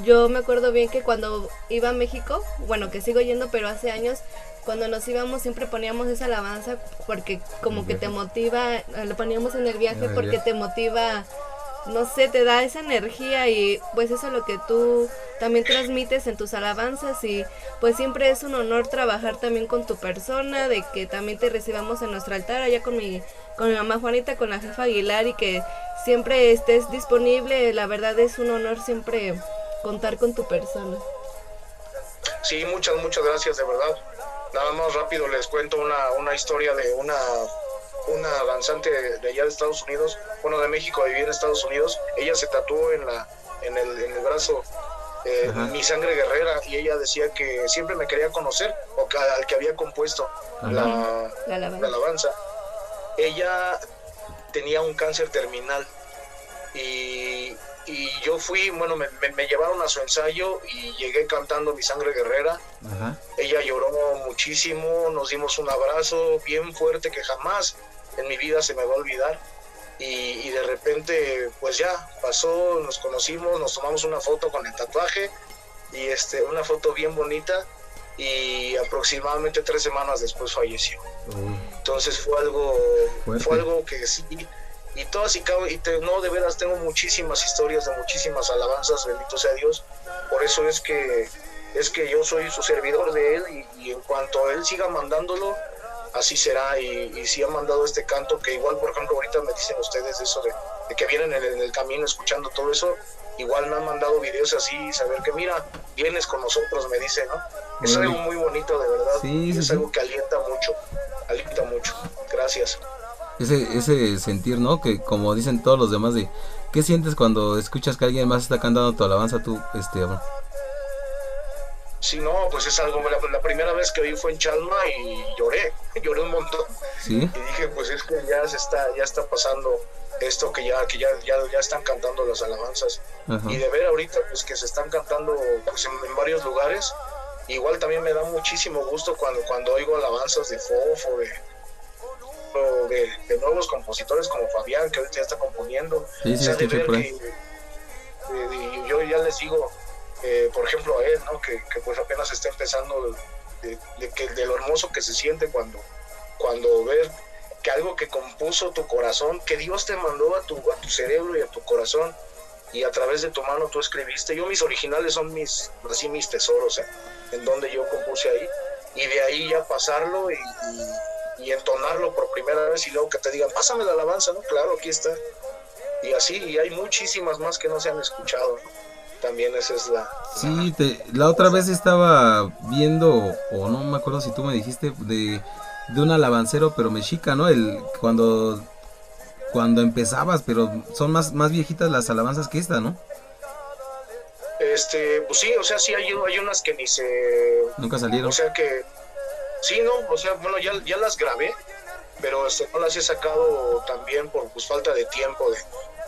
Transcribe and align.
yo 0.04 0.28
me 0.28 0.38
acuerdo 0.38 0.70
bien 0.70 0.88
que 0.88 1.02
cuando 1.02 1.48
iba 1.68 1.88
a 1.88 1.92
México, 1.92 2.40
bueno, 2.68 2.88
que 2.88 3.00
sigo 3.00 3.20
yendo, 3.20 3.48
pero 3.50 3.66
hace 3.66 3.90
años, 3.90 4.20
cuando 4.64 4.86
nos 4.86 5.08
íbamos 5.08 5.42
siempre 5.42 5.66
poníamos 5.66 6.06
esa 6.06 6.26
alabanza 6.26 6.76
porque 7.08 7.40
como 7.62 7.84
que 7.84 7.96
te 7.96 8.08
motiva, 8.08 8.84
lo 9.04 9.16
poníamos 9.16 9.56
en 9.56 9.66
el 9.66 9.76
viaje 9.76 10.08
porque 10.14 10.38
te 10.38 10.54
motiva 10.54 11.24
no 11.86 12.06
sé, 12.06 12.28
te 12.28 12.44
da 12.44 12.62
esa 12.62 12.80
energía 12.80 13.48
y 13.48 13.80
pues 13.94 14.10
eso 14.10 14.26
es 14.26 14.32
lo 14.32 14.44
que 14.44 14.58
tú 14.66 15.08
también 15.38 15.64
transmites 15.64 16.26
en 16.26 16.36
tus 16.36 16.54
alabanzas 16.54 17.22
y 17.24 17.44
pues 17.80 17.96
siempre 17.96 18.30
es 18.30 18.42
un 18.42 18.54
honor 18.54 18.88
trabajar 18.88 19.36
también 19.36 19.66
con 19.66 19.86
tu 19.86 19.96
persona, 19.96 20.68
de 20.68 20.84
que 20.94 21.06
también 21.06 21.38
te 21.38 21.50
recibamos 21.50 22.02
en 22.02 22.10
nuestro 22.10 22.34
altar 22.34 22.62
allá 22.62 22.82
con 22.82 22.96
mi, 22.96 23.22
con 23.56 23.68
mi 23.68 23.74
mamá 23.74 23.98
Juanita, 24.00 24.36
con 24.36 24.50
la 24.50 24.60
jefa 24.60 24.84
Aguilar 24.84 25.26
y 25.26 25.34
que 25.34 25.62
siempre 26.04 26.52
estés 26.52 26.90
disponible, 26.90 27.72
la 27.72 27.86
verdad 27.86 28.18
es 28.18 28.38
un 28.38 28.50
honor 28.50 28.82
siempre 28.82 29.34
contar 29.82 30.16
con 30.16 30.34
tu 30.34 30.46
persona. 30.48 30.96
Sí, 32.42 32.64
muchas, 32.66 32.96
muchas 32.96 33.24
gracias, 33.24 33.56
de 33.56 33.64
verdad. 33.64 33.98
Nada 34.52 34.72
más 34.72 34.94
rápido 34.94 35.26
les 35.28 35.46
cuento 35.48 35.78
una, 35.78 36.12
una 36.18 36.34
historia 36.34 36.74
de 36.74 36.94
una 36.94 37.14
una 38.08 38.44
danzante 38.44 38.90
de, 38.90 39.28
allá 39.28 39.42
de 39.42 39.48
Estados 39.48 39.82
Unidos, 39.82 40.18
bueno, 40.42 40.58
de 40.58 40.68
México, 40.68 41.02
vivía 41.04 41.24
en 41.24 41.30
Estados 41.30 41.64
Unidos, 41.64 41.98
ella 42.16 42.34
se 42.34 42.46
tatuó 42.46 42.92
en, 42.92 43.06
la, 43.06 43.28
en, 43.62 43.76
el, 43.76 44.02
en 44.02 44.12
el 44.12 44.20
brazo 44.20 44.62
eh, 45.24 45.50
mi 45.72 45.82
sangre 45.82 46.14
guerrera 46.14 46.60
y 46.66 46.76
ella 46.76 46.96
decía 46.98 47.30
que 47.32 47.66
siempre 47.66 47.96
me 47.96 48.06
quería 48.06 48.28
conocer 48.28 48.74
o 48.98 49.08
que, 49.08 49.16
al 49.16 49.46
que 49.46 49.54
había 49.54 49.74
compuesto 49.74 50.28
la, 50.62 51.30
alabanza. 51.46 52.28
ella 53.16 53.80
tenía 54.52 54.82
un 54.82 54.92
cáncer 54.92 55.30
terminal 55.30 55.86
y, 56.74 57.56
yo 58.22 58.38
fui, 58.38 58.70
bueno, 58.70 58.96
me, 58.96 59.08
llevaron 59.46 59.80
a 59.82 59.88
su 59.88 60.00
ensayo 60.00 60.60
y 60.72 60.92
llegué 60.96 61.26
cantando 61.26 61.74
Mi 61.74 61.82
Sangre 61.82 62.12
Guerrera. 62.12 62.60
Ella 63.38 63.60
lloró 63.62 63.90
muchísimo, 64.26 65.08
nos 65.10 65.30
dimos 65.30 65.58
un 65.58 65.68
abrazo 65.68 66.40
bien 66.44 66.74
fuerte 66.74 67.10
que 67.10 67.22
jamás 67.22 67.76
en 68.16 68.28
mi 68.28 68.36
vida 68.36 68.62
se 68.62 68.74
me 68.74 68.84
va 68.84 68.94
a 68.94 68.96
olvidar. 68.96 69.38
Y, 69.98 70.04
y, 70.04 70.50
de 70.50 70.62
repente, 70.64 71.50
pues 71.60 71.78
ya 71.78 72.10
pasó, 72.20 72.80
nos 72.80 72.98
conocimos, 72.98 73.60
nos 73.60 73.74
tomamos 73.74 74.02
una 74.02 74.20
foto 74.20 74.50
con 74.50 74.66
el 74.66 74.74
tatuaje 74.74 75.30
y 75.92 76.06
este, 76.08 76.42
una 76.42 76.64
foto 76.64 76.92
bien 76.92 77.14
bonita 77.14 77.64
y 78.16 78.76
aproximadamente 78.76 79.62
tres 79.62 79.82
semanas 79.82 80.20
después 80.20 80.52
falleció. 80.52 81.00
Entonces 81.76 82.18
fue 82.18 82.38
algo, 82.38 82.78
fue 83.40 83.56
algo 83.56 83.84
que 83.84 84.06
sí, 84.06 84.24
y 84.94 85.04
todas 85.06 85.34
y, 85.36 85.42
y 85.70 85.78
te, 85.78 85.98
no, 86.00 86.20
de 86.20 86.30
veras 86.30 86.56
tengo 86.56 86.76
muchísimas 86.76 87.44
historias 87.44 87.84
de 87.84 87.96
muchísimas 87.96 88.48
alabanzas, 88.50 89.04
bendito 89.06 89.36
sea 89.36 89.52
Dios. 89.54 89.82
Por 90.30 90.42
eso 90.42 90.68
es 90.68 90.80
que 90.80 91.28
es 91.74 91.90
que 91.90 92.08
yo 92.08 92.22
soy 92.22 92.48
su 92.50 92.62
servidor 92.62 93.12
de 93.12 93.34
él 93.34 93.66
y, 93.78 93.90
en 93.90 94.00
cuanto 94.02 94.48
él 94.50 94.64
siga 94.64 94.88
mandándolo, 94.88 95.56
así 96.12 96.36
será. 96.36 96.78
Y, 96.78 97.26
si 97.26 97.42
ha 97.42 97.48
mandado 97.48 97.84
este 97.84 98.04
canto, 98.04 98.38
que 98.38 98.54
igual, 98.54 98.78
por 98.78 98.90
ejemplo, 98.90 99.16
ahorita 99.16 99.40
me 99.42 99.52
dicen 99.52 99.76
ustedes 99.80 100.20
eso 100.20 100.40
de, 100.42 100.94
que 100.94 101.06
vienen 101.06 101.32
en 101.32 101.60
el, 101.60 101.72
camino 101.72 102.04
escuchando 102.04 102.48
todo 102.50 102.70
eso, 102.70 102.94
igual 103.38 103.66
me 103.66 103.76
han 103.76 103.84
mandado 103.84 104.20
videos 104.20 104.54
así, 104.54 104.92
saber 104.92 105.20
que 105.22 105.32
mira, 105.32 105.64
vienes 105.96 106.26
con 106.28 106.40
nosotros, 106.40 106.88
me 106.88 107.00
dicen, 107.00 107.26
¿no? 107.26 107.42
Es 107.82 107.96
algo 107.96 108.18
muy 108.18 108.36
bonito, 108.36 108.78
de 108.78 108.88
verdad. 108.88 109.24
es 109.24 109.70
algo 109.72 109.90
que 109.90 110.00
alienta 110.00 110.38
mucho, 110.38 110.74
alienta 111.28 111.64
mucho. 111.64 111.92
Gracias. 112.30 112.78
Ese, 113.38 113.76
ese 113.76 114.18
sentir, 114.18 114.58
¿no? 114.58 114.80
Que 114.80 115.00
como 115.00 115.34
dicen 115.34 115.62
todos 115.62 115.78
los 115.78 115.90
demás 115.90 116.14
de, 116.14 116.28
¿qué 116.72 116.82
sientes 116.82 117.14
cuando 117.14 117.58
escuchas 117.58 117.96
que 117.96 118.04
alguien 118.04 118.28
más 118.28 118.42
está 118.42 118.60
cantando 118.60 118.92
tu 118.92 119.04
alabanza 119.04 119.42
tú, 119.42 119.60
este? 119.74 120.00
Sí, 122.00 122.18
no, 122.18 122.48
pues 122.50 122.66
es 122.66 122.78
algo, 122.80 123.02
la, 123.30 123.40
primera 123.40 123.72
vez 123.72 123.90
que 123.90 124.02
oí 124.02 124.14
fue 124.14 124.32
en 124.32 124.38
Chalma 124.38 124.76
y 124.98 125.24
lloré, 125.38 125.72
lloré 126.02 126.20
un 126.20 126.30
montón. 126.30 126.66
¿Sí? 127.00 127.14
Y 127.14 127.40
dije, 127.40 127.68
pues 127.68 127.88
es 127.90 128.02
que 128.02 128.16
ya 128.28 128.46
se 128.46 128.56
está, 128.56 128.94
ya 128.94 129.04
está 129.04 129.24
pasando 129.24 129.80
esto 130.20 130.52
que 130.52 130.66
ya, 130.66 130.86
que 130.86 130.98
ya, 130.98 131.08
ya, 131.24 131.34
ya 131.50 131.58
están 131.58 131.82
cantando 131.82 132.26
las 132.26 132.42
alabanzas. 132.42 133.00
Y 133.48 133.56
de 133.56 133.68
ver 133.70 133.86
ahorita 133.86 134.18
pues 134.28 134.44
que 134.44 134.54
se 134.54 134.66
están 134.66 134.90
cantando 134.90 135.34
pues, 135.64 135.86
en, 135.86 136.14
varios 136.14 136.44
lugares, 136.44 136.92
igual 137.48 137.78
también 137.78 138.02
me 138.02 138.12
da 138.12 138.22
muchísimo 138.24 138.84
gusto 138.86 139.16
cuando, 139.16 139.40
cuando 139.46 139.72
oigo 139.72 139.96
alabanzas 139.96 140.50
de 140.50 140.58
Fofo, 140.58 141.16
de, 141.18 141.30
de, 142.88 143.38
nuevos 143.38 143.66
compositores 143.68 144.28
como 144.28 144.48
Fabián, 144.48 144.90
que 144.90 145.00
ahorita 145.00 145.16
ya 145.16 145.22
está 145.22 145.38
componiendo. 145.38 146.06
Sí, 146.22 146.36
sí, 146.36 146.50
yo 148.88 149.02
ya 149.02 149.18
les 149.18 149.38
digo, 149.38 149.70
eh, 150.22 150.50
por 150.52 150.66
ejemplo, 150.66 150.98
a 150.98 151.04
él, 151.04 151.20
¿no? 151.30 151.40
que, 151.40 151.60
pues 151.84 151.98
apenas 151.98 152.32
está 152.32 152.48
empezando 152.48 153.14
de, 153.62 153.78
que, 154.10 154.28
de 154.30 154.46
lo 154.46 154.56
hermoso 154.56 154.90
que 154.92 155.02
se 155.02 155.14
siente 155.14 155.48
cuando, 155.50 155.80
cuando 156.38 156.84
ver 156.84 157.10
que 157.62 157.70
algo 157.70 157.96
que 157.96 158.08
compuso 158.08 158.70
tu 158.72 158.86
corazón, 158.86 159.40
que 159.46 159.56
Dios 159.56 159.86
te 159.86 159.96
mandó 159.96 160.36
a 160.36 160.42
tu, 160.42 160.56
a 160.70 160.76
tu 160.76 160.88
cerebro 160.90 161.36
y 161.36 161.40
a 161.40 161.46
tu 161.46 161.60
corazón, 161.60 162.14
y 162.74 162.82
a 162.82 162.90
través 162.90 163.22
de 163.22 163.30
tu 163.30 163.42
mano 163.42 163.68
tú 163.68 163.80
escribiste. 163.80 164.36
Yo 164.36 164.46
mis 164.46 164.60
originales 164.60 165.14
son 165.14 165.32
mis, 165.32 165.70
así 165.88 166.08
mis 166.08 166.28
tesoros, 166.28 166.78
¿eh? 166.78 166.86
en 167.32 167.44
donde 167.44 167.72
yo 167.72 167.88
compuse 167.88 168.28
ahí, 168.28 168.48
y 168.96 169.06
de 169.06 169.22
ahí 169.22 169.48
ya 169.48 169.64
pasarlo 169.64 170.30
y, 170.30 170.34
y, 170.34 170.38
entonarlo 171.38 172.14
por 172.14 172.30
primera 172.32 172.68
vez 172.68 172.86
y 172.86 172.90
luego 172.90 173.08
que 173.08 173.18
te 173.18 173.30
digan, 173.30 173.50
pásame 173.54 173.84
la 173.84 173.92
alabanza, 173.92 174.32
¿no? 174.32 174.40
Claro, 174.40 174.74
aquí 174.78 174.88
está. 174.88 175.10
Y 176.02 176.12
así, 176.12 176.36
y 176.36 176.58
hay 176.58 176.70
muchísimas 176.70 177.38
más 177.38 177.58
que 177.58 177.68
no 177.68 177.80
se 177.80 177.88
han 177.88 177.98
escuchado, 177.98 178.58
también 179.22 179.54
esa 179.56 179.74
es 179.74 179.88
la... 179.88 180.08
Sí, 180.36 180.74
te, 180.76 181.02
la 181.12 181.28
otra 181.28 181.48
vez 181.48 181.68
estaba 181.68 182.52
viendo, 182.68 183.34
o 183.52 183.68
no 183.68 183.78
me 183.84 183.96
acuerdo 183.96 184.20
si 184.20 184.32
tú 184.32 184.44
me 184.44 184.52
dijiste, 184.52 184.92
de, 184.98 185.40
de 185.88 186.00
un 186.00 186.10
alabancero, 186.10 186.74
pero 186.76 186.90
mexica, 186.90 187.34
¿no? 187.34 187.48
El, 187.48 187.82
cuando, 188.00 188.60
cuando 189.52 189.80
empezabas, 189.80 190.42
pero 190.44 190.70
son 190.94 191.10
más, 191.10 191.32
más 191.32 191.50
viejitas 191.50 191.90
las 191.90 192.10
alabanzas 192.10 192.48
que 192.48 192.58
esta, 192.58 192.80
¿no? 192.80 192.98
Este, 194.60 195.22
pues 195.22 195.40
sí, 195.40 195.52
o 195.58 195.64
sea, 195.64 195.78
sí 195.78 195.94
hay, 195.94 196.04
hay 196.04 196.38
unas 196.38 196.62
que 196.62 196.74
ni 196.74 196.86
se... 196.86 197.04
Nunca 197.78 197.98
salieron. 197.98 198.28
O 198.28 198.32
sea 198.32 198.52
que... 198.52 198.84
Sí, 199.64 199.80
no, 199.80 199.92
o 200.10 200.16
sea, 200.18 200.34
bueno, 200.34 200.58
ya, 200.58 200.72
ya 200.84 200.98
las 200.98 201.16
grabé, 201.16 201.54
pero 202.20 202.46
este, 202.46 202.68
no 202.74 202.80
las 202.80 202.94
he 202.96 203.00
sacado 203.00 203.82
también 203.86 204.28
por 204.28 204.46
pues, 204.50 204.66
falta 204.66 204.92
de 204.92 205.06
tiempo 205.06 205.50
de, 205.50 205.56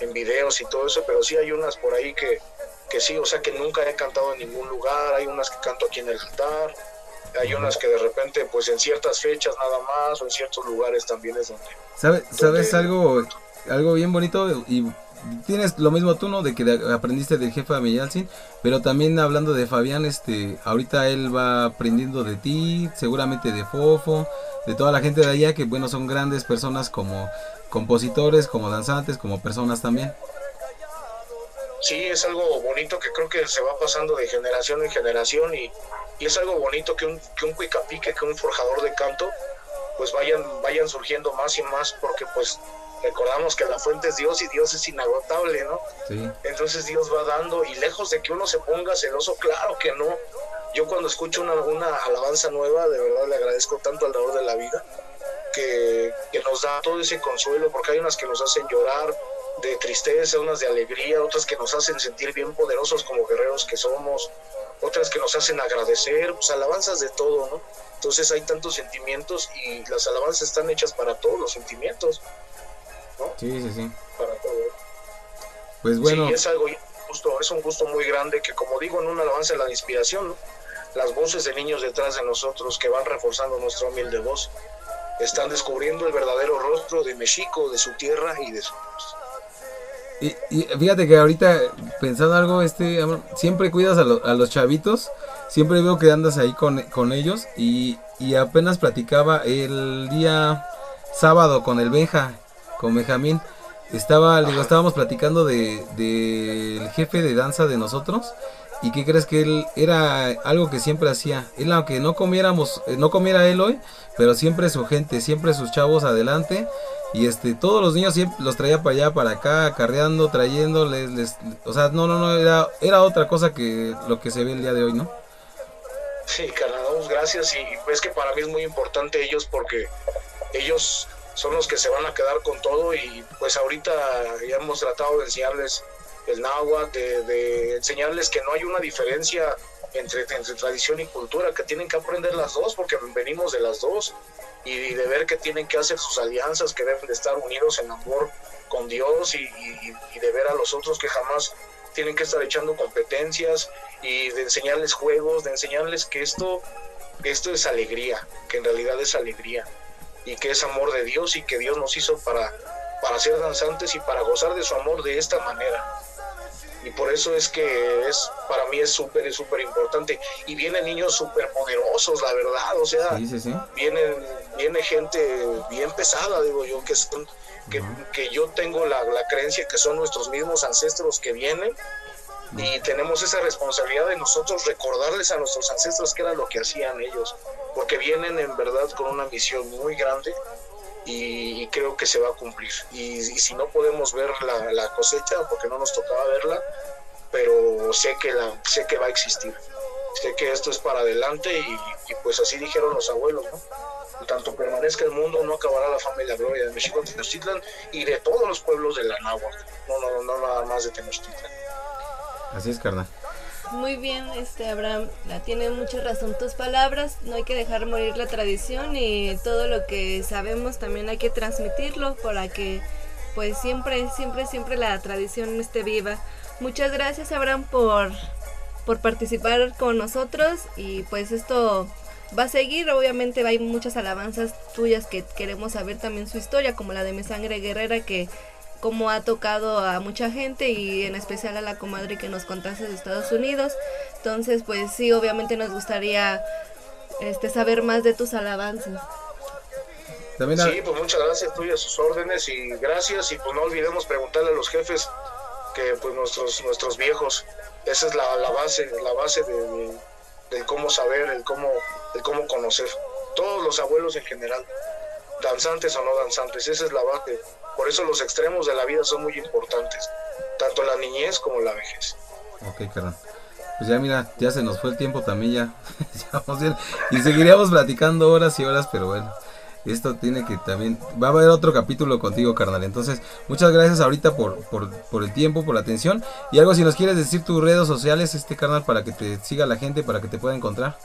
en 0.00 0.12
videos 0.12 0.61
y 0.61 0.66
todo 0.66 0.86
eso, 0.86 1.02
pero 1.07 1.22
sí 1.22 1.38
hay 1.38 1.52
unas 1.52 1.74
por 1.78 1.94
ahí 1.94 2.12
que, 2.12 2.38
que 2.90 3.00
sí, 3.00 3.16
o 3.16 3.24
sea 3.24 3.40
que 3.40 3.52
nunca 3.52 3.88
he 3.88 3.94
cantado 3.94 4.34
en 4.34 4.40
ningún 4.40 4.68
lugar, 4.68 5.14
hay 5.14 5.26
unas 5.26 5.48
que 5.48 5.57
canto 5.61 5.86
aquí 5.86 6.00
en 6.00 6.11
el 6.11 6.20
altar, 6.20 6.74
hay 7.40 7.54
unas 7.54 7.78
que 7.78 7.88
de 7.88 7.96
repente 7.96 8.44
pues 8.44 8.68
en 8.68 8.78
ciertas 8.78 9.22
fechas 9.22 9.54
nada 9.59 9.78
más 9.80 10.20
o 10.20 10.24
en 10.26 10.30
ciertos 10.30 10.62
lugares 10.66 11.07
también 11.07 11.38
es 11.38 11.48
donde... 11.48 11.64
¿Sabes, 11.96 12.24
¿sabes 12.32 12.74
algo, 12.74 13.22
algo 13.70 13.94
bien 13.94 14.12
bonito? 14.12 14.48
Y 14.68 14.84
tienes 15.47 15.79
lo 15.79 15.91
mismo 15.91 16.14
tú, 16.17 16.29
¿no? 16.29 16.43
De 16.43 16.55
que 16.55 16.81
aprendiste 16.93 17.39
del 17.39 17.53
jefe 17.53 17.75
de 17.75 17.81
Meyalcin, 17.81 18.29
pero 18.62 18.83
también 18.83 19.19
hablando 19.19 19.53
de 19.53 19.67
Fabián, 19.67 20.05
este, 20.05 20.59
ahorita 20.64 21.09
él 21.09 21.35
va 21.35 21.67
aprendiendo 21.67 22.25
de 22.25 22.37
ti, 22.37 22.89
seguramente 22.95 23.53
de 23.53 23.64
Fofo, 23.64 24.27
de 24.67 24.75
toda 24.75 24.93
la 24.93 25.01
gente 25.01 25.21
de 25.21 25.29
allá, 25.29 25.55
que 25.55 25.64
bueno, 25.64 25.89
son 25.89 26.07
grandes 26.07 26.45
personas 26.45 26.91
como 26.91 27.29
compositores, 27.71 28.47
como 28.47 28.71
danzantes, 28.71 29.19
como 29.19 29.41
personas 29.41 29.83
también 29.83 30.12
sí 31.87 32.05
es 32.05 32.25
algo 32.25 32.61
bonito 32.62 32.99
que 32.99 33.12
creo 33.12 33.29
que 33.29 33.47
se 33.47 33.61
va 33.61 33.79
pasando 33.79 34.17
de 34.17 34.27
generación 34.27 34.83
en 34.83 34.91
generación 34.91 35.55
y, 35.55 35.71
es 36.19 36.39
algo 36.39 36.59
bonito 36.59 36.97
que 36.97 37.05
un, 37.05 37.21
que 37.39 37.45
un 37.45 37.53
cuicapique, 37.53 38.14
que 38.14 38.25
un 38.25 38.35
forjador 38.35 38.81
de 38.81 38.95
canto, 38.95 39.29
pues 39.99 40.12
vayan, 40.12 40.43
vayan 40.62 40.89
surgiendo 40.89 41.31
más 41.35 41.59
y 41.59 41.62
más 41.64 41.93
porque 42.01 42.25
pues 42.35 42.59
recordamos 43.07 43.54
que 43.54 43.64
la 43.64 43.78
fuente 43.78 44.09
es 44.09 44.16
Dios 44.16 44.42
y 44.42 44.48
Dios 44.48 44.74
es 44.74 44.88
inagotable, 44.88 45.64
¿no? 45.64 45.80
Entonces 46.44 46.86
Dios 46.86 47.12
va 47.12 47.22
dando 47.24 47.64
y 47.64 47.74
lejos 47.76 48.11
de 48.11 48.20
que 48.20 48.32
uno 48.32 48.46
se 48.46 48.59
ponga 48.59 48.94
celoso, 48.96 49.36
claro 49.36 49.78
que 49.78 49.92
no. 49.92 50.16
Yo 50.74 50.86
cuando 50.86 51.09
escucho 51.09 51.42
una, 51.42 51.54
una 51.54 51.96
alabanza 51.96 52.50
nueva, 52.50 52.88
de 52.88 52.98
verdad 52.98 53.28
le 53.28 53.36
agradezco 53.36 53.78
tanto 53.78 54.07
al 54.07 54.12
dador 54.12 54.34
de 54.34 54.42
la 54.42 54.57
vida, 54.57 54.84
que, 55.54 56.12
que 56.32 56.40
nos 56.40 56.62
da 56.62 56.80
todo 56.82 57.00
ese 57.00 57.20
consuelo, 57.20 57.70
porque 57.70 57.92
hay 57.92 57.98
unas 57.98 58.16
que 58.16 58.26
nos 58.26 58.42
hacen 58.42 58.66
llorar, 58.68 59.16
de 59.62 59.76
tristeza, 59.76 60.38
unas 60.38 60.61
de 60.61 60.66
alegría, 60.66 61.22
otras 61.22 61.46
que 61.46 61.57
nos 61.57 61.74
hacen 61.74 61.98
sentir 61.98 62.32
bien 62.34 62.54
poderosos 62.54 63.02
como 63.04 63.26
guerreros 63.26 63.64
que 63.64 63.76
somos, 63.76 64.30
otras 64.80 65.09
que 65.09 65.18
nos 65.18 65.34
hacen 65.34 65.59
agradecer, 65.61 66.34
pues 66.34 66.50
alabanzas 66.50 67.00
de 67.00 67.09
todo, 67.11 67.48
¿no? 67.50 67.62
Entonces 67.94 68.30
hay 68.30 68.42
tantos 68.42 68.74
sentimientos 68.74 69.48
y 69.64 69.84
las 69.90 70.07
alabanzas 70.07 70.48
están 70.48 70.68
hechas 70.68 70.92
para 70.92 71.14
todos 71.14 71.40
los 71.40 71.52
sentimientos, 71.52 72.20
¿no? 73.19 73.33
Sí, 73.37 73.62
sí, 73.62 73.73
sí. 73.75 73.91
Para 74.19 74.35
todo. 74.37 74.53
Pues 75.83 76.01
bueno. 76.01 76.29
Sí, 76.29 76.35
es 76.35 76.47
algo 76.47 76.67
justo, 77.09 77.41
es 77.41 77.51
un 77.51 77.61
gusto 77.62 77.87
muy 77.87 78.05
grande 78.05 78.41
que 78.43 78.53
como 78.53 78.79
digo 78.79 79.01
en 79.01 79.09
una 79.09 79.23
alabanza 79.23 79.55
de 79.55 79.61
la 79.61 79.71
inspiración, 79.71 80.29
¿no? 80.29 80.37
Las 80.95 81.14
voces 81.14 81.45
de 81.45 81.55
niños 81.55 81.83
detrás 81.83 82.17
de 82.17 82.23
nosotros 82.25 82.79
que 82.79 82.89
van 82.89 83.05
reforzando 83.05 83.59
nuestra 83.59 83.89
humilde 83.89 84.19
voz 84.19 84.51
están 85.21 85.49
descubriendo 85.49 86.07
el 86.07 86.12
verdadero 86.12 86.59
rostro 86.59 87.03
de 87.03 87.14
México, 87.14 87.71
de 87.71 87.79
su 87.79 87.93
tierra 87.93 88.35
y 88.41 88.53
de 88.53 88.62
su 88.62 88.73
y, 90.21 90.62
fíjate 90.79 91.07
que 91.07 91.19
ahorita 91.19 91.61
pensando 92.01 92.35
algo, 92.35 92.62
este, 92.62 93.05
siempre 93.37 93.71
cuidas 93.71 93.99
a, 93.99 94.01
a, 94.01 94.35
los 94.35 94.49
chavitos, 94.49 95.11
siempre 95.49 95.83
veo 95.83 95.99
que 95.99 96.11
andas 96.11 96.39
ahí 96.39 96.55
con, 96.55 96.81
con 96.85 97.12
ellos 97.12 97.47
y, 97.57 97.99
y, 98.19 98.35
apenas 98.35 98.79
platicaba 98.79 99.43
el 99.45 100.09
día 100.09 100.67
sábado 101.12 101.62
con 101.62 101.81
el 101.81 101.91
Benja, 101.91 102.33
con 102.79 102.95
Benjamín, 102.95 103.41
estaba, 103.93 104.43
digo, 104.43 104.61
estábamos 104.61 104.93
platicando 104.93 105.45
de, 105.45 105.85
de 105.97 106.91
jefe 106.95 107.22
de 107.22 107.35
danza 107.35 107.66
de 107.66 107.77
nosotros 107.77 108.33
y 108.83 108.93
qué 108.93 109.05
crees 109.05 109.27
que 109.27 109.41
él 109.41 109.66
era 109.74 110.27
algo 110.45 110.70
que 110.70 110.81
siempre 110.81 111.11
hacía, 111.11 111.47
él 111.57 111.72
aunque 111.72 112.01
no 112.01 112.14
comiéramos, 112.14 112.83
eh, 112.87 112.97
no 112.97 113.11
comiera 113.11 113.47
él 113.47 113.61
hoy, 113.61 113.79
pero 114.16 114.35
siempre 114.35 114.68
su 114.70 114.87
gente, 114.87 115.20
siempre 115.20 115.55
sus 115.55 115.70
chavos 115.70 116.05
adelante 116.05 116.68
y 117.14 117.27
este, 117.27 117.55
todos 117.55 117.83
los 117.83 117.95
niños 117.95 118.14
siempre 118.14 118.37
los 118.41 118.57
traía 118.57 118.83
para 118.83 118.95
allá, 118.95 119.14
para 119.14 119.31
acá, 119.31 119.66
acarreando, 119.66 120.29
trayendo, 120.31 120.87
les, 120.87 121.37
o 121.64 121.72
sea, 121.72 121.89
no, 121.89 122.07
no, 122.07 122.18
no, 122.18 122.37
era, 122.37 122.68
era 122.81 123.03
otra 123.03 123.29
cosa 123.29 123.55
que 123.55 123.95
lo 124.09 124.20
que 124.20 124.31
se 124.31 124.45
ve 124.45 124.53
el 124.53 124.61
día 124.61 124.72
de 124.72 124.85
hoy, 124.85 124.93
¿no? 124.93 125.11
Sí, 126.27 126.49
carnal, 126.49 126.83
gracias 127.09 127.55
y 127.55 127.91
es 127.91 128.01
que 128.01 128.11
para 128.11 128.35
mí 128.35 128.43
es 128.43 128.49
muy 128.49 128.62
importante 128.62 129.22
ellos 129.22 129.47
porque 129.47 129.87
ellos 130.53 131.09
son 131.37 131.55
los 131.55 131.68
que 131.68 131.76
se 131.76 131.91
van 131.91 132.05
a 132.07 132.14
quedar 132.14 132.43
con 132.43 132.61
todo 132.62 132.95
y 132.95 133.24
pues 133.39 133.57
ahorita 133.59 133.93
ya 134.49 134.57
hemos 134.57 134.80
tratado 134.80 135.18
de 135.18 135.26
enseñarles 135.26 135.84
el 136.26 136.41
náhuatl, 136.41 136.99
de, 137.26 137.76
enseñarles 137.76 138.30
que 138.30 138.41
no 138.41 138.53
hay 138.53 138.64
una 138.64 138.78
diferencia 138.78 139.55
entre, 139.93 140.22
entre 140.22 140.55
tradición 140.55 140.99
y 140.99 141.07
cultura, 141.07 141.53
que 141.53 141.62
tienen 141.62 141.89
que 141.89 141.99
aprender 141.99 142.34
las 142.34 142.55
dos 142.55 142.74
porque 142.74 142.97
venimos 143.14 143.53
de 143.53 143.61
las 143.61 143.80
dos 143.82 144.14
y 144.64 144.95
de 144.95 145.07
ver 145.07 145.26
que 145.26 145.37
tienen 145.37 145.68
que 145.68 145.76
hacer 145.76 145.99
sus 145.99 146.18
alianzas, 146.18 146.72
que 146.72 146.84
deben 146.84 147.07
de 147.07 147.12
estar 147.12 147.37
unidos 147.37 147.78
en 147.80 147.91
amor 147.91 148.30
con 148.68 148.89
Dios 148.89 149.34
y, 149.34 149.47
de 150.18 150.32
ver 150.32 150.49
a 150.49 150.55
los 150.55 150.72
otros 150.72 150.99
que 150.99 151.07
jamás 151.07 151.53
tienen 151.93 152.16
que 152.16 152.24
estar 152.24 152.43
echando 152.43 152.74
competencias 152.76 153.70
y 154.03 154.30
de 154.30 154.43
enseñarles 154.43 154.95
juegos, 154.95 155.45
de 155.45 155.51
enseñarles 155.51 156.07
que 156.07 156.22
esto, 156.22 156.62
esto 157.22 157.53
es 157.53 157.66
alegría, 157.66 158.26
que 158.49 158.57
en 158.57 158.64
realidad 158.64 158.99
es 159.01 159.14
alegría 159.14 159.66
y 160.27 160.37
que 160.37 160.51
es 160.51 160.62
amor 160.64 160.93
de 160.93 161.05
Dios 161.05 161.37
y 161.37 161.43
que 161.43 161.59
Dios 161.59 161.79
nos 161.79 161.97
hizo 161.97 162.18
para, 162.18 162.53
para 163.01 163.18
ser 163.18 163.39
danzantes 163.39 163.95
y 163.95 164.01
para 164.01 164.20
gozar 164.22 164.55
de 164.55 164.62
su 164.62 164.74
amor 164.74 165.03
de 165.03 165.16
esta 165.16 165.39
manera. 165.39 166.03
Y 166.85 166.91
por 166.91 167.12
eso 167.12 167.35
es 167.35 167.49
que 167.49 168.09
es 168.09 168.31
para 168.49 168.66
mí 168.66 168.79
es 168.79 168.91
súper 168.91 169.33
súper 169.33 169.61
importante. 169.61 170.20
Y 170.47 170.55
vienen 170.55 170.85
niños 170.85 171.16
súper 171.16 171.51
poderosos 171.53 172.22
la 172.22 172.33
verdad 172.33 172.81
o 172.81 172.87
sea 172.87 173.18
vienen 173.74 174.27
viene 174.57 174.83
gente 174.83 175.18
bien 175.70 175.91
pesada 175.93 176.43
digo 176.43 176.64
yo 176.64 176.85
que 176.85 176.95
son 176.95 177.27
que, 177.70 177.83
que 178.12 178.29
yo 178.29 178.49
tengo 178.51 178.87
la, 178.87 179.03
la, 179.03 179.27
creencia 179.27 179.66
que 179.66 179.77
son 179.77 179.97
nuestros 179.97 180.29
mismos 180.29 180.62
ancestros 180.62 181.18
que 181.18 181.33
vienen 181.33 181.74
y 182.57 182.80
tenemos 182.80 183.22
esa 183.22 183.40
responsabilidad 183.40 184.09
de 184.09 184.16
nosotros 184.16 184.64
recordarles 184.66 185.30
a 185.30 185.36
nuestros 185.36 185.70
ancestros 185.70 186.14
qué 186.14 186.22
era 186.22 186.34
lo 186.34 186.47
que 186.47 186.61
hacían 186.61 187.01
ellos 187.01 187.34
porque 187.76 187.99
vienen 187.99 188.38
en 188.38 188.57
verdad 188.57 188.90
con 188.97 189.07
una 189.07 189.26
misión 189.26 189.68
muy 189.70 189.94
grande 189.97 190.34
y, 191.05 191.68
creo 191.68 191.97
que 191.97 192.07
se 192.07 192.18
va 192.18 192.30
a 192.30 192.32
cumplir. 192.32 192.72
Y, 192.90 193.22
si 193.22 193.55
no 193.55 193.68
podemos 193.68 194.12
ver 194.12 194.30
la, 194.42 194.92
cosecha, 194.94 195.49
porque 195.49 195.68
no 195.68 195.78
nos 195.78 195.92
tocaba 195.92 196.24
verla, 196.24 196.61
pero 197.30 197.92
sé 197.92 198.16
que, 198.20 198.32
la, 198.32 198.61
sé 198.64 198.86
que 198.86 198.97
va 198.97 199.07
a 199.07 199.09
existir. 199.11 199.55
Sé 200.22 200.34
que 200.36 200.51
esto 200.51 200.70
es 200.70 200.78
para 200.78 201.01
adelante 201.01 201.53
y, 201.59 201.78
pues 202.22 202.40
así 202.40 202.57
dijeron 202.57 202.94
los 202.94 203.09
abuelos, 203.11 203.44
¿no? 203.44 204.26
tanto 204.26 204.57
permanezca 204.57 205.05
el 205.05 205.11
mundo, 205.11 205.44
no 205.44 205.55
acabará 205.55 205.88
la 205.90 205.99
fama 206.01 206.22
y 206.22 206.26
la 206.26 206.36
gloria 206.36 206.64
de 206.64 206.72
México, 206.72 207.03
Tenochtitlan 207.05 207.62
y 207.92 208.05
de 208.05 208.16
todos 208.20 208.49
los 208.49 208.59
pueblos 208.61 208.97
de 208.97 209.05
la 209.05 209.16
Náhuatl, 209.20 209.59
no, 209.86 210.01
no, 210.01 210.22
no 210.22 210.38
nada 210.40 210.64
más 210.64 210.84
de 210.84 210.90
Tenochtitlan. 210.90 211.53
Así 212.57 212.70
es, 212.70 212.78
carnal. 212.78 213.07
Muy 213.72 213.96
bien, 213.96 214.24
este 214.36 214.66
Abraham, 214.68 215.09
tiene 215.44 215.68
mucha 215.70 216.00
razón 216.00 216.34
tus 216.38 216.54
palabras, 216.54 217.18
no 217.22 217.34
hay 217.34 217.42
que 217.42 217.54
dejar 217.54 217.84
morir 217.84 218.16
la 218.16 218.26
tradición 218.26 218.96
y 218.96 219.36
todo 219.44 219.66
lo 219.66 219.86
que 219.86 220.22
sabemos 220.22 220.78
también 220.78 221.09
hay 221.11 221.18
que 221.18 221.28
transmitirlo 221.30 222.14
para 222.22 222.48
que 222.48 222.80
pues 223.34 223.59
siempre, 223.59 224.09
siempre, 224.16 224.46
siempre 224.46 224.76
la 224.78 224.98
tradición 225.00 225.61
esté 225.61 225.82
viva. 225.82 226.16
Muchas 226.61 226.92
gracias 226.92 227.32
Abraham 227.32 227.64
por, 227.64 228.12
por 228.86 229.00
participar 229.00 229.76
con 229.76 229.98
nosotros 229.98 230.61
y 230.76 231.02
pues 231.02 231.32
esto 231.32 231.88
va 232.38 232.44
a 232.44 232.48
seguir, 232.48 232.88
obviamente 232.88 233.46
hay 233.46 233.59
muchas 233.59 233.96
alabanzas 233.96 234.54
tuyas 234.72 235.07
que 235.07 235.24
queremos 235.36 235.72
saber 235.72 235.98
también 235.98 236.26
su 236.26 236.38
historia, 236.38 236.74
como 236.74 236.92
la 236.92 237.04
de 237.04 237.12
mi 237.12 237.24
sangre 237.24 237.61
guerrera 237.61 238.00
que 238.00 238.28
como 238.87 239.11
ha 239.11 239.20
tocado 239.20 239.80
a 239.80 239.99
mucha 239.99 240.30
gente 240.30 240.68
y 240.68 241.07
en 241.07 241.16
especial 241.16 241.57
a 241.57 241.61
la 241.61 241.76
comadre 241.76 242.16
que 242.16 242.28
nos 242.28 242.45
contaste 242.45 242.87
de 242.87 242.95
Estados 242.95 243.32
Unidos. 243.32 243.72
Entonces, 244.18 244.62
pues 244.64 244.93
sí, 244.93 245.11
obviamente 245.11 245.57
nos 245.57 245.70
gustaría 245.72 246.41
este 247.20 247.51
saber 247.51 247.82
más 247.82 248.05
de 248.05 248.14
tus 248.14 248.32
alabanzas. 248.32 249.03
Sí, 250.39 250.82
pues 250.84 251.03
muchas 251.03 251.20
gracias 251.20 251.53
tú 251.55 251.64
y 251.64 251.72
a 251.72 251.76
sus 251.76 251.99
órdenes 251.99 252.49
y 252.49 252.76
gracias 252.76 253.32
y 253.32 253.39
pues 253.39 253.57
no 253.57 253.62
olvidemos 253.62 254.07
preguntarle 254.07 254.51
a 254.51 254.55
los 254.55 254.68
jefes 254.68 255.09
que 255.74 255.97
pues 256.01 256.14
nuestros 256.14 256.62
nuestros 256.62 256.97
viejos, 256.97 257.45
esa 257.87 258.07
es 258.07 258.14
la, 258.14 258.37
la 258.37 258.51
base, 258.51 258.89
la 259.03 259.14
base 259.14 259.43
de, 259.43 260.64
cómo 260.66 260.91
saber, 260.91 261.28
el 261.30 261.43
cómo, 261.43 261.68
el 262.14 262.22
cómo 262.22 262.47
conocer. 262.47 262.87
Todos 263.34 263.64
los 263.64 263.80
abuelos 263.80 264.14
en 264.14 264.24
general, 264.26 264.64
danzantes 265.51 265.97
o 265.97 266.05
no 266.05 266.14
danzantes, 266.16 266.68
esa 266.68 266.84
es 266.84 266.92
la 266.92 267.03
base 267.03 267.40
por 267.76 267.88
eso 267.88 268.05
los 268.05 268.20
extremos 268.22 268.66
de 268.66 268.74
la 268.74 268.86
vida 268.86 269.05
son 269.05 269.22
muy 269.22 269.34
importantes, 269.38 270.09
tanto 270.59 270.82
la 270.82 270.97
niñez 270.97 271.38
como 271.38 271.61
la 271.61 271.74
vejez. 271.74 272.16
Ok, 272.66 272.92
carnal. 272.92 273.14
Pues 273.78 273.90
ya 273.90 273.99
mira, 273.99 274.32
ya 274.38 274.51
se 274.51 274.62
nos 274.62 274.80
fue 274.80 274.90
el 274.90 274.97
tiempo 274.97 275.20
también 275.20 275.53
ya. 275.53 275.74
ya 276.14 276.42
vamos 276.47 276.62
bien. 276.62 276.74
Y 277.11 277.20
seguiríamos 277.20 277.70
platicando 277.70 278.32
horas 278.32 278.59
y 278.59 278.64
horas, 278.64 278.88
pero 278.90 279.09
bueno. 279.09 279.30
Esto 279.84 280.16
tiene 280.16 280.44
que 280.44 280.57
también... 280.66 280.99
Va 281.22 281.28
a 281.28 281.30
haber 281.30 281.49
otro 281.49 281.72
capítulo 281.72 282.18
contigo, 282.18 282.57
carnal. 282.57 282.82
Entonces, 282.82 283.20
muchas 283.47 283.70
gracias 283.70 284.01
ahorita 284.01 284.36
por, 284.36 284.64
por, 284.64 284.90
por 284.90 285.22
el 285.22 285.32
tiempo, 285.32 285.64
por 285.64 285.76
la 285.76 285.82
atención. 285.82 286.24
Y 286.51 286.59
algo 286.59 286.74
si 286.74 286.82
nos 286.82 286.97
quieres 286.97 287.16
decir 287.16 287.44
tus 287.44 287.62
redes 287.62 287.86
sociales, 287.86 288.34
este 288.34 288.57
carnal, 288.57 288.84
para 288.84 289.05
que 289.05 289.12
te 289.12 289.38
siga 289.44 289.64
la 289.64 289.76
gente, 289.76 290.03
para 290.03 290.20
que 290.20 290.26
te 290.26 290.38
pueda 290.38 290.57
encontrar. 290.57 290.99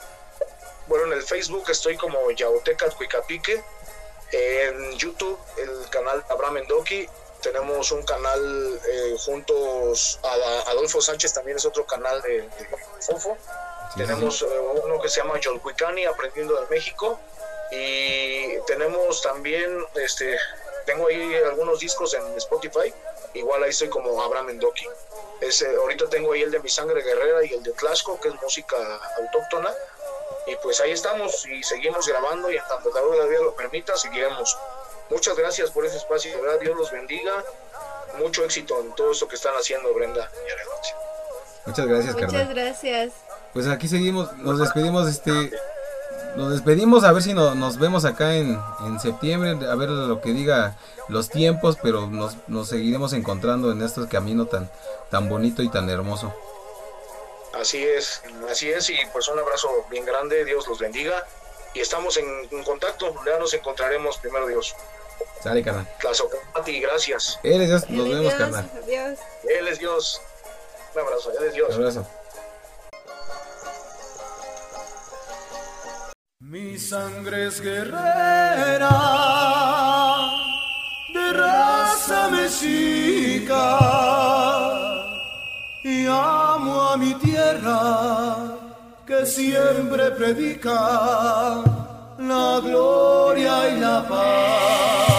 Bueno, 0.87 1.05
en 1.07 1.13
el 1.13 1.21
Facebook 1.21 1.65
estoy 1.69 1.95
como 1.95 2.17
Yauteca 2.31 2.89
Cuicapique 2.89 3.63
en 4.31 4.97
YouTube, 4.97 5.37
el 5.57 5.89
canal 5.89 6.23
Abraham 6.29 6.55
Mendoki. 6.55 7.07
Tenemos 7.41 7.91
un 7.91 8.03
canal 8.03 8.79
eh, 8.87 9.15
juntos 9.25 10.19
a 10.23 10.69
Adolfo 10.71 11.01
Sánchez, 11.01 11.33
también 11.33 11.57
es 11.57 11.65
otro 11.65 11.85
canal 11.87 12.21
de, 12.21 12.47
Fofo. 12.99 13.35
tenemos 13.97 14.43
eh, 14.43 14.45
uno 14.83 15.01
que 15.01 15.09
se 15.09 15.21
llama 15.21 15.39
John 15.43 15.57
Cuicani, 15.59 16.05
Aprendiendo 16.05 16.59
de 16.61 16.67
México. 16.67 17.19
Y 17.71 18.59
tenemos 18.67 19.21
también, 19.21 19.85
este, 19.95 20.37
tengo 20.85 21.07
ahí 21.07 21.33
algunos 21.45 21.79
discos 21.79 22.13
en 22.13 22.37
Spotify. 22.37 22.93
Igual 23.33 23.63
ahí 23.63 23.69
estoy 23.69 23.89
como 23.89 24.21
Abraham 24.21 24.47
Mendoki. 24.47 24.85
Ese, 25.39 25.75
ahorita 25.75 26.09
tengo 26.09 26.33
ahí 26.33 26.43
el 26.43 26.51
de 26.51 26.59
Mi 26.59 26.69
Sangre 26.69 27.01
Guerrera 27.01 27.43
y 27.43 27.53
el 27.53 27.63
de 27.63 27.71
Tlaxco, 27.71 28.19
que 28.19 28.27
es 28.27 28.35
música 28.41 28.77
autóctona 29.17 29.73
y 30.47 30.55
pues 30.63 30.81
ahí 30.81 30.91
estamos 30.91 31.45
y 31.45 31.63
seguimos 31.63 32.07
grabando 32.07 32.51
y 32.51 32.57
en 32.57 32.63
tanto 32.67 32.89
la 32.93 33.25
vida 33.25 33.41
lo 33.41 33.55
permita, 33.55 33.95
seguiremos. 33.95 34.57
Muchas 35.09 35.35
gracias 35.35 35.69
por 35.71 35.85
ese 35.85 35.97
espacio, 35.97 36.41
¿verdad? 36.41 36.59
Dios 36.59 36.75
los 36.77 36.91
bendiga. 36.91 37.43
Mucho 38.17 38.43
éxito 38.43 38.79
en 38.81 38.93
todo 38.95 39.11
esto 39.11 39.27
que 39.27 39.35
están 39.35 39.53
haciendo 39.55 39.93
Brenda 39.93 40.29
y 40.33 41.69
Muchas 41.69 41.85
gracias, 41.85 42.15
Muchas 42.15 42.49
gracias. 42.49 43.13
Pues 43.53 43.67
aquí 43.67 43.87
seguimos, 43.87 44.35
nos 44.37 44.59
despedimos, 44.59 45.07
este, 45.07 45.51
nos 46.35 46.51
despedimos 46.51 47.03
a 47.03 47.11
ver 47.11 47.21
si 47.21 47.33
nos 47.33 47.77
vemos 47.77 48.05
acá 48.05 48.35
en, 48.35 48.59
en, 48.85 48.99
septiembre, 48.99 49.57
a 49.67 49.75
ver 49.75 49.89
lo 49.89 50.21
que 50.21 50.31
diga 50.31 50.77
los 51.07 51.29
tiempos, 51.29 51.77
pero 51.81 52.07
nos, 52.07 52.35
nos 52.47 52.69
seguiremos 52.69 53.13
encontrando 53.13 53.71
en 53.71 53.81
este 53.81 54.07
camino 54.07 54.45
tan, 54.47 54.69
tan 55.09 55.29
bonito 55.29 55.61
y 55.61 55.69
tan 55.69 55.89
hermoso. 55.89 56.33
Así 57.53 57.83
es, 57.85 58.21
así 58.49 58.69
es, 58.69 58.89
y 58.89 58.97
pues 59.11 59.27
un 59.27 59.37
abrazo 59.37 59.85
bien 59.89 60.05
grande, 60.05 60.45
Dios 60.45 60.67
los 60.67 60.79
bendiga, 60.79 61.27
y 61.73 61.81
estamos 61.81 62.17
en, 62.17 62.63
contacto, 62.63 63.13
ya 63.25 63.37
nos 63.39 63.53
encontraremos, 63.53 64.17
primero 64.17 64.47
Dios. 64.47 64.75
Sale, 65.43 65.63
carnal. 65.63 65.87
ti 66.65 66.79
gracias. 66.79 67.39
Él 67.43 67.61
es 67.61 67.69
Dios, 67.69 67.89
nos 67.89 68.09
vemos, 68.09 68.33
carnal. 68.33 68.71
Adiós. 68.83 69.19
Él 69.43 69.67
es 69.67 69.79
Dios. 69.79 70.21
Un 70.93 71.01
abrazo, 71.01 71.31
Él 71.37 71.45
es 71.47 71.53
Dios. 71.53 71.69
Un 71.69 71.75
abrazo. 71.75 72.07
Mi 76.39 76.77
sangre 76.77 77.47
es 77.47 77.61
guerrera, 77.61 78.89
de 81.13 81.33
raza 81.33 82.29
mexica 82.29 83.81
amo 86.11 86.89
a 86.89 86.97
mi 86.97 87.13
tierra 87.15 88.35
que 89.05 89.25
siempre 89.25 90.11
predica 90.11 91.61
la 92.17 92.59
gloria 92.63 93.69
y 93.69 93.79
la 93.79 94.07
paz. 94.07 95.10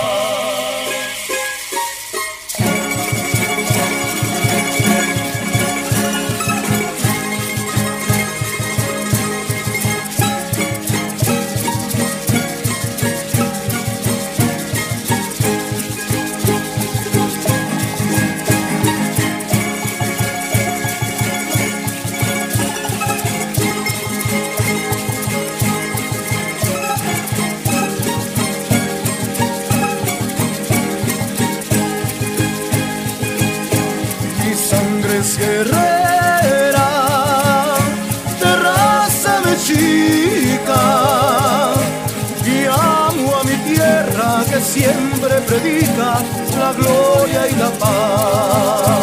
La 46.62 46.72
gloria 46.72 47.48
y 47.48 47.54
la 47.56 47.70
paz. 47.70 49.01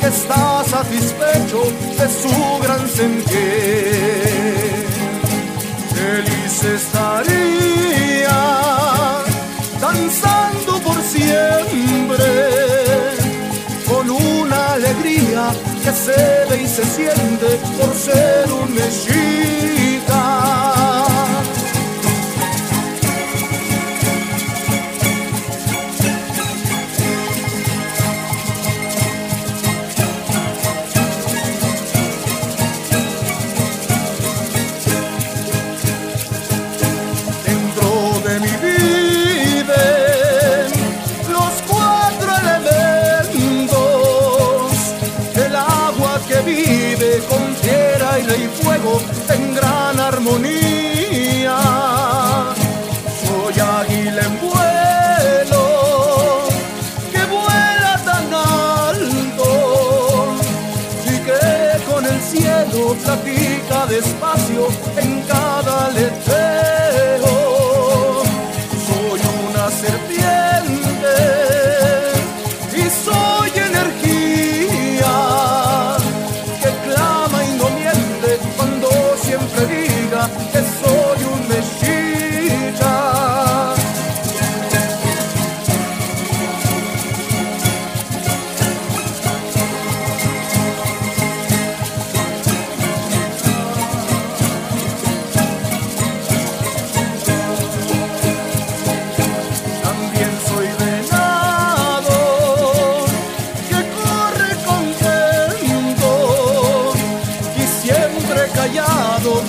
que 0.00 0.06
está 0.06 0.64
satisfecho 0.64 1.62
de 1.98 2.08
su 2.08 2.58
gran 2.62 2.88
sentir. 2.88 4.24
Feliz 5.94 6.64
estaría 6.80 8.42
danzando 9.80 10.72
por 10.80 11.02
siempre 11.02 12.24
con 13.88 14.10
una 14.10 14.74
alegría 14.74 15.50
que 15.82 15.92
se 15.92 16.44
ve 16.48 16.62
y 16.62 16.66
se 16.66 16.84
siente 16.84 17.58
por 17.78 17.94
ser 17.94 18.52
un 18.52 18.74
mexicano. 18.74 20.73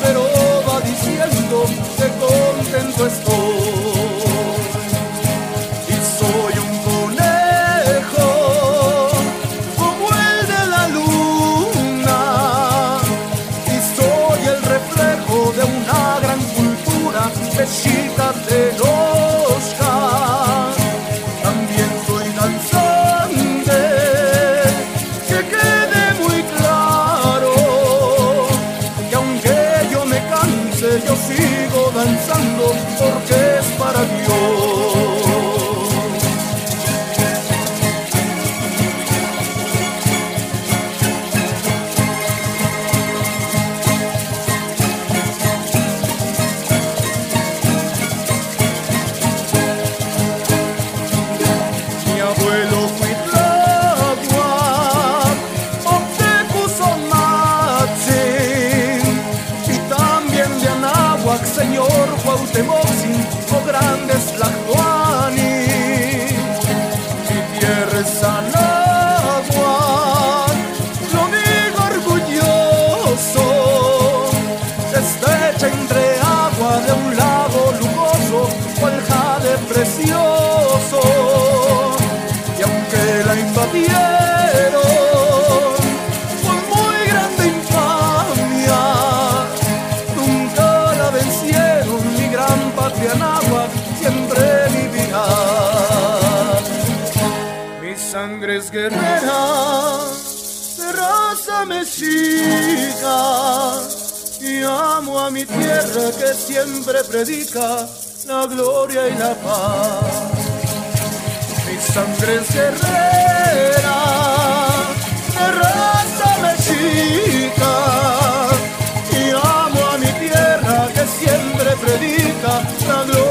pero 0.02 0.24
va 0.68 0.82
diciendo 0.82 1.66
que 1.98 2.08
contento 2.20 3.08
estoy. 3.08 3.85
mi 105.36 105.46
tierra 105.46 106.12
que 106.18 106.34
siempre 106.34 107.04
predica 107.04 107.86
la 108.26 108.46
gloria 108.46 109.06
y 109.10 109.18
la 109.18 109.34
paz. 109.46 110.32
Mi 111.68 111.78
sangre 111.94 112.36
es 112.36 112.54
guerrera, 112.56 113.98
de 115.36 115.48
raza 115.60 116.30
mexica, 116.48 117.74
y 119.12 119.30
amo 119.32 119.82
a 119.94 119.98
mi 119.98 120.12
tierra 120.24 120.88
que 120.96 121.06
siempre 121.20 121.70
predica 121.84 122.54
la 122.88 123.04
gloria. 123.04 123.25